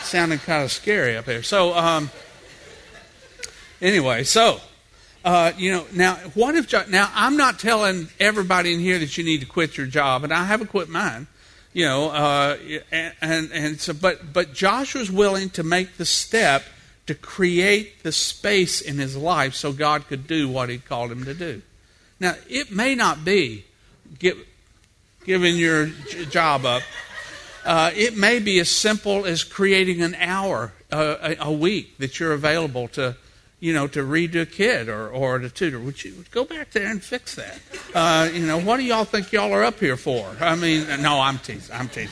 sounding 0.00 0.40
kind 0.40 0.64
of 0.64 0.72
scary 0.72 1.16
up 1.16 1.26
here. 1.26 1.44
So, 1.44 1.72
um, 1.74 2.10
anyway, 3.80 4.24
so 4.24 4.60
uh, 5.24 5.52
you 5.56 5.70
know, 5.70 5.86
now 5.92 6.14
what 6.34 6.56
if 6.56 6.72
now 6.88 7.08
I'm 7.14 7.36
not 7.36 7.60
telling 7.60 8.08
everybody 8.18 8.74
in 8.74 8.80
here 8.80 8.98
that 8.98 9.16
you 9.16 9.22
need 9.22 9.38
to 9.40 9.46
quit 9.46 9.76
your 9.76 9.86
job, 9.86 10.24
and 10.24 10.32
I 10.32 10.44
haven't 10.44 10.68
quit 10.68 10.88
mine. 10.88 11.28
You 11.72 11.84
know, 11.86 12.10
uh, 12.10 12.56
and, 12.90 13.14
and 13.20 13.52
and 13.52 13.80
so, 13.80 13.94
but 13.94 14.32
but 14.32 14.52
Joshua's 14.52 15.12
willing 15.12 15.48
to 15.50 15.62
make 15.62 15.96
the 15.96 16.04
step 16.04 16.64
to 17.06 17.14
create 17.14 18.02
the 18.02 18.12
space 18.12 18.80
in 18.80 18.98
his 18.98 19.16
life 19.16 19.54
so 19.54 19.72
God 19.72 20.06
could 20.06 20.26
do 20.26 20.48
what 20.48 20.68
He 20.68 20.78
called 20.78 21.10
him 21.10 21.24
to 21.24 21.34
do. 21.34 21.62
Now, 22.20 22.36
it 22.48 22.70
may 22.70 22.94
not 22.94 23.24
be 23.24 23.64
give, 24.18 24.38
giving 25.24 25.56
your 25.56 25.86
job 26.30 26.64
up. 26.64 26.82
Uh, 27.64 27.90
it 27.94 28.16
may 28.16 28.38
be 28.38 28.58
as 28.60 28.68
simple 28.68 29.24
as 29.24 29.44
creating 29.44 30.02
an 30.02 30.14
hour 30.16 30.72
uh, 30.90 31.16
a, 31.22 31.36
a, 31.48 31.52
week 31.52 31.98
that 31.98 32.18
you're 32.18 32.32
available 32.32 32.88
to 32.88 33.16
you 33.62 33.72
know, 33.72 33.86
to 33.86 34.02
read 34.02 34.32
to 34.32 34.40
a 34.40 34.46
kid 34.46 34.88
or, 34.88 35.08
or 35.08 35.38
to 35.38 35.48
tutor. 35.48 35.78
Would 35.78 36.02
you 36.02 36.24
go 36.32 36.44
back 36.44 36.72
there 36.72 36.88
and 36.88 37.00
fix 37.00 37.36
that? 37.36 37.60
Uh, 37.94 38.28
you 38.32 38.44
know, 38.44 38.60
what 38.60 38.78
do 38.78 38.82
y'all 38.82 39.04
think 39.04 39.30
y'all 39.30 39.52
are 39.52 39.62
up 39.62 39.78
here 39.78 39.96
for? 39.96 40.28
I 40.40 40.56
mean, 40.56 40.84
no, 41.00 41.20
I'm 41.20 41.38
teasing. 41.38 41.72
I'm 41.72 41.88
teasing. 41.88 42.10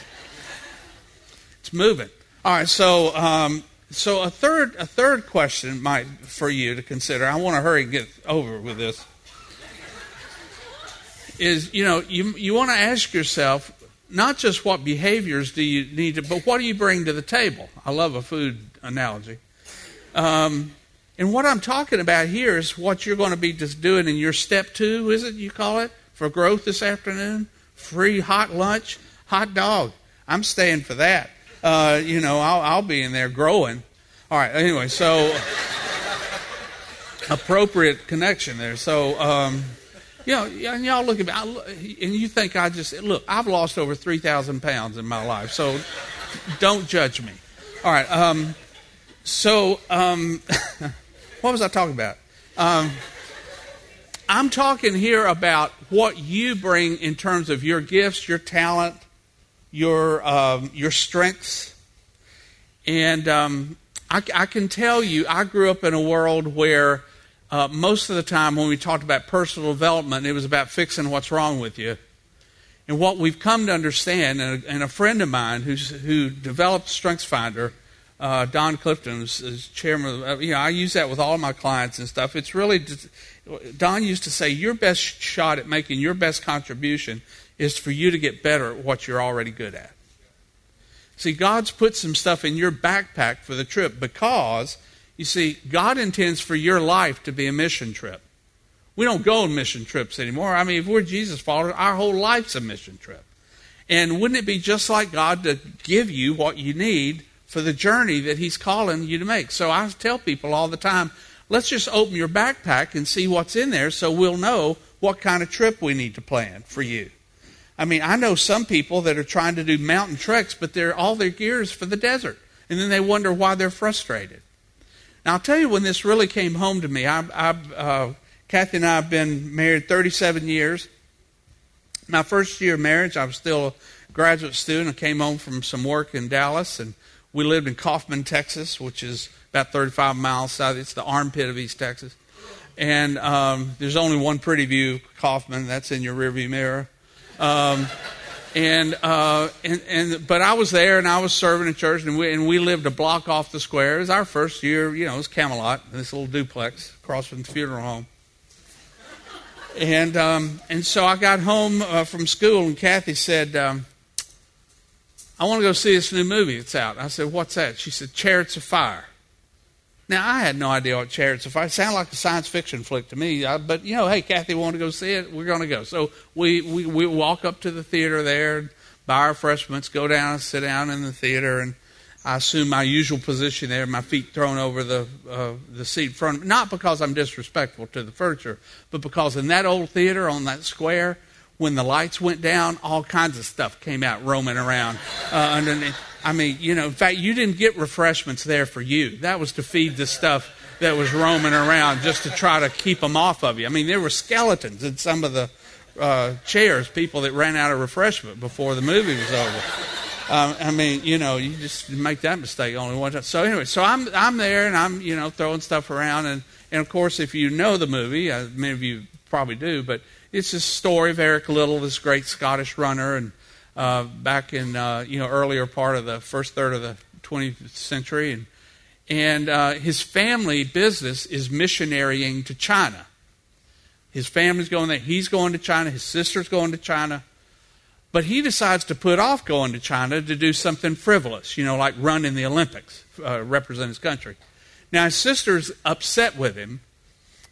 It's 1.59 1.72
moving. 1.72 2.09
All 2.44 2.53
right, 2.53 2.68
so 2.68 3.12
um, 3.16 3.64
so 3.90 4.22
a 4.22 4.31
third 4.31 4.76
a 4.76 4.87
third 4.87 5.26
question 5.26 5.83
might 5.83 6.07
for 6.22 6.48
you 6.48 6.74
to 6.74 6.83
consider. 6.83 7.26
I 7.26 7.37
want 7.37 7.57
to 7.57 7.62
hurry 7.62 7.83
and 7.83 7.92
get 7.92 8.09
over 8.26 8.61
with 8.61 8.79
this. 8.79 9.05
Is 11.38 11.72
you 11.74 11.85
know 11.85 12.00
you 12.00 12.37
you 12.37 12.55
want 12.55 12.70
to 12.70 12.76
ask 12.76 13.12
yourself 13.12 13.72
not 14.11 14.37
just 14.37 14.64
what 14.64 14.85
behaviors 14.85 15.53
do 15.53 15.62
you 15.62 15.85
need 15.96 16.16
to, 16.16 16.22
but 16.22 16.44
what 16.44 16.59
do 16.59 16.64
you 16.64 16.74
bring 16.74 17.05
to 17.05 17.12
the 17.12 17.22
table? 17.22 17.68
I 17.85 17.92
love 17.92 18.14
a 18.14 18.22
food 18.22 18.59
analogy. 18.83 19.38
Um, 20.14 20.72
and 21.18 21.33
what 21.33 21.46
I'm 21.46 21.61
talking 21.61 22.00
about 22.00 22.29
here 22.29 22.59
is 22.59 22.76
what 22.76 23.07
you're 23.07 23.16
going 23.16 23.31
to 23.31 23.37
be 23.37 23.53
just 23.53 23.81
doing 23.81 24.09
in 24.09 24.16
your 24.16 24.33
step 24.33 24.74
two, 24.74 25.11
is 25.11 25.22
it 25.22 25.35
you 25.35 25.50
call 25.50 25.81
it, 25.81 25.92
for 26.14 26.29
growth 26.29 26.64
this 26.64 26.83
afternoon? 26.83 27.48
Free 27.74 28.20
hot 28.20 28.50
lunch, 28.50 28.98
hot 29.26 29.55
dog. 29.55 29.92
I'm 30.26 30.42
staying 30.42 30.81
for 30.81 30.94
that. 30.94 31.31
Uh, 31.62 32.00
you 32.02 32.20
know, 32.20 32.38
I'll, 32.38 32.60
I'll 32.60 32.82
be 32.82 33.02
in 33.02 33.12
there 33.12 33.28
growing. 33.28 33.82
All 34.30 34.38
right, 34.38 34.54
anyway, 34.54 34.88
so 34.88 35.34
appropriate 37.28 38.06
connection 38.06 38.58
there. 38.58 38.76
So, 38.76 39.18
um, 39.20 39.62
you 40.24 40.34
know, 40.34 40.44
and 40.44 40.84
y'all 40.84 41.04
look 41.04 41.20
at 41.20 41.26
me, 41.26 41.96
and 42.02 42.14
you 42.14 42.28
think 42.28 42.56
I 42.56 42.68
just, 42.68 42.92
look, 43.02 43.24
I've 43.26 43.46
lost 43.46 43.78
over 43.78 43.94
3,000 43.94 44.60
pounds 44.62 44.96
in 44.96 45.06
my 45.06 45.24
life, 45.24 45.50
so 45.50 45.78
don't 46.60 46.86
judge 46.86 47.20
me. 47.20 47.32
All 47.84 47.92
right, 47.92 48.10
um, 48.10 48.54
so, 49.24 49.80
um, 49.90 50.42
What 51.40 51.52
was 51.52 51.62
I 51.62 51.68
talking 51.68 51.94
about? 51.94 52.18
Um, 52.58 52.90
I'm 54.28 54.50
talking 54.50 54.94
here 54.94 55.24
about 55.24 55.70
what 55.88 56.18
you 56.18 56.54
bring 56.54 56.98
in 56.98 57.14
terms 57.14 57.48
of 57.48 57.64
your 57.64 57.80
gifts, 57.80 58.28
your 58.28 58.36
talent, 58.38 58.96
your 59.70 60.26
um, 60.26 60.70
your 60.74 60.90
strengths, 60.90 61.74
and 62.87 63.28
um, 63.28 63.76
I, 64.11 64.22
I, 64.35 64.46
can 64.46 64.68
tell 64.68 65.02
you, 65.02 65.26
I 65.28 65.44
grew 65.44 65.70
up 65.70 65.85
in 65.85 65.94
a 65.94 66.00
world 66.00 66.54
where 66.54 67.04
uh, 67.50 67.68
most 67.70 68.11
of 68.11 68.16
the 68.16 68.22
time 68.22 68.56
when 68.56 68.68
we 68.68 68.76
talked 68.76 69.04
about 69.04 69.26
personal 69.26 69.72
development, 69.72 70.26
it 70.26 70.33
was 70.33 70.44
about 70.44 70.70
fixing 70.70 71.11
what's 71.11 71.30
wrong 71.30 71.61
with 71.61 71.78
you. 71.78 71.96
And 72.88 72.98
what 72.98 73.18
we've 73.18 73.38
come 73.38 73.66
to 73.66 73.72
understand, 73.72 74.40
and 74.40 74.64
a, 74.64 74.68
and 74.68 74.83
a 74.83 74.88
friend 74.88 75.22
of 75.22 75.28
mine 75.28 75.62
who 75.62 76.30
developed 76.30 76.87
StrengthsFinder 76.87 77.72
uh, 78.20 78.44
Don 78.44 78.76
Clifton 78.76 79.22
is, 79.22 79.40
is 79.40 79.68
chairman. 79.68 80.22
Of, 80.22 80.42
you 80.42 80.52
know, 80.52 80.59
I 80.59 80.68
use 80.68 80.92
that 80.92 81.09
with 81.09 81.18
all 81.18 81.38
my 81.38 81.54
clients 81.54 81.98
and 81.98 82.06
stuff. 82.06 82.37
It's 82.37 82.54
really 82.54 82.85
Don 83.76 84.02
used 84.04 84.24
to 84.24 84.30
say 84.30 84.50
your 84.50 84.74
best 84.74 85.00
shot 85.00 85.59
at 85.59 85.66
making 85.66 86.00
your 86.00 86.12
best 86.12 86.42
contribution 86.42 87.22
is 87.60 87.76
for 87.76 87.90
you 87.90 88.10
to 88.10 88.18
get 88.18 88.42
better 88.42 88.72
at 88.72 88.82
what 88.82 89.06
you're 89.06 89.20
already 89.20 89.50
good 89.50 89.74
at. 89.74 89.92
See, 91.16 91.32
God's 91.32 91.70
put 91.70 91.94
some 91.94 92.14
stuff 92.14 92.42
in 92.42 92.56
your 92.56 92.72
backpack 92.72 93.40
for 93.40 93.54
the 93.54 93.64
trip 93.64 94.00
because 94.00 94.78
you 95.18 95.26
see, 95.26 95.58
God 95.68 95.98
intends 95.98 96.40
for 96.40 96.54
your 96.54 96.80
life 96.80 97.22
to 97.24 97.32
be 97.32 97.46
a 97.46 97.52
mission 97.52 97.92
trip. 97.92 98.22
We 98.96 99.04
don't 99.04 99.22
go 99.22 99.42
on 99.42 99.54
mission 99.54 99.84
trips 99.84 100.18
anymore. 100.18 100.56
I 100.56 100.64
mean, 100.64 100.80
if 100.80 100.86
we're 100.86 101.02
Jesus 101.02 101.38
followers, 101.38 101.74
our 101.76 101.94
whole 101.94 102.14
life's 102.14 102.54
a 102.54 102.60
mission 102.60 102.96
trip. 102.96 103.24
And 103.86 104.22
wouldn't 104.22 104.40
it 104.40 104.46
be 104.46 104.58
just 104.58 104.88
like 104.88 105.12
God 105.12 105.42
to 105.42 105.58
give 105.82 106.10
you 106.10 106.32
what 106.32 106.56
you 106.56 106.72
need 106.72 107.24
for 107.44 107.60
the 107.60 107.74
journey 107.74 108.20
that 108.20 108.38
He's 108.38 108.56
calling 108.56 109.02
you 109.04 109.18
to 109.18 109.24
make. 109.26 109.50
So 109.50 109.70
I 109.70 109.86
tell 109.98 110.18
people 110.18 110.54
all 110.54 110.68
the 110.68 110.78
time, 110.78 111.10
let's 111.50 111.68
just 111.68 111.88
open 111.88 112.14
your 112.14 112.28
backpack 112.28 112.94
and 112.94 113.06
see 113.06 113.28
what's 113.28 113.56
in 113.56 113.68
there 113.68 113.90
so 113.90 114.10
we'll 114.10 114.38
know 114.38 114.78
what 115.00 115.20
kind 115.20 115.42
of 115.42 115.50
trip 115.50 115.82
we 115.82 115.92
need 115.92 116.14
to 116.14 116.22
plan 116.22 116.62
for 116.62 116.80
you. 116.80 117.10
I 117.80 117.86
mean, 117.86 118.02
I 118.02 118.16
know 118.16 118.34
some 118.34 118.66
people 118.66 119.00
that 119.02 119.16
are 119.16 119.24
trying 119.24 119.54
to 119.54 119.64
do 119.64 119.78
mountain 119.78 120.16
treks, 120.16 120.52
but 120.52 120.74
they're 120.74 120.94
all 120.94 121.16
their 121.16 121.30
gear 121.30 121.62
is 121.62 121.72
for 121.72 121.86
the 121.86 121.96
desert. 121.96 122.38
And 122.68 122.78
then 122.78 122.90
they 122.90 123.00
wonder 123.00 123.32
why 123.32 123.54
they're 123.54 123.70
frustrated. 123.70 124.42
Now, 125.24 125.32
I'll 125.32 125.40
tell 125.40 125.58
you 125.58 125.70
when 125.70 125.82
this 125.82 126.04
really 126.04 126.26
came 126.26 126.56
home 126.56 126.82
to 126.82 126.88
me. 126.88 127.06
I, 127.06 127.20
I, 127.32 127.50
uh, 127.74 128.12
Kathy 128.48 128.76
and 128.76 128.86
I 128.86 128.96
have 128.96 129.08
been 129.08 129.56
married 129.56 129.88
37 129.88 130.46
years. 130.46 130.88
My 132.06 132.22
first 132.22 132.60
year 132.60 132.74
of 132.74 132.80
marriage, 132.80 133.16
I 133.16 133.24
was 133.24 133.36
still 133.36 133.74
a 134.08 134.12
graduate 134.12 134.54
student. 134.54 134.90
I 134.90 134.92
came 134.92 135.20
home 135.20 135.38
from 135.38 135.62
some 135.62 135.82
work 135.82 136.14
in 136.14 136.28
Dallas 136.28 136.80
and 136.80 136.92
we 137.32 137.44
lived 137.44 137.66
in 137.66 137.76
Kaufman, 137.76 138.24
Texas, 138.24 138.78
which 138.78 139.02
is 139.02 139.30
about 139.52 139.72
35 139.72 140.16
miles 140.16 140.52
south. 140.52 140.76
It's 140.76 140.92
the 140.92 141.04
armpit 141.04 141.48
of 141.48 141.56
East 141.56 141.78
Texas. 141.78 142.14
And 142.76 143.16
um, 143.16 143.72
there's 143.78 143.96
only 143.96 144.18
one 144.18 144.38
pretty 144.38 144.66
view, 144.66 145.00
Kaufman. 145.16 145.66
That's 145.66 145.90
in 145.90 146.02
your 146.02 146.14
rearview 146.14 146.50
mirror. 146.50 146.90
Um, 147.40 147.87
and, 148.55 148.96
uh, 149.03 149.48
and 149.64 149.81
and 149.88 150.26
but 150.26 150.42
I 150.42 150.55
was 150.55 150.70
there 150.70 150.98
and 150.98 151.09
I 151.09 151.20
was 151.20 151.33
serving 151.33 151.68
in 151.68 151.74
church 151.74 152.05
and 152.05 152.18
we 152.18 152.33
and 152.33 152.46
we 152.46 152.59
lived 152.59 152.85
a 152.87 152.90
block 152.90 153.29
off 153.29 153.50
the 153.50 153.61
square. 153.61 153.96
It 153.96 154.00
was 154.00 154.11
our 154.11 154.24
first 154.24 154.62
year, 154.62 154.94
you 154.94 155.07
know, 155.07 155.14
it 155.14 155.16
was 155.16 155.29
Camelot, 155.29 155.90
this 155.92 156.12
little 156.12 156.26
duplex 156.26 156.94
across 157.03 157.26
from 157.26 157.42
the 157.42 157.53
funeral 157.53 157.81
home. 157.81 158.07
And 159.79 160.16
um, 160.16 160.61
and 160.68 160.85
so 160.85 161.05
I 161.05 161.16
got 161.16 161.40
home 161.40 161.81
uh, 161.81 162.05
from 162.05 162.26
school 162.26 162.64
and 162.64 162.76
Kathy 162.76 163.14
said, 163.14 163.57
um, 163.57 163.87
I 165.38 165.44
want 165.44 165.61
to 165.61 165.62
go 165.62 165.72
see 165.72 165.94
this 165.94 166.12
new 166.12 166.24
movie 166.24 166.59
that's 166.59 166.74
out. 166.74 166.98
I 166.98 167.09
said, 167.09 167.33
What's 167.33 167.55
that? 167.55 167.79
She 167.79 167.90
said, 167.90 168.12
Chariots 168.12 168.59
of 168.59 168.62
Fire. 168.62 169.07
Now, 170.10 170.28
I 170.28 170.40
had 170.40 170.56
no 170.56 170.68
idea 170.68 170.96
what 170.96 171.08
Chariots 171.08 171.46
of 171.46 171.52
Fire. 171.52 171.68
Sounded 171.68 171.94
like 171.94 172.12
a 172.12 172.16
science 172.16 172.48
fiction 172.48 172.82
flick 172.82 173.08
to 173.10 173.16
me. 173.16 173.44
but, 173.44 173.84
you 173.84 173.94
know, 173.94 174.08
hey, 174.08 174.22
Kathy 174.22 174.54
want 174.54 174.74
to 174.74 174.78
go 174.80 174.90
see 174.90 175.12
it. 175.12 175.32
We're 175.32 175.44
going 175.44 175.60
to 175.60 175.68
go. 175.68 175.84
So 175.84 176.10
we, 176.34 176.60
we, 176.62 176.84
we 176.84 177.06
walk 177.06 177.44
up 177.44 177.60
to 177.60 177.70
the 177.70 177.84
theater 177.84 178.24
there, 178.24 178.70
buy 179.06 179.18
our 179.18 179.28
refreshments, 179.28 179.88
go 179.88 180.08
down 180.08 180.32
and 180.32 180.42
sit 180.42 180.62
down 180.62 180.90
in 180.90 181.04
the 181.04 181.12
theater. 181.12 181.60
And, 181.60 181.76
I 182.22 182.36
assume 182.36 182.68
my 182.68 182.82
usual 182.82 183.18
position 183.18 183.70
there, 183.70 183.86
my 183.86 184.02
feet 184.02 184.34
thrown 184.34 184.58
over 184.58 184.84
the 184.84 185.06
uh, 185.28 185.52
the 185.70 185.86
seat 185.86 186.08
front. 186.08 186.44
Not 186.44 186.68
because 186.68 187.00
I'm 187.00 187.14
disrespectful 187.14 187.86
to 187.88 188.02
the 188.02 188.12
furniture, 188.12 188.58
but 188.90 189.00
because 189.00 189.36
in 189.36 189.46
that 189.46 189.64
old 189.64 189.88
theater 189.88 190.28
on 190.28 190.44
that 190.44 190.64
square, 190.64 191.16
when 191.60 191.74
the 191.74 191.82
lights 191.82 192.18
went 192.22 192.40
down, 192.40 192.78
all 192.82 193.04
kinds 193.04 193.38
of 193.38 193.44
stuff 193.44 193.78
came 193.80 194.02
out 194.02 194.24
roaming 194.24 194.56
around 194.56 194.98
uh, 195.30 195.36
underneath. 195.36 195.94
I 196.24 196.32
mean, 196.32 196.56
you 196.58 196.74
know, 196.74 196.86
in 196.86 196.92
fact, 196.92 197.18
you 197.18 197.34
didn't 197.34 197.58
get 197.58 197.76
refreshments 197.76 198.44
there 198.44 198.64
for 198.64 198.80
you. 198.80 199.18
That 199.18 199.38
was 199.38 199.52
to 199.52 199.62
feed 199.62 199.98
the 199.98 200.06
stuff 200.06 200.50
that 200.78 200.96
was 200.96 201.12
roaming 201.12 201.52
around 201.52 202.00
just 202.00 202.22
to 202.22 202.30
try 202.30 202.60
to 202.60 202.70
keep 202.70 203.00
them 203.00 203.14
off 203.14 203.44
of 203.44 203.58
you. 203.58 203.66
I 203.66 203.68
mean, 203.68 203.86
there 203.86 204.00
were 204.00 204.08
skeletons 204.08 204.82
in 204.82 204.96
some 204.96 205.22
of 205.22 205.34
the 205.34 205.50
uh, 206.00 206.36
chairs, 206.46 206.88
people 206.88 207.20
that 207.20 207.32
ran 207.32 207.56
out 207.56 207.72
of 207.72 207.78
refreshment 207.78 208.40
before 208.40 208.74
the 208.74 208.80
movie 208.80 209.18
was 209.18 209.30
over. 209.30 209.62
Um, 210.30 210.56
I 210.60 210.70
mean, 210.70 211.04
you 211.04 211.18
know, 211.18 211.36
you 211.36 211.54
just 211.56 211.90
make 211.90 212.22
that 212.22 212.38
mistake 212.38 212.74
only 212.74 212.96
one 212.96 213.12
time. 213.12 213.20
So 213.20 213.44
anyway, 213.44 213.66
so 213.66 213.82
I'm 213.82 214.08
I'm 214.14 214.38
there 214.38 214.66
and 214.66 214.74
I'm 214.74 215.02
you 215.02 215.14
know 215.14 215.28
throwing 215.28 215.60
stuff 215.60 215.90
around 215.90 216.24
and 216.24 216.42
and 216.72 216.80
of 216.80 216.88
course 216.88 217.20
if 217.20 217.34
you 217.34 217.50
know 217.50 217.76
the 217.76 217.86
movie, 217.86 218.32
uh, 218.32 218.46
many 218.54 218.72
of 218.72 218.82
you 218.82 219.02
probably 219.28 219.56
do, 219.56 219.82
but 219.82 220.00
it's 220.32 220.52
a 220.52 220.60
story 220.60 221.10
of 221.10 221.18
Eric 221.18 221.48
Liddell, 221.48 221.80
this 221.80 221.98
great 221.98 222.24
Scottish 222.24 222.78
runner, 222.78 223.16
and 223.16 223.32
uh, 223.76 224.04
back 224.04 224.52
in 224.52 224.76
uh, 224.76 225.04
you 225.06 225.18
know 225.18 225.28
earlier 225.28 225.66
part 225.66 225.96
of 225.96 226.04
the 226.04 226.20
first 226.20 226.54
third 226.54 226.72
of 226.72 226.82
the 226.82 226.96
20th 227.22 227.70
century, 227.70 228.32
and 228.32 228.46
and 229.08 229.48
uh, 229.48 229.72
his 229.72 230.00
family 230.00 230.62
business 230.64 231.26
is 231.26 231.50
missionarying 231.50 232.44
to 232.44 232.54
China. 232.54 233.06
His 234.10 234.26
family's 234.26 234.68
going 234.68 234.88
there. 234.88 234.98
He's 234.98 235.28
going 235.28 235.52
to 235.52 235.58
China. 235.58 235.90
His 235.90 236.02
sister's 236.02 236.48
going 236.48 236.72
to 236.72 236.78
China. 236.78 237.24
But 238.12 238.24
he 238.24 238.42
decides 238.42 238.84
to 238.84 238.94
put 238.96 239.20
off 239.20 239.44
going 239.44 239.72
to 239.72 239.78
China 239.78 240.20
to 240.20 240.34
do 240.34 240.52
something 240.52 240.96
frivolous, 240.96 241.56
you 241.56 241.64
know, 241.64 241.76
like 241.76 241.94
run 241.96 242.24
in 242.24 242.34
the 242.34 242.44
Olympics, 242.44 243.04
uh, 243.24 243.42
represent 243.42 243.88
his 243.88 244.00
country. 244.00 244.36
Now, 244.92 245.04
his 245.04 245.14
sister's 245.14 245.70
upset 245.84 246.36
with 246.36 246.56
him. 246.56 246.80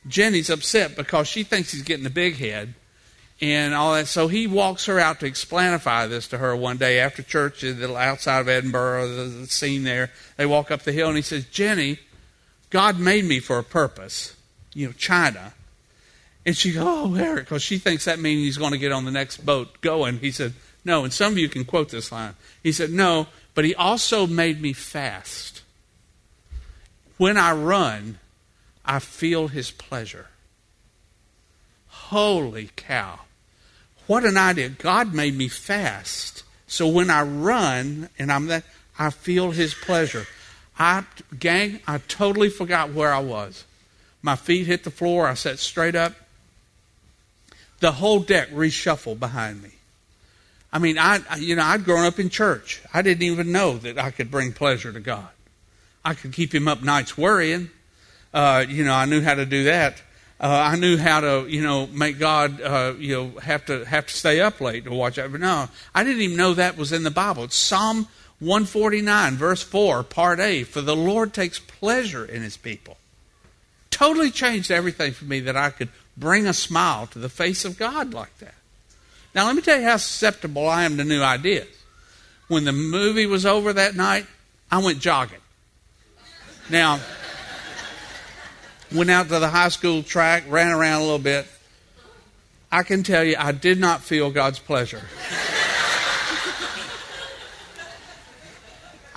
Jenny's 0.07 0.51
upset 0.51 0.97
because 0.97 1.29
she 1.29 1.43
thinks 1.43 1.73
he's 1.73 1.83
getting 1.83 2.05
the 2.05 2.11
big 2.11 2.37
head 2.37 2.75
and 3.41 3.75
all 3.75 3.95
that. 3.95 4.07
So 4.07 4.29
he 4.29 4.47
walks 4.47 4.87
her 4.87 4.99
out 4.99 5.21
to 5.21 5.31
explanify 5.31 6.09
this 6.09 6.29
to 6.29 6.39
her 6.39 6.57
one 6.57 6.77
day 6.77 6.99
after 6.99 7.23
church 7.23 7.65
outside 7.65 8.41
of 8.41 8.49
Edinburgh, 8.49 9.09
the 9.09 9.47
scene 9.47 9.85
there. 9.85 10.11
They 10.37 10.47
walk 10.47 10.71
up 10.71 10.83
the 10.83 10.93
hill 10.93 11.09
and 11.09 11.17
he 11.17 11.23
says, 11.23 11.45
Jenny, 11.47 11.99
God 12.71 12.99
made 12.99 13.25
me 13.25 13.41
for 13.41 13.59
a 13.59 13.65
purpose, 13.65 14.37
you 14.75 14.87
know, 14.87 14.93
China. 14.93 15.55
And 16.45 16.57
she 16.57 16.73
goes, 16.73 16.85
Oh, 16.87 17.15
Eric, 17.15 17.45
because 17.45 17.63
she 17.63 17.79
thinks 17.79 18.05
that 18.07 18.19
means 18.19 18.43
he's 18.43 18.59
going 18.59 18.73
to 18.73 18.79
get 18.79 18.93
on 18.93 19.05
the 19.05 19.11
next 19.11 19.45
boat 19.45 19.81
going. 19.81 20.19
He 20.19 20.31
said, 20.31 20.55
No. 20.85 21.05
And 21.05 21.13
some 21.13 21.33
of 21.33 21.39
you 21.39 21.49
can 21.49 21.65
quote 21.65 21.91
this 21.91 22.11
line. 22.11 22.35
He 22.63 22.73
said, 22.73 22.91
No, 22.91 23.27
but 23.55 23.65
he 23.65 23.75
also 23.75 24.27
made 24.27 24.61
me 24.61 24.73
fast. 24.73 25.63
When 27.19 27.37
I 27.37 27.53
run, 27.53 28.19
I 28.89 28.99
feel 28.99 29.49
his 29.49 29.71
pleasure. 29.71 30.27
Holy 31.89 32.71
cow. 32.75 33.21
What 34.09 34.25
an 34.25 34.37
idea. 34.37 34.71
God 34.71 35.15
made 35.15 35.37
me 35.37 35.47
fast. 35.49 36.43
So 36.67 36.89
when 36.89 37.11
I 37.11 37.23
run 37.23 38.09
and 38.19 38.33
I'm 38.33 38.47
that, 38.47 38.65
I 38.99 39.11
feel 39.11 39.53
his 39.53 39.75
pleasure. 39.75 40.27
I, 40.79 41.05
gang, 41.39 41.81
I 41.87 41.99
totally 41.99 42.49
forgot 42.49 42.93
where 42.93 43.13
I 43.13 43.21
was. 43.21 43.65
My 44.23 44.35
feet 44.35 44.67
hit 44.67 44.85
the 44.85 44.91
floor. 44.91 45.29
I 45.29 45.35
sat 45.35 45.59
straight 45.59 45.95
up 45.95 46.15
the 47.81 47.93
whole 47.93 48.21
deck 48.21 48.51
reshuffled 48.51 49.19
behind 49.19 49.63
me. 49.63 49.71
I 50.73 50.79
mean, 50.79 50.99
I 50.99 51.21
you 51.39 51.57
know 51.57 51.63
I'd 51.63 51.85
grown 51.85 52.05
up 52.05 52.19
in 52.19 52.29
church. 52.29 52.83
I 52.93 53.03
didn't 53.03 53.23
even 53.23 53.53
know 53.53 53.79
that 53.79 53.99
I 53.99 54.11
could 54.11 54.31
bring 54.31 54.53
pleasure 54.53 54.93
to 54.93 55.01
God. 55.01 55.29
I 56.05 56.15
could 56.15 56.33
keep 56.33 56.55
Him 56.55 56.69
up 56.69 56.83
nights 56.83 57.17
worrying. 57.17 57.71
Uh, 58.33 58.65
you 58.69 58.85
know, 58.85 58.93
I 58.93 59.07
knew 59.07 59.21
how 59.21 59.35
to 59.35 59.47
do 59.47 59.65
that. 59.65 60.03
Uh, 60.41 60.71
I 60.73 60.77
knew 60.77 60.97
how 60.97 61.21
to, 61.21 61.47
you 61.49 61.63
know, 61.63 61.89
make 61.89 62.19
God, 62.19 62.61
uh, 62.61 62.95
you 62.97 63.15
know, 63.15 63.41
have 63.41 63.67
to 63.67 63.85
have 63.85 64.07
to 64.07 64.15
stay 64.15 64.41
up 64.41 64.61
late 64.61 64.85
to 64.85 64.91
watch 64.93 65.17
that. 65.17 65.33
But 65.33 65.41
no, 65.41 65.69
I 65.95 66.05
didn't 66.05 66.23
even 66.23 66.37
know 66.37 66.55
that 66.55 66.77
was 66.77 66.93
in 66.93 67.03
the 67.03 67.11
Bible. 67.11 67.45
It's 67.45 67.57
Psalm 67.57 68.07
149, 68.39 69.35
verse 69.35 69.63
4, 69.63 70.05
part 70.05 70.39
A. 70.39 70.63
For 70.63 70.81
the 70.81 70.95
Lord 70.95 71.35
takes 71.35 71.59
pleasure 71.59 72.25
in 72.25 72.43
His 72.43 72.57
people. 72.57 72.99
Totally 73.91 74.31
changed 74.31 74.71
everything 74.71 75.13
for 75.13 75.25
me 75.25 75.41
that 75.41 75.57
I 75.57 75.71
could 75.71 75.89
bring 76.17 76.47
a 76.47 76.53
smile 76.53 77.09
to 77.09 77.19
the 77.19 77.29
face 77.29 77.65
of 77.65 77.79
God 77.79 78.15
like 78.15 78.37
that. 78.39 78.55
Now, 79.35 79.47
let 79.47 79.57
me 79.57 79.63
tell 79.63 79.79
you 79.79 79.85
how 79.85 79.97
susceptible 79.97 80.69
I 80.69 80.85
am 80.85 80.97
to 80.99 81.05
new 81.05 81.23
ideas. 81.23 81.69
When 82.47 82.65
the 82.65 82.73
movie 82.73 83.27
was 83.27 83.45
over 83.45 83.73
that 83.73 83.97
night, 83.97 84.27
I 84.71 84.83
went 84.83 85.01
jogging. 85.01 85.39
Now, 86.71 87.01
went 88.93 89.11
out 89.11 89.29
to 89.29 89.39
the 89.39 89.49
high 89.49 89.69
school 89.69 90.03
track, 90.03 90.45
ran 90.49 90.73
around 90.73 91.01
a 91.01 91.05
little 91.05 91.19
bit. 91.19 91.47
I 92.71 92.83
can 92.83 93.03
tell 93.03 93.25
you, 93.25 93.37
I 93.39 93.53
did 93.53 93.79
not 93.79 94.03
feel 94.03 94.31
God's 94.31 94.59
pleasure. 94.59 95.03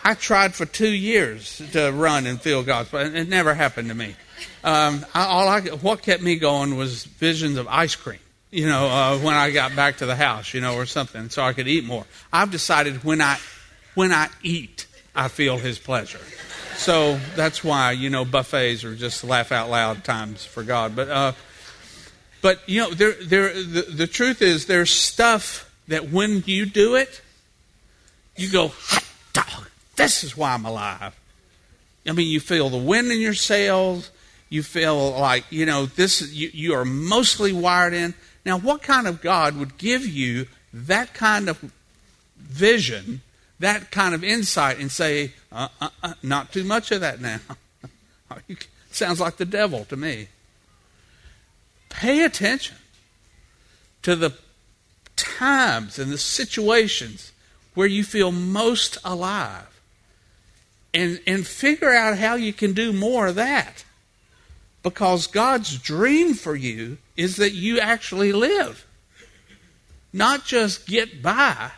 I 0.04 0.16
tried 0.16 0.56
for 0.56 0.66
two 0.66 0.92
years 0.92 1.62
to 1.74 1.92
run 1.92 2.26
and 2.26 2.42
feel 2.42 2.64
God's 2.64 2.90
pleasure. 2.90 3.16
It 3.16 3.30
never 3.30 3.54
happened 3.54 3.90
to 3.90 3.96
me 3.96 4.16
um, 4.64 5.06
I, 5.14 5.26
all 5.26 5.48
I, 5.48 5.62
what 5.62 6.02
kept 6.02 6.22
me 6.22 6.36
going 6.36 6.78
was 6.78 7.04
visions 7.06 7.58
of 7.58 7.68
ice 7.68 7.96
cream. 7.96 8.20
You 8.52 8.68
know, 8.68 8.88
uh, 8.88 9.18
when 9.20 9.34
I 9.34 9.52
got 9.52 9.76
back 9.76 9.98
to 9.98 10.06
the 10.06 10.16
house, 10.16 10.54
you 10.54 10.62
know, 10.62 10.76
or 10.76 10.86
something, 10.86 11.30
so 11.30 11.42
I 11.42 11.54
could 11.54 11.68
eat 11.68 11.86
more. 11.86 12.06
I've 12.34 12.52
decided 12.52 13.04
when 13.04 13.22
I 13.22 13.38
when 13.96 14.12
I 14.12 14.28
eat, 14.44 14.88
I 15.16 15.30
feel 15.30 15.58
His 15.58 15.80
pleasure. 15.80 16.20
So 16.82 17.20
that's 17.36 17.64
why 17.64 17.92
you 17.92 18.10
know 18.10 18.26
buffets 18.26 18.84
are 18.84 18.96
just 18.96 19.24
laugh 19.24 19.52
out 19.52 19.70
loud 19.70 20.04
times 20.04 20.46
for 20.46 20.64
God. 20.64 20.96
But 20.96 21.10
uh, 21.10 21.32
but 22.42 22.68
you 22.68 22.82
know, 22.82 22.92
there 22.92 23.14
there 23.14 23.54
the, 23.54 23.84
the 23.84 24.08
truth 24.08 24.42
is 24.42 24.66
there's 24.66 24.92
stuff 24.92 25.72
that 25.88 26.10
when 26.10 26.44
you 26.46 26.66
do 26.66 26.96
it, 26.96 27.22
you 28.36 28.50
go 28.50 28.70
hot 28.70 29.06
dog. 29.34 29.70
This 29.96 30.24
is 30.24 30.36
why 30.36 30.54
I'm 30.54 30.66
alive. 30.66 31.16
I 32.08 32.14
mean, 32.14 32.30
you 32.30 32.40
feel 32.40 32.70
the 32.70 32.78
wind 32.78 33.12
in 33.12 33.20
your 33.20 33.36
sails 33.36 34.10
you 34.52 34.62
feel 34.64 35.12
like, 35.12 35.46
you 35.50 35.66
know, 35.66 35.86
this 35.86 36.30
you, 36.34 36.52
you 36.54 36.74
are 36.74 36.84
mostly 36.84 37.54
wired 37.54 37.94
in. 37.94 38.14
Now, 38.46 38.60
what 38.60 38.84
kind 38.84 39.08
of 39.08 39.22
God 39.22 39.56
would 39.56 39.78
give 39.78 40.06
you 40.06 40.48
that 40.74 41.14
kind 41.14 41.48
of 41.48 41.72
vision, 42.38 43.22
that 43.62 43.92
kind 43.92 44.14
of 44.14 44.24
insight, 44.24 44.80
and 44.80 44.92
say, 44.92 45.34
uh, 45.52 45.70
uh, 45.80 45.90
uh, 46.04 46.14
not 46.22 46.52
too 46.52 46.64
much 46.64 46.92
of 46.92 47.02
that 47.02 47.22
now? 47.22 47.40
Sounds 48.92 49.20
like 49.20 49.38
the 49.38 49.46
devil 49.46 49.86
to 49.86 49.96
me. 49.96 50.28
Pay 51.90 52.24
attention 52.24 52.78
to 54.02 54.16
the 54.16 54.34
times 55.16 56.00
and 56.00 56.12
the 56.12 56.18
situations 56.18 57.32
where 57.74 57.88
you 57.88 58.04
feel 58.04 58.32
most 58.32 58.98
alive 59.04 59.82
and, 60.94 61.22
and 61.26 61.46
figure 61.48 61.94
out 61.94 62.18
how 62.18 62.36
you 62.36 62.54
can 62.54 62.74
do 62.74 62.92
more 62.92 63.28
of 63.28 63.36
that. 63.36 63.86
Because 64.84 65.28
God's 65.28 65.78
dream 65.78 66.34
for 66.34 66.56
you 66.56 66.98
is 67.16 67.36
that 67.36 67.52
you 67.52 67.80
actually 67.80 68.34
live. 68.34 68.86
Not 70.12 70.44
just 70.44 70.88
get 70.88 71.22
by, 71.22 71.72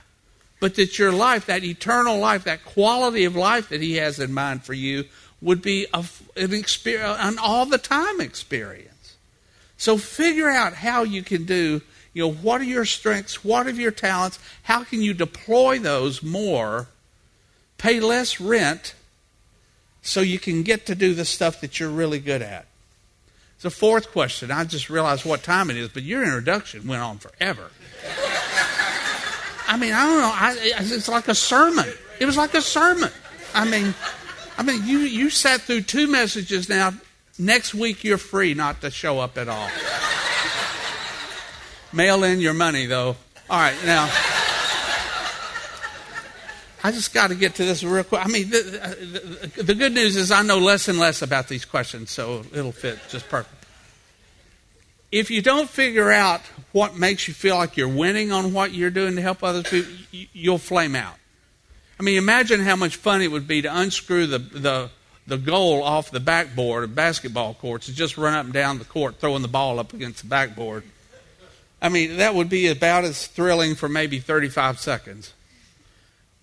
but 0.63 0.75
that 0.75 0.97
your 0.97 1.11
life, 1.11 1.47
that 1.47 1.65
eternal 1.65 2.17
life, 2.17 2.45
that 2.45 2.63
quality 2.63 3.25
of 3.25 3.35
life 3.35 3.67
that 3.67 3.81
He 3.81 3.95
has 3.97 4.17
in 4.17 4.31
mind 4.31 4.63
for 4.63 4.73
you, 4.73 5.03
would 5.41 5.61
be 5.61 5.87
a, 5.93 6.05
an, 6.37 6.63
an 6.95 7.37
all 7.37 7.65
the 7.65 7.77
time 7.77 8.21
experience. 8.21 9.15
So 9.75 9.97
figure 9.97 10.49
out 10.49 10.71
how 10.71 11.03
you 11.03 11.21
can 11.21 11.43
do, 11.43 11.81
you 12.13 12.23
know, 12.23 12.31
what 12.31 12.61
are 12.61 12.63
your 12.63 12.85
strengths, 12.85 13.43
what 13.43 13.67
are 13.67 13.71
your 13.71 13.91
talents, 13.91 14.39
how 14.63 14.85
can 14.85 15.01
you 15.01 15.13
deploy 15.13 15.79
those 15.79 16.23
more, 16.23 16.87
pay 17.77 17.99
less 17.99 18.39
rent, 18.39 18.95
so 20.01 20.21
you 20.21 20.39
can 20.39 20.63
get 20.63 20.85
to 20.85 20.95
do 20.95 21.13
the 21.13 21.25
stuff 21.25 21.59
that 21.59 21.77
you're 21.77 21.89
really 21.89 22.19
good 22.19 22.41
at. 22.41 22.67
The 23.59 23.69
fourth 23.69 24.13
question. 24.13 24.49
I 24.49 24.63
just 24.63 24.89
realized 24.89 25.25
what 25.25 25.43
time 25.43 25.69
it 25.69 25.75
is, 25.75 25.89
but 25.89 26.03
your 26.03 26.23
introduction 26.23 26.87
went 26.87 27.01
on 27.01 27.17
forever. 27.17 27.69
I 29.67 29.77
mean, 29.77 29.93
I 29.93 30.05
don't 30.05 30.19
know. 30.19 30.31
I, 30.33 30.55
it's 30.59 31.07
like 31.07 31.27
a 31.27 31.35
sermon. 31.35 31.87
It 32.19 32.25
was 32.25 32.37
like 32.37 32.53
a 32.53 32.61
sermon. 32.61 33.11
I 33.53 33.65
mean, 33.65 33.93
I 34.57 34.63
mean, 34.63 34.85
you 34.85 34.99
you 34.99 35.29
sat 35.29 35.61
through 35.61 35.81
two 35.81 36.07
messages 36.07 36.69
now. 36.69 36.93
Next 37.39 37.73
week 37.73 38.03
you're 38.03 38.17
free 38.17 38.53
not 38.53 38.81
to 38.81 38.91
show 38.91 39.19
up 39.19 39.37
at 39.37 39.47
all. 39.47 39.69
Mail 41.91 42.23
in 42.23 42.39
your 42.39 42.53
money 42.53 42.85
though. 42.85 43.15
All 43.49 43.59
right, 43.59 43.75
now. 43.85 44.09
I 46.85 46.91
just 46.91 47.13
got 47.13 47.29
to 47.29 47.35
get 47.35 47.55
to 47.55 47.65
this 47.65 47.81
real 47.83 48.03
quick. 48.03 48.25
I 48.25 48.27
mean, 48.27 48.49
the, 48.49 49.47
the, 49.55 49.63
the, 49.63 49.75
good 49.75 49.93
news 49.93 50.17
is 50.17 50.31
I 50.31 50.41
know 50.41 50.57
less 50.57 50.89
and 50.89 50.99
less 50.99 51.21
about 51.21 51.47
these 51.47 51.63
questions, 51.63 52.11
so 52.11 52.43
it'll 52.53 52.73
fit 52.73 52.99
just 53.07 53.29
perfect. 53.29 53.62
If 55.13 55.29
you 55.29 55.43
don't 55.43 55.69
figure 55.69 56.11
out 56.11 56.41
what 56.71 56.97
makes 56.97 57.27
you 57.27 57.35
feel 57.35 57.55
like 57.55 57.77
you're 57.77 57.87
winning 57.87 58.31
on 58.31 58.51
what 58.51 58.73
you're 58.73 58.89
doing 58.89 59.15
to 59.15 59.21
help 59.21 59.43
others, 59.43 59.61
people, 59.69 59.91
you'll 60.11 60.57
flame 60.57 60.95
out. 60.95 61.13
I 61.99 62.03
mean, 62.03 62.17
imagine 62.17 62.61
how 62.61 62.75
much 62.75 62.95
fun 62.95 63.21
it 63.21 63.27
would 63.27 63.47
be 63.47 63.61
to 63.61 63.77
unscrew 63.77 64.25
the, 64.25 64.39
the, 64.39 64.89
the 65.27 65.37
goal 65.37 65.83
off 65.83 66.09
the 66.09 66.19
backboard 66.19 66.83
of 66.83 66.95
basketball 66.95 67.53
courts 67.53 67.87
and 67.87 67.95
just 67.95 68.17
run 68.17 68.33
up 68.33 68.45
and 68.45 68.53
down 68.55 68.79
the 68.79 68.85
court 68.85 69.19
throwing 69.19 69.43
the 69.43 69.47
ball 69.47 69.77
up 69.77 69.93
against 69.93 70.23
the 70.23 70.27
backboard. 70.29 70.83
I 71.79 71.89
mean, 71.89 72.17
that 72.17 72.33
would 72.33 72.49
be 72.49 72.69
about 72.69 73.03
as 73.03 73.27
thrilling 73.27 73.75
for 73.75 73.87
maybe 73.87 74.17
35 74.17 74.79
seconds. 74.79 75.31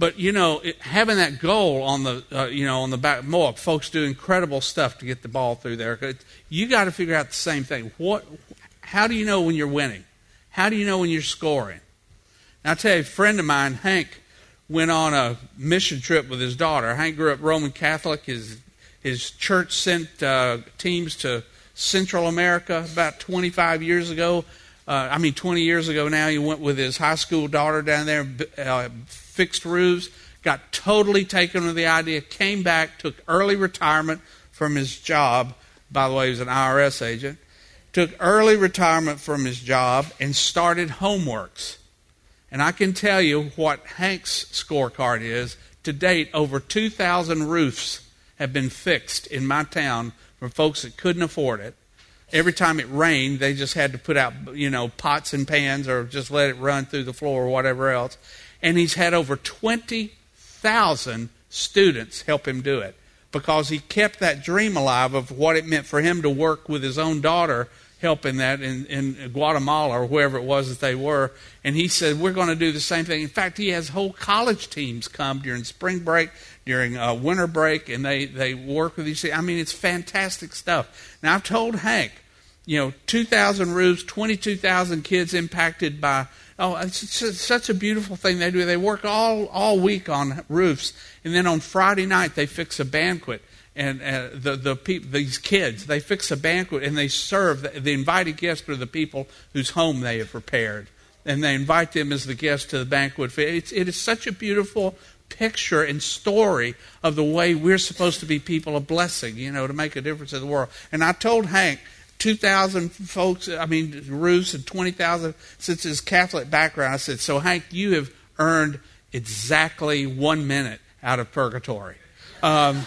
But 0.00 0.18
you 0.18 0.32
know, 0.32 0.60
it, 0.60 0.80
having 0.80 1.16
that 1.16 1.40
goal 1.40 1.82
on 1.82 2.04
the 2.04 2.24
uh, 2.32 2.46
you 2.46 2.64
know 2.64 2.80
on 2.80 2.88
the 2.88 2.96
back, 2.96 3.22
more 3.22 3.52
folks 3.52 3.90
do 3.90 4.02
incredible 4.04 4.62
stuff 4.62 4.96
to 5.00 5.04
get 5.04 5.20
the 5.20 5.28
ball 5.28 5.56
through 5.56 5.76
there. 5.76 5.98
You 6.48 6.68
got 6.68 6.84
to 6.84 6.90
figure 6.90 7.14
out 7.14 7.28
the 7.28 7.34
same 7.34 7.64
thing. 7.64 7.90
What? 7.98 8.24
How 8.80 9.06
do 9.06 9.14
you 9.14 9.24
know 9.24 9.42
when 9.42 9.54
you're 9.54 9.68
winning? 9.68 10.04
How 10.50 10.68
do 10.68 10.76
you 10.76 10.86
know 10.86 10.98
when 10.98 11.10
you're 11.10 11.22
scoring? 11.22 11.80
Now, 12.64 12.72
I 12.72 12.74
tell 12.74 12.94
you, 12.94 13.00
a 13.00 13.04
friend 13.04 13.38
of 13.38 13.46
mine, 13.46 13.74
Hank, 13.74 14.20
went 14.68 14.90
on 14.90 15.14
a 15.14 15.36
mission 15.56 16.00
trip 16.00 16.28
with 16.28 16.40
his 16.40 16.56
daughter. 16.56 16.94
Hank 16.94 17.16
grew 17.16 17.32
up 17.32 17.42
Roman 17.42 17.72
Catholic. 17.72 18.24
His 18.24 18.58
his 19.00 19.30
church 19.30 19.72
sent 19.72 20.22
uh, 20.22 20.58
teams 20.76 21.16
to 21.16 21.42
Central 21.74 22.26
America 22.26 22.86
about 22.92 23.18
25 23.18 23.82
years 23.82 24.10
ago. 24.10 24.44
Uh, 24.86 25.08
I 25.10 25.18
mean, 25.18 25.32
20 25.32 25.62
years 25.62 25.88
ago 25.88 26.08
now. 26.08 26.28
He 26.28 26.38
went 26.38 26.60
with 26.60 26.76
his 26.76 26.98
high 26.98 27.14
school 27.14 27.48
daughter 27.48 27.80
down 27.80 28.06
there. 28.06 28.26
Uh, 28.58 28.90
fixed 29.06 29.64
roofs, 29.64 30.10
got 30.42 30.72
totally 30.72 31.24
taken 31.24 31.64
with 31.64 31.76
the 31.76 31.86
idea, 31.86 32.20
came 32.20 32.62
back, 32.62 32.98
took 32.98 33.14
early 33.26 33.56
retirement 33.56 34.20
from 34.50 34.76
his 34.76 34.98
job. 34.98 35.54
By 35.90 36.08
the 36.08 36.14
way, 36.14 36.26
he 36.26 36.30
was 36.30 36.40
an 36.40 36.48
IRS 36.48 37.04
agent. 37.04 37.38
Took 37.92 38.10
early 38.20 38.56
retirement 38.56 39.20
from 39.20 39.44
his 39.44 39.60
job 39.60 40.06
and 40.20 40.34
started 40.34 40.88
Homeworks. 40.88 41.78
And 42.50 42.62
I 42.62 42.72
can 42.72 42.92
tell 42.92 43.20
you 43.20 43.50
what 43.56 43.84
Hank's 43.96 44.44
scorecard 44.44 45.22
is. 45.22 45.56
To 45.84 45.92
date, 45.92 46.30
over 46.34 46.60
2,000 46.60 47.48
roofs 47.48 48.06
have 48.38 48.52
been 48.52 48.70
fixed 48.70 49.26
in 49.26 49.46
my 49.46 49.64
town 49.64 50.12
from 50.38 50.50
folks 50.50 50.82
that 50.82 50.96
couldn't 50.96 51.22
afford 51.22 51.60
it. 51.60 51.74
Every 52.32 52.52
time 52.52 52.78
it 52.78 52.86
rained, 52.90 53.40
they 53.40 53.54
just 53.54 53.74
had 53.74 53.92
to 53.92 53.98
put 53.98 54.16
out, 54.16 54.32
you 54.54 54.70
know, 54.70 54.88
pots 54.88 55.32
and 55.32 55.48
pans 55.48 55.88
or 55.88 56.04
just 56.04 56.30
let 56.30 56.50
it 56.50 56.58
run 56.58 56.86
through 56.86 57.04
the 57.04 57.12
floor 57.12 57.44
or 57.44 57.48
whatever 57.48 57.90
else 57.90 58.16
and 58.62 58.78
he's 58.78 58.94
had 58.94 59.14
over 59.14 59.36
20,000 59.36 61.28
students 61.48 62.22
help 62.22 62.46
him 62.46 62.60
do 62.60 62.80
it 62.80 62.94
because 63.32 63.68
he 63.68 63.78
kept 63.78 64.18
that 64.18 64.42
dream 64.42 64.76
alive 64.76 65.14
of 65.14 65.30
what 65.30 65.56
it 65.56 65.66
meant 65.66 65.86
for 65.86 66.00
him 66.00 66.22
to 66.22 66.30
work 66.30 66.68
with 66.68 66.82
his 66.82 66.98
own 66.98 67.20
daughter 67.20 67.68
helping 68.00 68.38
that 68.38 68.60
in, 68.60 68.86
in 68.86 69.30
Guatemala 69.32 70.00
or 70.00 70.06
wherever 70.06 70.38
it 70.38 70.44
was 70.44 70.68
that 70.68 70.80
they 70.80 70.94
were. 70.94 71.32
And 71.62 71.76
he 71.76 71.88
said, 71.88 72.18
We're 72.18 72.32
going 72.32 72.48
to 72.48 72.54
do 72.54 72.72
the 72.72 72.80
same 72.80 73.04
thing. 73.04 73.22
In 73.22 73.28
fact, 73.28 73.58
he 73.58 73.68
has 73.68 73.90
whole 73.90 74.12
college 74.12 74.70
teams 74.70 75.08
come 75.08 75.40
during 75.40 75.64
spring 75.64 76.00
break, 76.00 76.30
during 76.64 76.96
uh, 76.96 77.14
winter 77.14 77.46
break, 77.46 77.88
and 77.88 78.04
they, 78.04 78.26
they 78.26 78.54
work 78.54 78.96
with 78.96 79.06
these. 79.06 79.24
I 79.30 79.40
mean, 79.40 79.58
it's 79.58 79.72
fantastic 79.72 80.54
stuff. 80.54 81.18
Now, 81.22 81.34
I've 81.34 81.44
told 81.44 81.76
Hank, 81.76 82.12
you 82.66 82.78
know, 82.78 82.92
2,000 83.06 83.72
roofs, 83.72 84.02
22,000 84.04 85.02
kids 85.02 85.34
impacted 85.34 86.00
by 86.00 86.26
Oh, 86.62 86.76
it's 86.76 87.40
such 87.40 87.70
a 87.70 87.74
beautiful 87.74 88.16
thing 88.16 88.38
they 88.38 88.50
do. 88.50 88.66
They 88.66 88.76
work 88.76 89.06
all, 89.06 89.46
all 89.46 89.80
week 89.80 90.10
on 90.10 90.44
roofs, 90.50 90.92
and 91.24 91.34
then 91.34 91.46
on 91.46 91.60
Friday 91.60 92.04
night 92.04 92.34
they 92.34 92.44
fix 92.44 92.78
a 92.78 92.84
banquet. 92.84 93.42
And 93.76 94.02
uh, 94.02 94.28
the, 94.34 94.56
the 94.56 94.76
pe- 94.76 94.98
these 94.98 95.38
kids, 95.38 95.86
they 95.86 96.00
fix 96.00 96.30
a 96.30 96.36
banquet 96.36 96.82
and 96.82 96.98
they 96.98 97.08
serve. 97.08 97.62
The, 97.62 97.80
the 97.80 97.92
invited 97.92 98.36
guests 98.36 98.68
are 98.68 98.76
the 98.76 98.86
people 98.86 99.28
whose 99.52 99.70
home 99.70 100.00
they 100.00 100.18
have 100.18 100.30
prepared. 100.30 100.88
And 101.24 101.44
they 101.44 101.54
invite 101.54 101.92
them 101.92 102.12
as 102.12 102.26
the 102.26 102.34
guests 102.34 102.70
to 102.70 102.78
the 102.78 102.84
banquet. 102.84 103.36
It's, 103.38 103.72
it 103.72 103.88
is 103.88 104.00
such 104.00 104.26
a 104.26 104.32
beautiful 104.32 104.96
picture 105.28 105.82
and 105.82 106.02
story 106.02 106.74
of 107.02 107.14
the 107.14 107.24
way 107.24 107.54
we're 107.54 107.78
supposed 107.78 108.20
to 108.20 108.26
be 108.26 108.38
people 108.38 108.76
of 108.76 108.86
blessing, 108.86 109.36
you 109.36 109.52
know, 109.52 109.66
to 109.66 109.72
make 109.72 109.96
a 109.96 110.00
difference 110.00 110.32
in 110.32 110.40
the 110.40 110.46
world. 110.46 110.68
And 110.90 111.04
I 111.04 111.12
told 111.12 111.46
Hank, 111.46 111.80
2,000 112.18 112.90
folks, 112.92 113.48
I 113.48 113.64
mean, 113.66 114.04
roofs 114.08 114.52
and 114.52 114.66
20,000 114.66 115.34
since 115.58 115.84
his 115.84 116.00
Catholic 116.02 116.50
background. 116.50 116.92
I 116.92 116.98
said, 116.98 117.18
So, 117.18 117.38
Hank, 117.38 117.64
you 117.70 117.94
have 117.94 118.12
earned 118.38 118.78
exactly 119.12 120.06
one 120.06 120.46
minute 120.46 120.80
out 121.02 121.18
of 121.18 121.32
purgatory. 121.32 121.96
Um, 122.42 122.86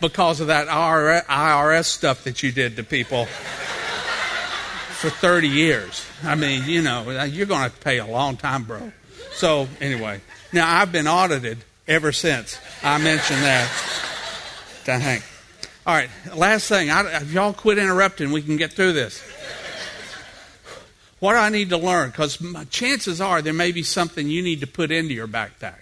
because 0.00 0.40
of 0.40 0.48
that 0.48 0.68
IRS 0.68 1.84
stuff 1.84 2.24
that 2.24 2.42
you 2.42 2.52
did 2.52 2.76
to 2.76 2.84
people 2.84 3.26
for 3.26 5.10
30 5.10 5.48
years. 5.48 6.04
I 6.24 6.34
mean, 6.34 6.68
you 6.68 6.82
know, 6.82 7.24
you're 7.24 7.46
going 7.46 7.70
to 7.70 7.76
pay 7.76 7.98
a 7.98 8.06
long 8.06 8.36
time, 8.36 8.64
bro. 8.64 8.92
So, 9.32 9.68
anyway, 9.80 10.20
now 10.52 10.68
I've 10.68 10.90
been 10.90 11.06
audited 11.06 11.58
ever 11.86 12.12
since 12.12 12.58
I 12.82 12.98
mentioned 12.98 13.42
that 13.42 13.70
to 14.84 14.98
Hank. 14.98 15.22
All 15.86 15.94
right, 15.94 16.10
last 16.34 16.68
thing. 16.68 16.90
I, 16.90 17.22
if 17.22 17.32
y'all 17.32 17.52
quit 17.52 17.78
interrupting, 17.78 18.32
we 18.32 18.42
can 18.42 18.56
get 18.56 18.72
through 18.72 18.92
this. 18.92 19.22
What 21.20 21.32
do 21.32 21.38
I 21.38 21.48
need 21.48 21.70
to 21.70 21.78
learn? 21.78 22.10
Because 22.10 22.38
chances 22.70 23.20
are 23.20 23.42
there 23.42 23.52
may 23.52 23.72
be 23.72 23.82
something 23.82 24.28
you 24.28 24.42
need 24.42 24.60
to 24.60 24.66
put 24.66 24.90
into 24.90 25.14
your 25.14 25.26
backpack. 25.26 25.80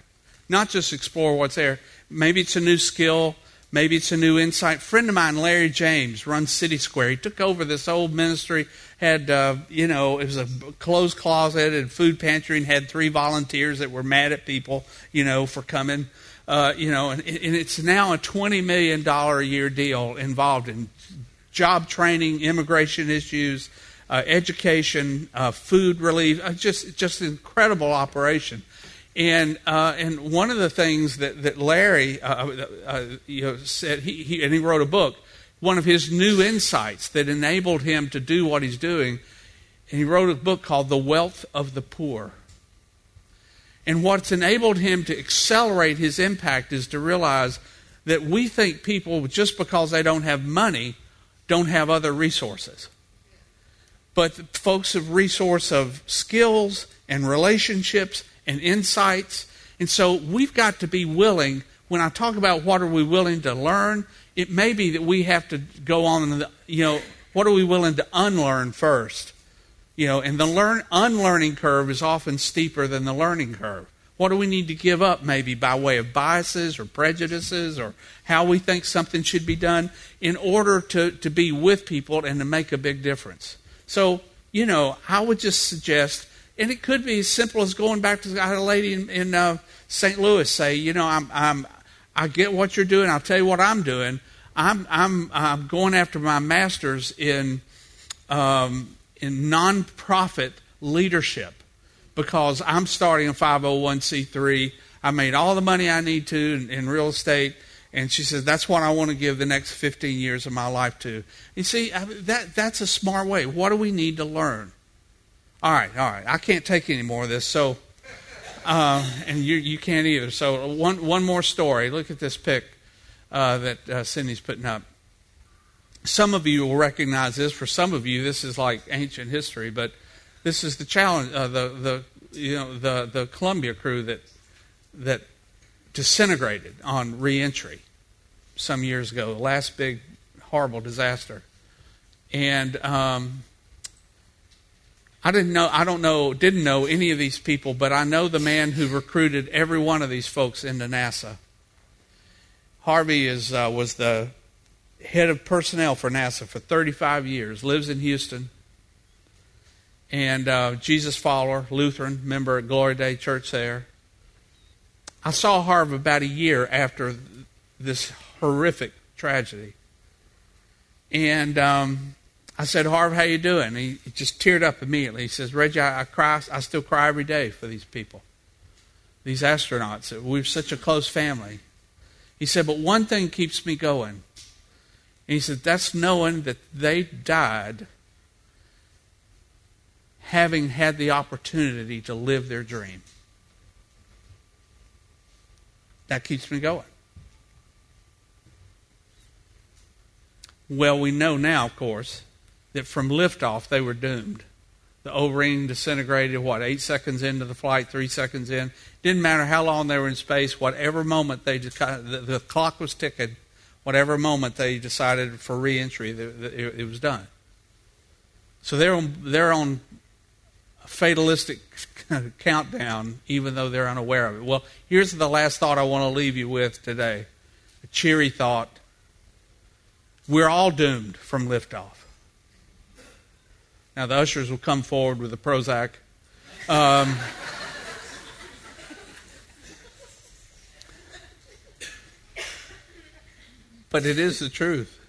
Not 0.49 0.69
just 0.69 0.93
explore 0.93 1.37
what's 1.37 1.55
there. 1.55 1.79
Maybe 2.09 2.41
it's 2.41 2.55
a 2.55 2.61
new 2.61 2.77
skill. 2.77 3.35
Maybe 3.71 3.97
it's 3.97 4.13
a 4.13 4.17
new 4.17 4.39
insight. 4.39 4.81
Friend 4.81 5.09
of 5.09 5.15
mine, 5.15 5.35
Larry 5.37 5.69
James, 5.69 6.25
runs 6.25 6.51
City 6.51 6.77
Square. 6.77 7.09
He 7.09 7.15
took 7.17 7.41
over 7.41 7.65
this 7.65 7.87
old 7.89 8.13
ministry, 8.13 8.65
had, 8.97 9.29
uh, 9.29 9.57
you 9.69 9.87
know, 9.87 10.19
it 10.19 10.25
was 10.25 10.37
a 10.37 10.47
closed 10.79 11.17
closet 11.17 11.73
and 11.73 11.91
food 11.91 12.17
pantry, 12.17 12.57
and 12.57 12.65
had 12.65 12.87
three 12.87 13.09
volunteers 13.09 13.79
that 13.79 13.91
were 13.91 14.03
mad 14.03 14.31
at 14.31 14.45
people, 14.45 14.85
you 15.11 15.25
know, 15.25 15.45
for 15.45 15.61
coming. 15.61 16.07
Uh, 16.47 16.73
you 16.77 16.89
know, 16.89 17.09
and, 17.09 17.21
and 17.27 17.55
it's 17.55 17.77
now 17.77 18.13
a 18.13 18.17
$20 18.17 18.63
million 18.63 19.05
a 19.05 19.41
year 19.41 19.69
deal 19.69 20.15
involved 20.15 20.69
in 20.69 20.87
job 21.51 21.89
training, 21.89 22.39
immigration 22.39 23.09
issues, 23.09 23.69
uh, 24.09 24.23
education, 24.25 25.27
uh, 25.33 25.51
food 25.51 25.99
relief, 25.99 26.39
uh, 26.43 26.53
just 26.53 26.95
just 26.97 27.21
incredible 27.21 27.91
operation. 27.91 28.61
And 29.17 29.57
uh, 29.65 29.95
and 29.97 30.31
one 30.31 30.51
of 30.51 30.57
the 30.57 30.69
things 30.69 31.17
that 31.17 31.41
that 31.41 31.57
Larry 31.57 32.21
uh, 32.21 32.67
uh, 32.85 33.05
you 33.25 33.41
know, 33.41 33.57
said 33.57 33.99
he, 33.99 34.21
he 34.21 34.43
and 34.43 34.53
he 34.53 34.59
wrote 34.59 34.81
a 34.81 34.85
book. 34.85 35.15
One 35.59 35.79
of 35.79 35.85
his 35.85 36.11
new 36.11 36.39
insights 36.39 37.09
that 37.09 37.27
enabled 37.27 37.81
him 37.81 38.11
to 38.11 38.19
do 38.19 38.45
what 38.45 38.61
he's 38.61 38.77
doing, 38.77 39.19
and 39.89 39.97
he 39.97 40.03
wrote 40.03 40.29
a 40.29 40.35
book 40.35 40.61
called 40.61 40.89
"The 40.89 40.97
Wealth 40.97 41.45
of 41.51 41.73
the 41.73 41.81
Poor." 41.81 42.33
And 43.87 44.03
what's 44.03 44.31
enabled 44.31 44.77
him 44.77 45.03
to 45.05 45.17
accelerate 45.17 45.97
his 45.97 46.19
impact 46.19 46.71
is 46.71 46.87
to 46.89 46.99
realize 46.99 47.57
that 48.05 48.21
we 48.21 48.47
think 48.47 48.83
people, 48.83 49.25
just 49.27 49.57
because 49.57 49.89
they 49.89 50.03
don't 50.03 50.23
have 50.23 50.45
money, 50.45 50.95
don't 51.47 51.69
have 51.69 51.89
other 51.89 52.11
resources. 52.13 52.87
But 54.13 54.33
folks 54.55 54.93
have 54.93 55.11
resource 55.11 55.71
of 55.71 56.03
skills 56.05 56.85
and 57.09 57.27
relationships 57.27 58.23
and 58.47 58.59
insights. 58.61 59.45
And 59.79 59.89
so 59.89 60.15
we've 60.15 60.53
got 60.53 60.79
to 60.79 60.87
be 60.87 61.05
willing, 61.05 61.63
when 61.87 62.01
I 62.01 62.09
talk 62.09 62.35
about 62.35 62.63
what 62.63 62.81
are 62.81 62.87
we 62.87 63.03
willing 63.03 63.41
to 63.41 63.53
learn, 63.53 64.07
it 64.35 64.49
may 64.49 64.73
be 64.73 64.91
that 64.91 65.03
we 65.03 65.23
have 65.23 65.47
to 65.49 65.59
go 65.59 66.05
on, 66.05 66.31
and 66.31 66.45
you 66.65 66.83
know, 66.83 67.01
what 67.33 67.45
are 67.45 67.53
we 67.53 67.63
willing 67.63 67.95
to 67.95 68.07
unlearn 68.13 68.71
first? 68.71 69.33
You 69.95 70.07
know, 70.07 70.21
and 70.21 70.39
the 70.39 70.45
learn 70.45 70.83
unlearning 70.91 71.55
curve 71.55 71.89
is 71.89 72.01
often 72.01 72.37
steeper 72.37 72.87
than 72.87 73.05
the 73.05 73.13
learning 73.13 73.55
curve. 73.55 73.87
What 74.17 74.29
do 74.29 74.37
we 74.37 74.47
need 74.47 74.67
to 74.69 74.75
give 74.75 75.01
up, 75.01 75.23
maybe 75.23 75.53
by 75.53 75.75
way 75.75 75.97
of 75.97 76.13
biases 76.13 76.79
or 76.79 76.85
prejudices 76.85 77.79
or 77.79 77.93
how 78.23 78.45
we 78.45 78.57
think 78.57 78.85
something 78.85 79.21
should 79.21 79.45
be 79.45 79.55
done, 79.55 79.91
in 80.21 80.35
order 80.35 80.81
to, 80.81 81.11
to 81.11 81.29
be 81.29 81.51
with 81.51 81.85
people 81.85 82.25
and 82.25 82.39
to 82.39 82.45
make 82.45 82.71
a 82.71 82.77
big 82.77 83.03
difference? 83.03 83.57
So, 83.85 84.21
you 84.51 84.65
know, 84.65 84.97
I 85.07 85.21
would 85.21 85.39
just 85.39 85.67
suggest, 85.67 86.26
and 86.59 86.71
it 86.71 86.81
could 86.81 87.05
be 87.05 87.19
as 87.19 87.27
simple 87.27 87.61
as 87.61 87.73
going 87.73 88.01
back 88.01 88.21
to 88.23 88.41
I 88.41 88.47
had 88.47 88.57
a 88.57 88.61
lady 88.61 88.93
in, 88.93 89.09
in 89.09 89.33
uh, 89.33 89.57
St. 89.87 90.19
Louis 90.19 90.49
say, 90.49 90.75
you 90.75 90.93
know, 90.93 91.05
I'm, 91.05 91.29
I'm, 91.33 91.67
I 92.15 92.27
get 92.27 92.51
what 92.53 92.75
you're 92.75 92.85
doing. 92.85 93.09
I'll 93.09 93.19
tell 93.19 93.37
you 93.37 93.45
what 93.45 93.59
I'm 93.59 93.83
doing. 93.83 94.19
I'm, 94.55 94.87
I'm, 94.89 95.29
I'm 95.33 95.67
going 95.67 95.93
after 95.93 96.17
my 96.19 96.39
master's 96.39 97.11
in 97.11 97.61
um, 98.29 98.97
in 99.21 99.43
nonprofit 99.43 100.51
leadership 100.81 101.53
because 102.15 102.61
I'm 102.65 102.87
starting 102.87 103.29
a 103.29 103.33
501c3. 103.33 104.73
I 105.03 105.11
made 105.11 105.33
all 105.33 105.55
the 105.55 105.61
money 105.61 105.89
I 105.89 106.01
need 106.01 106.27
to 106.27 106.37
in, 106.37 106.69
in 106.69 106.89
real 106.89 107.09
estate. 107.09 107.55
And 107.93 108.11
she 108.11 108.23
says, 108.23 108.43
that's 108.43 108.67
what 108.67 108.83
I 108.83 108.91
want 108.91 109.11
to 109.11 109.15
give 109.15 109.37
the 109.37 109.45
next 109.45 109.71
15 109.71 110.19
years 110.19 110.45
of 110.45 110.53
my 110.53 110.67
life 110.67 110.99
to. 110.99 111.23
You 111.55 111.63
see, 111.63 111.89
that, 111.91 112.53
that's 112.53 112.81
a 112.81 112.87
smart 112.87 113.27
way. 113.27 113.45
What 113.45 113.69
do 113.69 113.75
we 113.75 113.91
need 113.91 114.17
to 114.17 114.25
learn? 114.25 114.71
All 115.63 115.71
right, 115.71 115.89
all 115.97 116.11
right. 116.11 116.23
I 116.27 116.37
can't 116.37 116.63
take 116.63 116.89
any 116.89 117.01
more 117.01 117.23
of 117.23 117.29
this. 117.29 117.45
So, 117.45 117.77
uh, 118.65 119.09
and 119.25 119.39
you, 119.39 119.55
you 119.55 119.77
can't 119.77 120.05
either. 120.05 120.29
So, 120.29 120.71
one, 120.71 121.05
one 121.05 121.23
more 121.23 121.41
story. 121.41 121.89
Look 121.89 122.11
at 122.11 122.19
this 122.19 122.37
pic 122.37 122.65
uh, 123.31 123.57
that 123.57 123.89
uh, 123.89 124.03
Cindy's 124.03 124.39
putting 124.39 124.65
up. 124.65 124.83
Some 126.03 126.33
of 126.33 126.45
you 126.45 126.65
will 126.65 126.75
recognize 126.75 127.35
this. 127.35 127.51
For 127.51 127.65
some 127.65 127.93
of 127.93 128.05
you, 128.05 128.23
this 128.23 128.43
is 128.43 128.57
like 128.57 128.81
ancient 128.89 129.31
history, 129.31 129.69
but 129.69 129.91
this 130.43 130.63
is 130.63 130.77
the 130.77 130.85
challenge. 130.85 131.33
Uh, 131.33 131.47
the 131.47 131.69
the 131.69 132.03
you 132.39 132.55
know 132.55 132.77
the 132.77 133.09
the 133.11 133.25
Columbia 133.27 133.73
crew 133.73 134.03
that 134.03 134.21
that 134.93 135.21
disintegrated 135.93 136.75
on 136.83 137.19
reentry 137.19 137.81
some 138.55 138.83
years 138.83 139.11
ago, 139.11 139.33
the 139.33 139.41
last 139.41 139.75
big 139.75 139.99
horrible 140.43 140.79
disaster. 140.79 141.43
And 142.31 142.77
um, 142.85 143.43
I 145.27 145.31
didn't 145.31 145.51
know, 145.51 145.67
I 145.69 145.83
don't 145.83 146.01
know, 146.01 146.33
didn't 146.33 146.63
know 146.63 146.85
any 146.85 147.11
of 147.11 147.17
these 147.17 147.37
people, 147.37 147.73
but 147.73 147.91
I 147.91 148.05
know 148.05 148.29
the 148.29 148.39
man 148.39 148.71
who 148.71 148.87
recruited 148.87 149.49
every 149.49 149.77
one 149.77 150.01
of 150.01 150.09
these 150.09 150.25
folks 150.25 150.63
into 150.63 150.85
NASA. 150.85 151.35
Harvey 152.83 153.27
is 153.27 153.51
uh, 153.51 153.69
was 153.69 153.95
the 153.95 154.29
head 155.03 155.27
of 155.27 155.43
personnel 155.43 155.95
for 155.95 156.09
NASA 156.09 156.47
for 156.47 156.59
35 156.59 157.27
years, 157.27 157.61
lives 157.61 157.89
in 157.89 157.99
Houston, 157.99 158.49
and 160.13 160.47
uh, 160.47 160.75
Jesus 160.75 161.17
follower, 161.17 161.65
Lutheran, 161.69 162.21
member 162.23 162.57
at 162.57 162.69
Gloria 162.69 162.95
Dei 162.95 163.15
Church 163.17 163.51
there. 163.51 163.85
I 165.25 165.31
saw 165.31 165.61
Harvey 165.61 165.97
about 165.97 166.21
a 166.21 166.25
year 166.25 166.69
after 166.71 167.15
this 167.77 168.13
horrific 168.39 168.93
tragedy. 169.17 169.73
And 171.11 171.57
um, 171.57 172.15
I 172.57 172.65
said, 172.65 172.87
Harv, 172.87 173.13
how 173.13 173.21
you 173.21 173.37
doing? 173.37 173.75
He, 173.75 173.97
he, 174.03 174.11
just 174.11 174.41
teared 174.41 174.63
up 174.63 174.81
immediately. 174.81 175.23
He 175.23 175.27
says, 175.27 175.53
Reggie, 175.53 175.79
I, 175.79 176.01
I, 176.01 176.03
cry. 176.05 176.41
I 176.51 176.59
still 176.59 176.81
cry 176.81 177.07
every 177.07 177.23
day 177.23 177.51
for 177.51 177.67
these 177.67 177.85
people, 177.85 178.23
these 179.23 179.43
astronauts. 179.43 180.19
We're 180.19 180.43
such 180.43 180.71
a 180.71 180.77
close 180.77 181.07
family. 181.07 181.59
He 182.39 182.45
said, 182.45 182.65
but 182.65 182.77
one 182.77 183.05
thing 183.05 183.29
keeps 183.29 183.65
me 183.65 183.75
going. 183.75 184.23
And 185.27 185.33
he 185.33 185.39
said, 185.39 185.59
that's 185.59 185.93
knowing 185.93 186.43
that 186.43 186.57
they 186.73 187.03
died 187.03 187.85
having 190.21 190.69
had 190.69 190.97
the 190.97 191.11
opportunity 191.11 192.01
to 192.01 192.13
live 192.13 192.49
their 192.49 192.63
dream. 192.63 193.01
That 196.07 196.23
keeps 196.23 196.49
me 196.51 196.59
going. 196.59 196.83
Well, 200.69 200.99
we 200.99 201.11
know 201.11 201.37
now, 201.37 201.65
of 201.65 201.75
course, 201.77 202.23
that 202.77 202.87
from 202.87 203.09
liftoff 203.09 203.67
they 203.67 203.81
were 203.81 203.93
doomed. 203.93 204.43
The 205.03 205.11
O-ring 205.11 205.67
disintegrated, 205.67 206.39
what, 206.39 206.61
eight 206.61 206.81
seconds 206.81 207.23
into 207.23 207.45
the 207.45 207.55
flight, 207.55 207.89
three 207.89 208.07
seconds 208.07 208.49
in. 208.49 208.71
Didn't 209.01 209.21
matter 209.21 209.45
how 209.45 209.63
long 209.63 209.87
they 209.87 209.97
were 209.97 210.07
in 210.07 210.15
space, 210.15 210.59
whatever 210.59 211.03
moment 211.03 211.43
they 211.43 211.59
just, 211.59 211.79
the, 211.79 212.23
the 212.25 212.39
clock 212.39 212.79
was 212.79 212.93
ticking, 212.93 213.37
whatever 213.83 214.17
moment 214.17 214.55
they 214.55 214.79
decided 214.79 215.39
for 215.39 215.57
reentry, 215.57 216.11
it, 216.11 216.79
it 216.79 216.87
was 216.87 216.99
done. 216.99 217.27
So 218.61 218.77
they're 218.77 218.93
on, 218.93 219.15
they're 219.23 219.53
on 219.53 219.79
fatalistic 220.85 221.59
countdown, 222.39 223.19
even 223.27 223.55
though 223.55 223.69
they're 223.69 223.87
unaware 223.87 224.27
of 224.27 224.37
it. 224.37 224.43
Well, 224.43 224.63
here's 224.89 225.11
the 225.11 225.29
last 225.29 225.59
thought 225.59 225.77
I 225.77 225.83
want 225.83 226.03
to 226.03 226.15
leave 226.15 226.37
you 226.37 226.49
with 226.49 226.81
today 226.83 227.25
a 227.83 227.87
cheery 227.87 228.29
thought. 228.29 228.79
We're 230.27 230.49
all 230.49 230.71
doomed 230.71 231.15
from 231.15 231.47
liftoff. 231.47 231.96
Now, 233.97 234.05
the 234.05 234.13
ushers 234.13 234.51
will 234.51 234.59
come 234.59 234.83
forward 234.83 235.17
with 235.17 235.31
the 235.31 235.37
Prozac. 235.37 235.89
Um, 236.69 237.17
but 243.89 244.05
it 244.05 244.19
is 244.19 244.37
the 244.37 244.49
truth. 244.49 244.99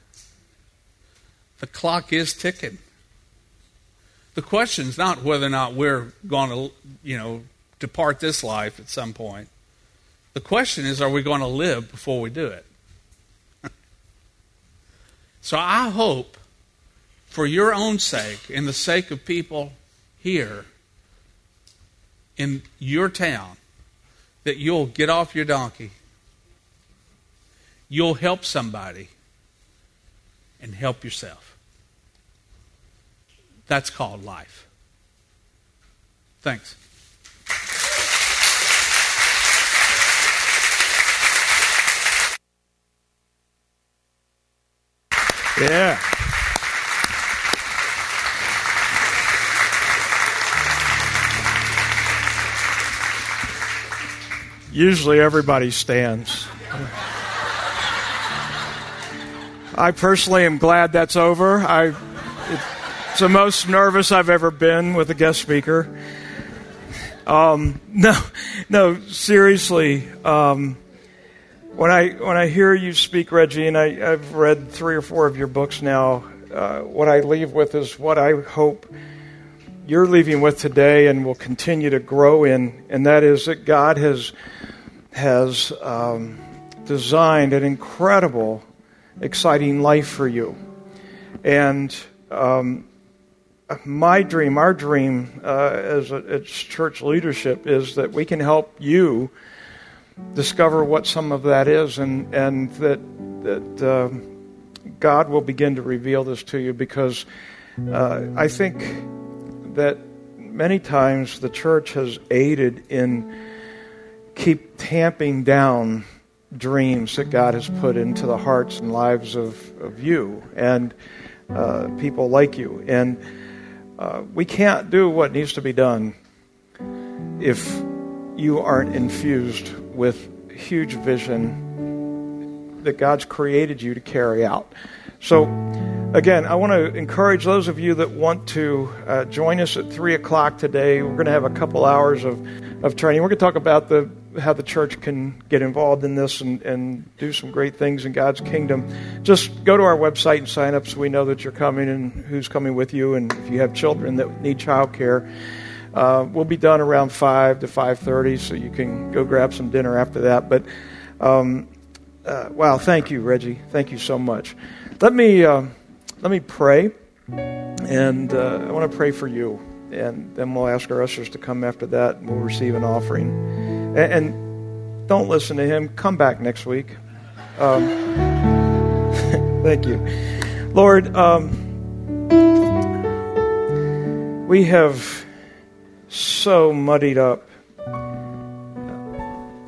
The 1.61 1.67
clock 1.67 2.15
is 2.15 2.33
ticking. 2.33 2.79
The 4.35 4.41
question 4.41 4.87
is 4.87 4.97
not 4.97 5.23
whether 5.23 5.45
or 5.45 5.51
not 5.51 5.75
we're 5.75 6.15
going 6.27 6.49
to, 6.49 6.75
you 7.03 7.19
know, 7.19 7.43
depart 7.81 8.21
this 8.21 8.43
life 8.43 8.81
at 8.81 8.89
some 8.89 9.13
point. 9.13 9.51
The 10.33 10.41
question 10.41 10.87
is, 10.87 11.03
are 11.03 11.11
we 11.11 11.23
going 11.23 11.41
to 11.41 11.47
live 11.47 11.91
before 11.91 12.23
we 12.23 12.31
do 12.31 12.47
it? 12.47 12.65
so 15.43 15.59
I 15.59 15.91
hope, 15.91 16.38
for 17.29 17.47
your 17.47 17.75
own 17.75 17.99
sake 17.99 18.51
and 18.53 18.67
the 18.67 18.73
sake 18.73 19.11
of 19.11 19.25
people 19.25 19.73
here 20.19 20.65
in 22.37 22.63
your 22.79 23.09
town, 23.09 23.57
that 24.45 24.57
you'll 24.57 24.87
get 24.87 25.11
off 25.11 25.35
your 25.35 25.45
donkey, 25.45 25.91
you'll 27.89 28.15
help 28.15 28.45
somebody, 28.45 29.09
and 30.61 30.75
help 30.75 31.05
yourself. 31.05 31.57
That's 33.67 33.91
called 33.91 34.25
life. 34.25 34.67
Thanks. 36.41 36.75
Yeah. 45.61 45.99
Usually 54.79 55.19
everybody 55.19 55.73
stands. 55.73 56.47
I 59.75 59.91
personally 59.91 60.45
am 60.45 60.59
glad 60.59 60.93
that's 60.93 61.17
over. 61.17 61.59
I 61.59 61.87
it, 61.87 61.95
it's 63.11 63.19
the 63.19 63.29
most 63.29 63.69
nervous 63.69 64.13
I've 64.13 64.31
ever 64.31 64.53
been 64.53 64.95
with 64.95 65.11
a 65.11 65.15
guest 65.15 65.41
speaker. 65.41 65.99
Um, 67.27 67.81
no, 67.89 68.17
no, 68.69 69.01
seriously. 69.01 70.09
Um, 70.25 70.77
when 71.75 71.91
I 71.91 72.11
when 72.11 72.37
I 72.37 72.47
hear 72.47 72.73
you 72.73 72.93
speak, 72.93 73.33
Reggie, 73.33 73.67
and 73.67 73.77
I, 73.77 73.95
have 73.95 74.35
read 74.35 74.71
three 74.71 74.95
or 74.95 75.03
four 75.03 75.27
of 75.27 75.37
your 75.37 75.49
books 75.49 75.83
now, 75.83 76.23
uh, 76.55 76.83
what 76.83 77.09
I 77.09 77.19
leave 77.19 77.51
with 77.51 77.75
is 77.75 77.99
what 77.99 78.17
I 78.17 78.43
hope 78.43 78.87
you're 79.89 80.07
leaving 80.07 80.43
with 80.43 80.59
today, 80.59 81.07
and 81.07 81.25
will 81.25 81.35
continue 81.35 81.89
to 81.89 81.99
grow 81.99 82.45
in, 82.45 82.85
and 82.91 83.07
that 83.07 83.25
is 83.25 83.47
that 83.47 83.65
God 83.65 83.97
has 83.97 84.35
has 85.13 85.73
um, 85.81 86.39
designed 86.85 87.55
an 87.55 87.65
incredible, 87.65 88.63
exciting 89.23 89.81
life 89.81 90.07
for 90.07 90.29
you, 90.29 90.55
and 91.43 91.97
um, 92.31 92.87
my 93.87 94.23
dream, 94.23 94.59
our 94.59 94.75
dream 94.75 95.41
uh, 95.43 95.71
as, 95.71 96.13
a, 96.13 96.17
as 96.17 96.45
church 96.45 97.01
leadership, 97.01 97.67
is 97.67 97.95
that 97.95 98.13
we 98.13 98.27
can 98.27 98.41
help 98.41 98.77
you 98.79 99.31
discover 100.35 100.85
what 100.85 101.07
some 101.07 101.33
of 101.33 101.45
that 101.45 101.67
is, 101.67 101.97
and 101.97 102.35
and 102.35 102.71
that 102.75 103.01
that 103.43 103.83
uh, 103.83 104.11
God 105.01 105.31
will 105.31 105.41
begin 105.41 105.77
to 105.77 105.83
reveal 105.83 106.25
this 106.25 106.43
to 106.43 106.59
you. 106.59 106.75
Because 106.75 107.25
uh, 107.91 108.27
I 108.37 108.49
think 108.49 108.85
that 109.79 109.99
many 110.37 110.79
times 110.79 111.41
the 111.41 111.49
church 111.49 111.93
has 111.93 112.19
aided 112.31 112.85
in 112.89 113.35
keep 114.35 114.77
tamping 114.77 115.45
down 115.45 116.05
dreams 116.57 117.17
that 117.17 117.31
God 117.31 117.55
has 117.55 117.69
put 117.81 117.97
into 117.97 118.27
the 118.27 118.37
hearts 118.37 118.81
and 118.81 118.93
lives 118.93 119.37
of, 119.37 119.81
of 119.81 120.03
you 120.03 120.43
and 120.57 120.95
uh, 121.51 121.89
people 121.99 122.31
like 122.31 122.57
you. 122.59 122.85
And 122.87 123.19
uh, 123.99 124.23
we 124.33 124.45
can't 124.45 124.91
do 124.91 125.11
what 125.11 125.33
needs 125.33 125.55
to 125.55 125.63
be 125.63 125.73
done 125.73 126.15
if 127.41 127.83
you 128.37 128.61
aren't 128.61 128.95
infused 128.95 129.73
with 129.95 130.51
huge 130.51 130.95
vision 130.95 132.83
that 132.85 132.99
God's 132.99 133.25
created 133.25 133.83
you 133.83 133.95
to 133.95 134.01
carry 134.01 134.47
out. 134.47 134.73
So, 135.21 135.47
again, 136.15 136.47
I 136.47 136.55
want 136.55 136.73
to 136.73 136.95
encourage 136.95 137.45
those 137.45 137.69
of 137.69 137.79
you 137.79 137.95
that 137.95 138.11
want 138.11 138.49
to 138.51 138.93
uh, 139.07 139.25
join 139.27 139.61
us 139.61 139.77
at 139.77 139.93
3 139.93 140.15
o'clock 140.15 140.59
today. 140.59 141.03
We're 141.03 141.15
going 141.15 141.27
to 141.27 141.33
have 141.33 141.45
a 141.45 141.51
couple 141.51 141.85
hours 141.85 142.25
of, 142.25 142.85
of 142.85 142.97
training. 142.97 143.23
We're 143.23 143.29
going 143.29 143.39
to 143.39 143.45
talk 143.45 143.57
about 143.57 143.89
the 143.89 144.11
how 144.39 144.53
the 144.53 144.63
church 144.63 145.01
can 145.01 145.43
get 145.49 145.63
involved 145.63 146.05
in 146.05 146.15
this 146.15 146.41
and, 146.41 146.63
and 146.63 147.17
do 147.19 147.33
some 147.33 147.51
great 147.51 147.77
things 147.77 148.05
in 148.05 148.13
God's 148.13 148.41
kingdom, 148.41 148.89
just 149.25 149.65
go 149.65 149.77
to 149.77 149.83
our 149.83 149.97
website 149.97 150.39
and 150.39 150.49
sign 150.49 150.75
up 150.75 150.87
so 150.87 150.99
we 150.99 151.09
know 151.09 151.25
that 151.25 151.43
you're 151.43 151.53
coming 151.53 151.89
and 151.89 152.13
who's 152.13 152.47
coming 152.47 152.77
with 152.77 152.95
you. 152.95 153.15
And 153.15 153.33
if 153.33 153.51
you 153.51 153.61
have 153.61 153.75
children 153.75 154.17
that 154.17 154.41
need 154.41 154.59
childcare, 154.59 155.29
uh, 155.93 156.25
we'll 156.31 156.45
be 156.45 156.57
done 156.57 156.81
around 156.81 157.11
five 157.11 157.61
to 157.61 157.67
five 157.67 157.99
thirty, 157.99 158.37
so 158.37 158.55
you 158.55 158.71
can 158.71 159.11
go 159.11 159.25
grab 159.25 159.55
some 159.55 159.71
dinner 159.71 159.99
after 159.99 160.21
that. 160.21 160.49
But 160.49 160.65
um, 161.21 161.67
uh, 162.25 162.51
wow, 162.53 162.79
thank 162.79 163.11
you, 163.11 163.23
Reggie. 163.23 163.59
Thank 163.71 163.91
you 163.91 163.99
so 163.99 164.19
much. 164.19 164.55
Let 165.01 165.13
me 165.13 165.45
uh, 165.45 165.63
let 166.21 166.31
me 166.31 166.41
pray, 166.41 166.91
and 167.29 168.33
uh, 168.33 168.67
I 168.69 168.73
want 168.73 168.91
to 168.91 168.97
pray 168.97 169.13
for 169.13 169.29
you, 169.29 169.61
and 169.93 170.35
then 170.35 170.53
we'll 170.55 170.67
ask 170.67 170.91
our 170.91 171.01
ushers 171.03 171.29
to 171.31 171.39
come 171.39 171.63
after 171.63 171.87
that, 171.87 172.17
and 172.17 172.29
we'll 172.29 172.41
receive 172.41 172.75
an 172.75 172.83
offering. 172.83 173.31
And, 173.97 174.13
and 174.13 175.09
don't 175.09 175.29
listen 175.29 175.57
to 175.59 175.65
him. 175.65 175.91
Come 175.91 176.17
back 176.17 176.41
next 176.41 176.67
week. 176.67 176.97
Um, 177.59 177.87
thank 179.63 179.87
you. 179.87 179.99
Lord, 180.73 181.15
um, 181.17 181.67
we 184.49 184.65
have 184.65 185.25
so 186.09 186.73
muddied 186.73 187.19
up 187.19 187.49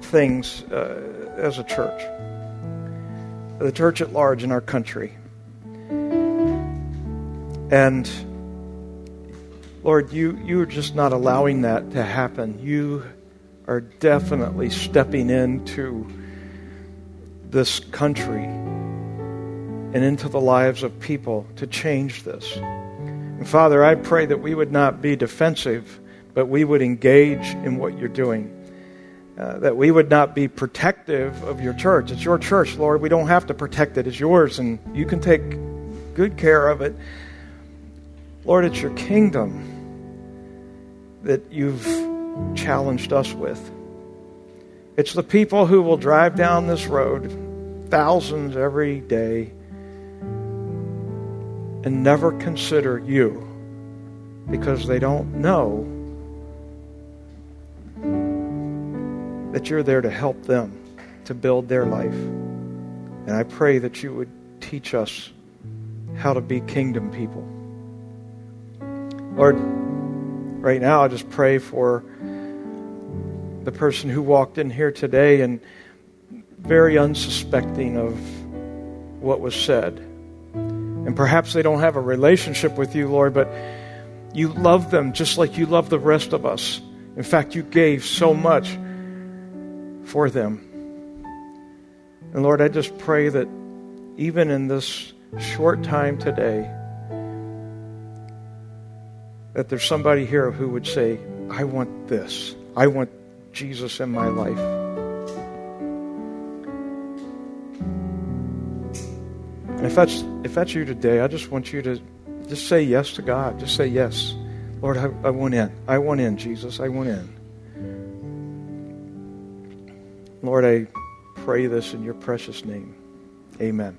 things 0.02 0.62
uh, 0.64 1.36
as 1.36 1.58
a 1.58 1.64
church, 1.64 2.02
the 3.60 3.70
church 3.72 4.00
at 4.00 4.12
large 4.12 4.42
in 4.42 4.50
our 4.50 4.60
country. 4.60 5.14
And 7.70 8.10
Lord, 9.84 10.12
you, 10.12 10.36
you 10.44 10.60
are 10.60 10.66
just 10.66 10.94
not 10.96 11.12
allowing 11.12 11.62
that 11.62 11.92
to 11.92 12.02
happen. 12.02 12.58
You 12.60 13.04
are 13.68 13.80
definitely 13.80 14.70
stepping 14.70 15.30
into 15.30 16.06
this 17.48 17.78
country 17.78 18.42
and 18.42 19.96
into 19.96 20.28
the 20.28 20.40
lives 20.40 20.82
of 20.82 20.98
people 21.00 21.46
to 21.56 21.66
change 21.66 22.24
this. 22.24 22.56
And 22.56 23.48
Father, 23.48 23.84
I 23.84 23.94
pray 23.94 24.26
that 24.26 24.38
we 24.38 24.54
would 24.54 24.72
not 24.72 25.00
be 25.00 25.14
defensive, 25.14 26.00
but 26.34 26.46
we 26.46 26.64
would 26.64 26.82
engage 26.82 27.46
in 27.64 27.78
what 27.78 27.96
you're 27.96 28.08
doing. 28.08 28.56
Uh, 29.38 29.58
that 29.60 29.76
we 29.76 29.90
would 29.90 30.10
not 30.10 30.34
be 30.34 30.48
protective 30.48 31.42
of 31.44 31.60
your 31.60 31.72
church. 31.72 32.10
It's 32.10 32.24
your 32.24 32.38
church, 32.38 32.76
Lord. 32.76 33.00
We 33.00 33.08
don't 33.08 33.28
have 33.28 33.46
to 33.46 33.54
protect 33.54 33.96
it. 33.96 34.06
It's 34.06 34.20
yours, 34.20 34.58
and 34.58 34.78
you 34.94 35.06
can 35.06 35.20
take 35.20 35.40
good 36.14 36.36
care 36.36 36.68
of 36.68 36.82
it. 36.82 36.94
Lord, 38.44 38.64
it's 38.64 38.80
your 38.80 38.94
kingdom 38.94 39.66
that 41.22 41.52
you've 41.52 41.84
challenged 42.54 43.12
us 43.12 43.32
with. 43.34 43.70
It's 44.96 45.12
the 45.12 45.22
people 45.22 45.66
who 45.66 45.82
will 45.82 45.98
drive 45.98 46.36
down 46.36 46.66
this 46.66 46.86
road, 46.86 47.30
thousands 47.90 48.56
every 48.56 49.00
day, 49.00 49.52
and 51.82 52.02
never 52.02 52.32
consider 52.32 52.98
you 52.98 53.46
because 54.50 54.86
they 54.86 54.98
don't 54.98 55.34
know 55.34 55.86
that 59.52 59.68
you're 59.68 59.82
there 59.82 60.00
to 60.00 60.10
help 60.10 60.42
them 60.44 60.72
to 61.24 61.34
build 61.34 61.68
their 61.68 61.84
life. 61.84 62.14
And 62.14 63.32
I 63.32 63.42
pray 63.42 63.78
that 63.78 64.02
you 64.02 64.14
would 64.14 64.30
teach 64.60 64.94
us 64.94 65.30
how 66.16 66.32
to 66.32 66.40
be 66.40 66.60
kingdom 66.62 67.10
people. 67.10 67.46
Lord, 69.36 69.56
right 70.62 70.80
now 70.80 71.04
I 71.04 71.08
just 71.08 71.28
pray 71.30 71.58
for 71.58 72.04
the 73.62 73.72
person 73.72 74.10
who 74.10 74.22
walked 74.22 74.58
in 74.58 74.70
here 74.70 74.90
today 74.90 75.42
and 75.42 75.60
very 76.58 76.98
unsuspecting 76.98 77.96
of 77.96 78.18
what 79.22 79.40
was 79.40 79.54
said. 79.54 79.98
And 80.54 81.14
perhaps 81.14 81.52
they 81.52 81.62
don't 81.62 81.80
have 81.80 81.96
a 81.96 82.00
relationship 82.00 82.76
with 82.76 82.94
you, 82.94 83.08
Lord, 83.08 83.32
but 83.32 83.48
you 84.34 84.48
love 84.48 84.90
them 84.90 85.12
just 85.12 85.38
like 85.38 85.56
you 85.56 85.66
love 85.66 85.90
the 85.90 85.98
rest 85.98 86.32
of 86.32 86.44
us. 86.44 86.80
In 87.16 87.22
fact, 87.22 87.54
you 87.54 87.62
gave 87.62 88.04
so 88.04 88.34
much 88.34 88.68
for 90.04 90.28
them. 90.28 90.66
And 92.32 92.42
Lord, 92.42 92.60
I 92.60 92.68
just 92.68 92.96
pray 92.98 93.28
that 93.28 93.48
even 94.16 94.50
in 94.50 94.68
this 94.68 95.12
short 95.38 95.82
time 95.82 96.18
today, 96.18 96.70
that 99.60 99.68
there's 99.68 99.84
somebody 99.84 100.24
here 100.24 100.50
who 100.50 100.70
would 100.70 100.86
say, 100.86 101.20
I 101.50 101.64
want 101.64 102.08
this. 102.08 102.56
I 102.78 102.86
want 102.86 103.10
Jesus 103.52 104.00
in 104.00 104.08
my 104.08 104.26
life. 104.28 104.58
And 109.76 109.84
if 109.84 109.94
that's 109.94 110.24
if 110.44 110.54
that's 110.54 110.72
you 110.72 110.86
today, 110.86 111.20
I 111.20 111.28
just 111.28 111.50
want 111.50 111.74
you 111.74 111.82
to 111.82 112.00
just 112.48 112.68
say 112.68 112.82
yes 112.82 113.12
to 113.12 113.22
God. 113.22 113.60
Just 113.60 113.76
say 113.76 113.86
yes. 113.86 114.34
Lord, 114.80 114.96
I, 114.96 115.12
I 115.24 115.28
want 115.28 115.52
in. 115.52 115.70
I 115.86 115.98
want 115.98 116.22
in, 116.22 116.38
Jesus. 116.38 116.80
I 116.80 116.88
want 116.88 117.10
in. 117.10 117.28
Lord, 120.42 120.64
I 120.64 120.86
pray 121.42 121.66
this 121.66 121.92
in 121.92 122.02
your 122.02 122.14
precious 122.14 122.64
name. 122.64 122.94
Amen. 123.60 123.98